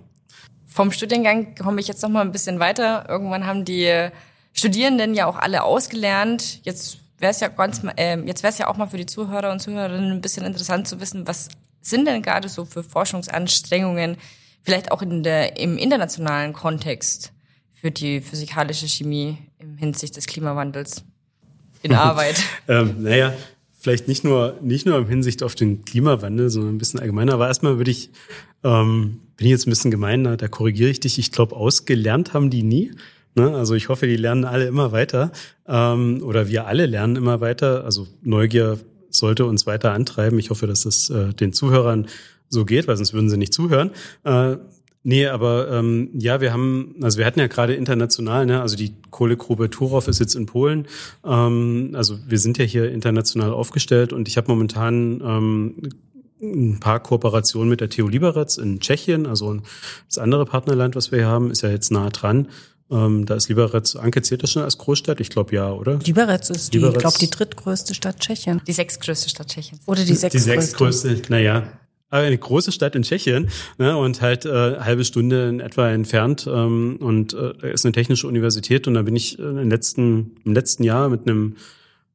Vom 0.74 0.92
Studiengang 0.92 1.54
komme 1.56 1.82
ich 1.82 1.88
jetzt 1.88 2.02
noch 2.02 2.10
mal 2.10 2.22
ein 2.22 2.32
bisschen 2.32 2.60
weiter. 2.60 3.06
Irgendwann 3.10 3.46
haben 3.46 3.66
die 3.66 4.10
Studierenden 4.54 5.14
ja 5.14 5.26
auch 5.26 5.36
alle 5.36 5.64
ausgelernt. 5.64 6.62
Jetzt 6.64 6.98
wäre 7.20 7.32
es 7.32 7.42
ja 7.42 7.50
ganz, 7.50 7.82
äh, 7.98 8.18
jetzt 8.22 8.42
wäre 8.42 8.54
es 8.54 8.58
ja 8.58 8.68
auch 8.68 8.78
mal 8.78 8.88
für 8.88 8.98
die 8.98 9.06
Zuhörer 9.06 9.52
und 9.52 9.60
Zuhörerinnen 9.60 10.12
ein 10.12 10.22
bisschen 10.22 10.46
interessant 10.46 10.88
zu 10.88 11.02
wissen, 11.02 11.28
was 11.28 11.50
sind 11.82 12.08
denn 12.08 12.22
gerade 12.22 12.48
so 12.48 12.64
für 12.64 12.84
Forschungsanstrengungen, 12.84 14.16
vielleicht 14.64 14.92
auch 14.94 15.02
in 15.02 15.24
der, 15.24 15.60
im 15.60 15.78
internationalen 15.78 16.54
Kontext 16.54 17.34
für 17.74 17.92
die 17.92 18.22
physikalische 18.22 18.88
Chemie 18.88 19.40
im 19.60 19.78
Hinsicht 19.78 20.16
des 20.16 20.26
Klimawandels 20.26 21.04
in 21.82 21.94
Arbeit? 21.96 22.42
ähm, 22.70 23.04
naja, 23.04 23.34
vielleicht 23.78 24.08
nicht 24.08 24.24
nur, 24.24 24.58
nicht 24.62 24.86
nur 24.86 24.98
im 24.98 25.08
Hinsicht 25.10 25.44
auf 25.44 25.56
den 25.56 25.84
Klimawandel, 25.84 26.50
sondern 26.50 26.76
ein 26.76 26.78
bisschen 26.78 27.02
allgemeiner. 27.02 27.34
Aber 27.34 27.48
erstmal 27.48 27.78
würde 27.78 27.92
ich, 27.92 28.10
ähm, 28.64 29.20
bin 29.38 29.48
ich 29.48 29.52
jetzt 29.52 29.68
ein 29.68 29.72
bisschen 29.72 29.92
gemein, 29.92 30.24
da 30.24 30.48
korrigiere 30.48 30.90
ich 30.90 31.00
dich. 31.00 31.18
Ich 31.18 31.32
glaube, 31.32 31.56
ausgelernt 31.56 32.34
haben 32.34 32.50
die 32.50 32.64
nie. 32.64 32.92
Ne? 33.36 33.56
Also 33.56 33.76
ich 33.76 33.90
hoffe, 33.90 34.08
die 34.08 34.18
lernen 34.18 34.46
alle 34.46 34.68
immer 34.68 34.92
weiter. 34.92 35.32
Ähm, 35.68 36.22
oder 36.24 36.48
wir 36.48 36.68
alle 36.68 36.86
lernen 36.86 37.16
immer 37.16 37.42
weiter. 37.42 37.84
Also 37.86 38.08
Neugier 38.22 38.78
sollte 39.10 39.46
uns 39.46 39.66
weiter 39.66 39.94
antreiben. 39.94 40.38
Ich 40.40 40.50
hoffe, 40.50 40.68
dass 40.68 40.82
das 40.82 41.10
äh, 41.10 41.34
den 41.34 41.54
Zuhörern 41.54 42.08
so 42.50 42.66
geht, 42.66 42.88
weil 42.88 42.98
sonst 42.98 43.14
würden 43.14 43.30
sie 43.30 43.38
nicht 43.38 43.54
zuhören. 43.54 43.92
Äh, 44.24 44.58
Nee, 45.04 45.26
aber 45.26 45.72
ähm, 45.72 46.10
ja, 46.14 46.42
wir 46.42 46.54
haben, 46.54 46.96
also 47.02 47.18
wir 47.18 47.26
hatten 47.26 47.40
ja 47.40 47.48
gerade 47.48 47.74
international, 47.74 48.46
ne, 48.46 48.62
also 48.62 48.76
die 48.76 48.94
Kohlegrube 49.10 49.72
Turów 49.72 50.08
ist 50.08 50.20
jetzt 50.20 50.36
in 50.36 50.46
Polen. 50.46 50.88
Ähm, 51.26 51.92
also 51.94 52.20
wir 52.28 52.38
sind 52.38 52.60
ja 52.60 52.66
hier 52.66 52.92
international 52.92 53.52
aufgestellt 53.52 54.14
und 54.14 54.28
ich 54.28 54.38
habe 54.38 54.48
momentan 54.48 55.20
ähm, 55.26 55.90
ein 56.42 56.80
paar 56.80 57.00
Kooperationen 57.00 57.70
mit 57.70 57.82
der 57.82 57.90
TU 57.90 58.08
Liberec 58.08 58.58
in 58.58 58.80
Tschechien, 58.80 59.28
also 59.28 59.60
das 60.08 60.18
andere 60.18 60.46
Partnerland, 60.46 60.96
was 60.96 61.12
wir 61.12 61.20
hier 61.20 61.28
haben, 61.28 61.52
ist 61.52 61.62
ja 61.62 61.70
jetzt 61.70 61.92
nah 61.92 62.10
dran. 62.10 62.48
Ähm, 62.90 63.26
da 63.26 63.36
ist 63.36 63.48
Liberec, 63.48 63.96
Anke 63.96 64.22
zählt 64.22 64.44
das 64.44 64.52
schon 64.52 64.64
als 64.64 64.78
Großstadt? 64.78 65.20
Ich 65.22 65.30
glaube 65.30 65.56
ja, 65.56 65.72
oder? 65.72 66.00
Liberec 66.04 66.50
ist 66.50 66.74
die, 66.74 66.80
ich 66.80 66.94
glaube, 66.98 67.18
die 67.20 67.30
drittgrößte 67.30 67.94
Stadt 67.96 68.20
Tschechien. 68.20 68.62
Die 68.68 68.74
sechstgrößte 68.74 69.30
Stadt 69.30 69.48
Tschechien. 69.48 69.80
Oder 69.86 70.04
die 70.04 70.16
sechstgrößte. 70.16 70.38
Die 70.38 70.56
sechstgrößte, 70.56 71.22
naja, 71.30 71.64
eine 72.12 72.38
große 72.38 72.72
Stadt 72.74 72.96
in 72.96 73.04
Tschechien 73.04 73.50
ne, 73.78 73.96
und 73.98 74.22
halt 74.22 74.46
äh, 74.46 74.80
halbe 74.80 75.06
Stunde 75.06 75.48
in 75.48 75.60
etwa 75.62 75.90
entfernt 75.90 76.48
ähm, 76.52 76.98
und 77.00 77.34
äh, 77.34 77.72
ist 77.72 77.86
eine 77.86 77.94
technische 77.94 78.28
Universität 78.28 78.88
und 78.88 78.96
da 78.96 79.02
bin 79.02 79.16
ich 79.16 79.40
äh, 79.40 79.44
im 79.44 79.70
letzten 79.70 80.36
im 80.44 80.54
letzten 80.54 80.84
Jahr 80.84 81.08
mit 81.08 81.22
einem 81.22 81.56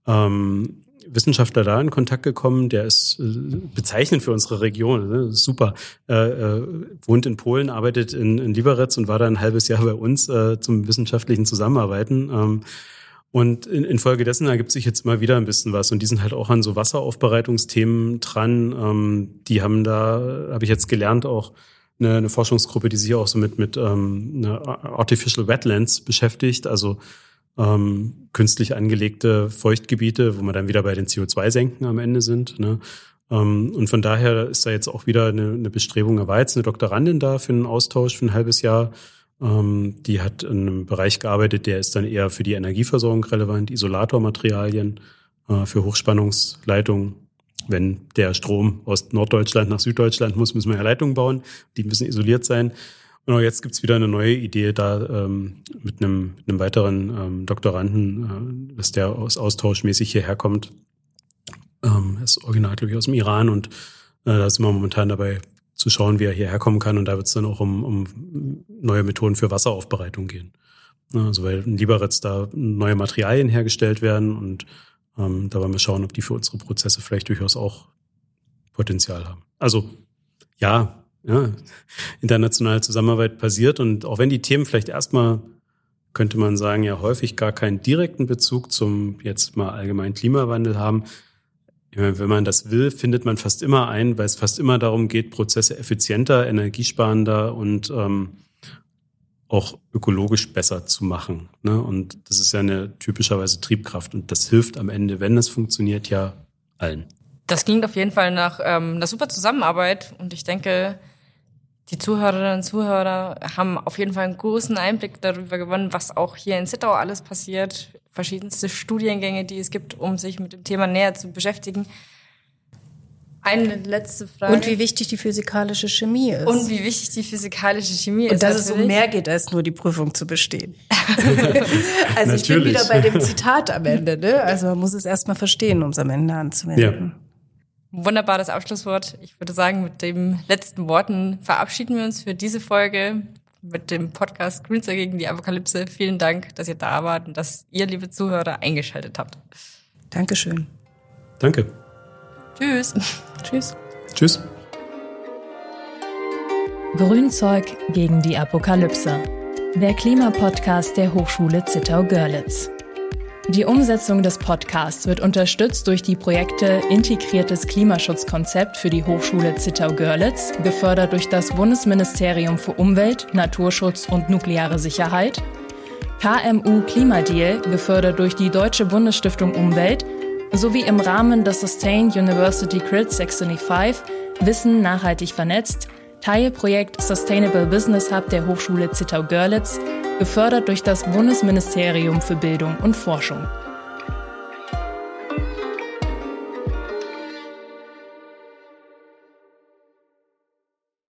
ähm, 0.07 0.83
Wissenschaftler 1.09 1.65
da 1.65 1.81
in 1.81 1.91
Kontakt 1.91 2.23
gekommen, 2.23 2.69
der 2.69 2.85
ist 2.85 3.19
äh, 3.21 3.57
bezeichnend 3.75 4.23
für 4.23 4.33
unsere 4.33 4.61
Region, 4.61 5.09
ne, 5.09 5.33
super, 5.33 5.75
äh, 6.09 6.15
äh, 6.15 6.67
wohnt 7.03 7.27
in 7.27 7.37
Polen, 7.37 7.71
arbeitet 7.71 8.13
in, 8.13 8.39
in 8.39 8.55
Liberec 8.55 8.97
und 8.97 9.09
war 9.09 9.19
da 9.19 9.27
ein 9.27 9.41
halbes 9.41 9.69
Jahr 9.69 9.85
bei 9.85 9.95
uns 9.95 10.29
äh, 10.29 10.61
zum 10.61 10.89
wissenschaftlichen 10.89 11.47
Zusammenarbeiten. 11.47 12.31
Ähm, 12.33 12.61
und 13.33 13.67
in, 13.67 13.85
infolgedessen 13.85 14.47
ergibt 14.47 14.73
sich 14.73 14.85
jetzt 14.85 15.05
mal 15.05 15.21
wieder 15.21 15.37
ein 15.37 15.45
bisschen 15.45 15.73
was. 15.73 15.93
Und 15.93 16.01
die 16.01 16.07
sind 16.07 16.23
halt 16.23 16.33
auch 16.33 16.49
an 16.49 16.63
so 16.63 16.75
Wasseraufbereitungsthemen 16.75 18.21
dran. 18.21 18.73
Ähm, 18.73 19.41
die 19.47 19.63
haben 19.63 19.85
da, 19.85 20.49
habe 20.53 20.65
ich 20.65 20.71
jetzt 20.71 20.89
gelernt, 20.89 21.27
auch 21.27 21.53
eine, 21.99 22.17
eine 22.17 22.29
Forschungsgruppe, 22.29 22.89
die 22.89 22.97
sich 22.97 23.15
auch 23.15 23.27
so 23.27 23.39
mit, 23.39 23.59
mit 23.59 23.77
ähm, 23.77 24.45
Artificial 24.45 25.47
Wetlands 25.49 26.01
beschäftigt, 26.01 26.67
also 26.67 26.99
ähm, 27.59 28.29
künstlich 28.33 28.77
angelegte 28.77 29.51
Feuchtgebiete, 29.51 30.39
wo 30.39 30.43
wir 30.43 30.53
dann 30.53 30.69
wieder 30.69 30.83
bei 30.83 30.95
den 30.95 31.07
CO2-Senken 31.07 31.87
am 31.87 31.99
Ende 31.99 32.23
sind. 32.23 32.59
Ne? 32.59 32.81
Ähm, 33.31 33.73
und 33.75 33.89
von 33.89 34.03
daher 34.03 34.49
ist 34.49 34.67
da 34.67 34.71
jetzt 34.71 34.89
auch 34.89 35.07
wieder 35.07 35.27
eine, 35.27 35.53
eine 35.53 35.71
Bestrebung. 35.71 36.19
Er 36.19 36.29
war 36.29 36.39
jetzt 36.39 36.57
eine 36.57 36.65
Doktorandin 36.65 37.21
da 37.21 37.39
für 37.39 37.53
einen 37.53 37.67
Austausch 37.67 38.17
für 38.17 38.27
ein 38.27 38.35
halbes 38.35 38.63
Jahr 38.63 38.93
ähm, 39.41 39.97
die 40.07 40.21
hat 40.21 40.43
in 40.43 40.63
einem 40.63 40.87
Bereich 40.87 41.19
gearbeitet, 41.19 41.67
der 41.67 41.79
ist 41.79 41.95
dann 41.95 42.05
eher 42.05 42.31
für 42.31 42.43
die 42.43 42.55
Energieversorgung 42.55 43.25
relevant, 43.25 43.71
Isolatormaterialien 43.71 45.01
äh, 45.49 45.67
für 45.67 45.85
Hochspannungsleitungen. 45.85 47.15
Wenn 47.69 48.03
der 48.17 48.33
Strom 48.33 48.81
aus 48.85 49.13
Norddeutschland 49.13 49.69
nach 49.69 49.81
Süddeutschland 49.81 50.37
muss, 50.37 50.55
müssen 50.55 50.71
wir 50.71 50.77
ja 50.77 50.83
Leitungen 50.83 51.15
bauen, 51.15 51.43
die 51.77 51.85
müssen 51.85 52.07
isoliert 52.07 52.45
sein. 52.45 52.73
Und 53.27 53.43
jetzt 53.43 53.63
gibt's 53.63 53.83
wieder 53.83 53.97
eine 53.97 54.09
neue 54.09 54.35
Idee 54.35 54.73
da 54.73 55.25
ähm, 55.25 55.63
mit, 55.83 56.03
einem, 56.03 56.35
mit 56.37 56.49
einem 56.49 56.59
weiteren 56.61 57.11
ähm, 57.11 57.47
Doktoranden, 57.47 58.71
äh, 58.71 58.77
dass 58.77 58.93
der 58.93 59.09
aus 59.09 59.37
austauschmäßig 59.37 60.13
hierher 60.13 60.37
kommt. 60.37 60.73
Ähm, 61.83 62.19
ist 62.23 62.43
original, 62.45 62.77
glaube 62.77 62.93
ich, 62.93 62.97
aus 62.97 63.07
dem 63.07 63.15
Iran 63.15 63.49
und 63.49 63.67
äh, 64.25 64.39
da 64.39 64.49
sind 64.49 64.65
wir 64.65 64.73
momentan 64.73 65.09
dabei, 65.09 65.41
zu 65.77 65.91
schauen, 65.91 66.19
wie 66.19 66.25
er 66.25 66.33
hierher 66.33 66.59
kommen 66.59 66.79
kann. 66.79 66.99
Und 66.99 67.05
da 67.05 67.17
wird 67.17 67.27
es 67.27 67.35
dann 67.35 67.45
auch 67.45 67.61
um, 67.61 67.85
um 67.85 68.65
neue 68.81 69.03
Methoden 69.03 69.37
für 69.37 69.51
Wasseraufbereitung 69.51 70.27
gehen. 70.27 70.53
Also 71.15 71.45
weil 71.45 71.63
in 71.63 71.77
Liberec 71.77 72.21
da 72.23 72.49
neue 72.53 72.97
Materialien 72.97 73.49
hergestellt 73.49 74.03
werden 74.03 74.37
und 74.37 74.67
ähm, 75.17 75.49
da 75.51 75.61
wollen 75.61 75.73
wir 75.73 75.79
schauen, 75.79 76.03
ob 76.03 76.13
die 76.13 76.23
für 76.23 76.35
unsere 76.35 76.59
Prozesse 76.59 77.01
vielleicht 77.01 77.29
durchaus 77.29 77.57
auch 77.57 77.87
Potenzial 78.73 79.25
haben. 79.25 79.43
Also 79.59 79.89
ja, 80.59 81.05
ja, 81.27 81.51
internationale 82.21 82.81
Zusammenarbeit 82.81 83.39
passiert 83.39 83.81
und 83.81 84.05
auch 84.05 84.19
wenn 84.19 84.31
die 84.31 84.43
Themen 84.43 84.65
vielleicht 84.65 84.89
erstmal 84.89 85.41
könnte 86.13 86.39
man 86.39 86.57
sagen, 86.57 86.83
ja 86.83 87.01
häufig 87.01 87.37
gar 87.37 87.53
keinen 87.53 87.83
direkten 87.83 88.25
Bezug 88.25 88.73
zum 88.73 89.19
jetzt 89.23 89.55
mal 89.55 89.69
allgemeinen 89.69 90.15
Klimawandel 90.15 90.79
haben, 90.79 91.05
wenn 91.97 92.29
man 92.29 92.45
das 92.45 92.71
will, 92.71 92.91
findet 92.91 93.25
man 93.25 93.37
fast 93.37 93.63
immer 93.63 93.89
ein, 93.89 94.19
weil 94.19 94.27
es 94.27 94.35
fast 94.35 94.59
immer 94.59 94.79
darum 94.79 95.09
geht, 95.09 95.31
Prozesse 95.31 95.79
effizienter, 95.79 96.47
energiesparender 96.47 97.55
und 97.55 97.91
ähm, 97.91 98.31
auch 99.49 99.79
ökologisch 99.95 100.53
besser 100.53 100.87
zu 100.87 101.05
machen. 101.05 101.49
Ne? 101.63 101.81
Und 101.81 102.29
das 102.29 102.41
ist 102.41 102.53
ja 102.53 102.61
eine 102.61 102.99
typischerweise 102.99 103.61
Triebkraft. 103.61 104.15
Und 104.15 104.31
das 104.31 104.49
hilft 104.49 104.77
am 104.77 104.89
Ende, 104.89 105.21
wenn 105.21 105.39
es 105.39 105.49
funktioniert, 105.49 106.11
ja 106.11 106.35
allen. 106.79 107.07
Das 107.47 107.65
klingt 107.65 107.85
auf 107.85 107.97
jeden 107.97 108.11
Fall 108.11 108.31
nach 108.31 108.61
ähm, 108.63 108.97
einer 108.97 109.07
super 109.07 109.29
Zusammenarbeit. 109.29 110.15
Und 110.19 110.33
ich 110.33 110.45
denke, 110.45 110.99
die 111.91 111.99
Zuhörerinnen 111.99 112.57
und 112.59 112.63
Zuhörer 112.65 113.39
haben 113.57 113.79
auf 113.79 113.99
jeden 113.99 114.13
Fall 114.13 114.25
einen 114.25 114.37
großen 114.37 114.77
Einblick 114.77 115.21
darüber 115.21 115.57
gewonnen, 115.57 115.93
was 115.93 116.17
auch 116.17 116.35
hier 116.37 116.59
in 116.59 116.67
Zittau 116.67 116.93
alles 116.93 117.23
passiert. 117.23 117.89
Verschiedenste 118.11 118.69
Studiengänge, 118.69 119.45
die 119.45 119.59
es 119.59 119.71
gibt, 119.71 119.95
um 119.95 120.19
sich 120.19 120.41
mit 120.41 120.53
dem 120.53 120.65
Thema 120.65 120.87
näher 120.87 121.15
zu 121.15 121.31
beschäftigen. 121.31 121.87
Eine 123.43 123.77
letzte 123.77 124.27
Frage. 124.27 124.55
Und 124.55 124.67
wie 124.67 124.81
wichtig 124.81 125.07
die 125.07 125.17
physikalische 125.17 125.89
Chemie 125.89 126.33
ist. 126.33 126.49
Und 126.49 126.69
wie 126.69 126.83
wichtig 126.83 127.11
die 127.11 127.23
physikalische 127.23 127.93
Chemie 127.93 128.27
ist. 128.27 128.33
Und 128.33 128.43
dass 128.43 128.57
es 128.57 128.73
um 128.73 128.85
mehr 128.89 129.07
geht, 129.07 129.29
als 129.29 129.53
nur 129.53 129.63
die 129.63 129.71
Prüfung 129.71 130.13
zu 130.13 130.27
bestehen. 130.27 130.75
also 132.17 132.33
ich 132.33 132.49
bin 132.49 132.65
wieder 132.65 132.85
bei 132.87 132.99
dem 132.99 133.21
Zitat 133.21 133.71
am 133.71 133.85
Ende. 133.85 134.17
Ne? 134.17 134.43
Also 134.43 134.67
man 134.67 134.79
muss 134.79 134.95
es 134.95 135.05
erstmal 135.05 135.37
verstehen, 135.37 135.85
um 135.85 135.91
es 135.91 135.99
am 136.01 136.11
Ende 136.11 136.35
anzuwenden. 136.35 137.13
Ja. 137.15 137.26
Wunderbares 137.99 138.51
Abschlusswort. 138.51 139.17
Ich 139.23 139.41
würde 139.41 139.55
sagen, 139.55 139.83
mit 139.83 140.03
den 140.03 140.39
letzten 140.49 140.87
Worten 140.87 141.39
verabschieden 141.41 141.97
wir 141.97 142.05
uns 142.05 142.25
für 142.25 142.35
diese 142.35 142.61
Folge 142.61 143.23
mit 143.63 143.91
dem 143.91 144.11
Podcast 144.11 144.65
Greenster 144.65 144.95
gegen 144.95 145.17
die 145.17 145.27
Apokalypse. 145.27 145.87
Vielen 145.87 146.19
Dank, 146.19 146.55
dass 146.57 146.69
ihr 146.69 146.75
da 146.75 147.05
wart 147.05 147.27
und 147.27 147.39
dass 147.39 147.65
ihr, 147.71 147.87
liebe 147.87 148.11
Zuhörer, 148.11 148.63
eingeschaltet 148.63 149.19
habt. 149.19 149.39
Dankeschön. 150.11 150.67
Danke. 151.39 151.73
Tschüss. 152.59 152.93
Tschüss. 153.43 153.75
Tschüss. 154.15 154.41
Grünzeug 156.97 157.65
gegen 157.95 158.21
die 158.21 158.37
Apokalypse. 158.37 159.23
Der 159.75 159.95
Klimapodcast 159.95 160.99
der 160.99 161.15
Hochschule 161.15 161.65
Zittau-Görlitz. 161.65 162.71
Die 163.49 163.65
Umsetzung 163.65 164.25
des 164.25 164.39
Podcasts 164.39 165.07
wird 165.07 165.21
unterstützt 165.21 165.87
durch 165.87 166.03
die 166.03 166.17
Projekte 166.17 166.81
Integriertes 166.91 167.69
Klimaschutzkonzept 167.69 168.77
für 168.77 168.91
die 168.91 169.05
Hochschule 169.05 169.55
Zittau-Görlitz, 169.55 170.53
gefördert 170.65 171.13
durch 171.13 171.29
das 171.29 171.51
Bundesministerium 171.51 172.59
für 172.59 172.73
Umwelt, 172.73 173.29
Naturschutz 173.35 174.09
und 174.09 174.29
nukleare 174.29 174.81
Sicherheit, 174.81 175.41
KMU 176.21 176.81
Klimadeal, 176.83 177.61
gefördert 177.61 178.19
durch 178.19 178.35
die 178.35 178.51
Deutsche 178.51 178.85
Bundesstiftung 178.85 179.55
Umwelt, 179.55 180.05
sowie 180.53 180.83
im 180.83 180.99
Rahmen 180.99 181.45
des 181.45 181.61
Sustain 181.61 182.07
University 182.07 182.79
Grid 182.79 183.13
625 183.13 184.03
Wissen 184.41 184.83
nachhaltig 184.83 185.33
vernetzt, 185.33 185.87
Teilprojekt 186.27 187.01
Sustainable 187.01 187.67
Business 187.67 188.11
Hub 188.11 188.29
der 188.31 188.49
Hochschule 188.49 188.91
Zittau-Görlitz, 188.91 189.79
gefördert 190.19 190.67
durch 190.67 190.83
das 190.83 191.05
Bundesministerium 191.05 192.21
für 192.21 192.35
Bildung 192.35 192.77
und 192.83 192.97
Forschung. 192.97 193.47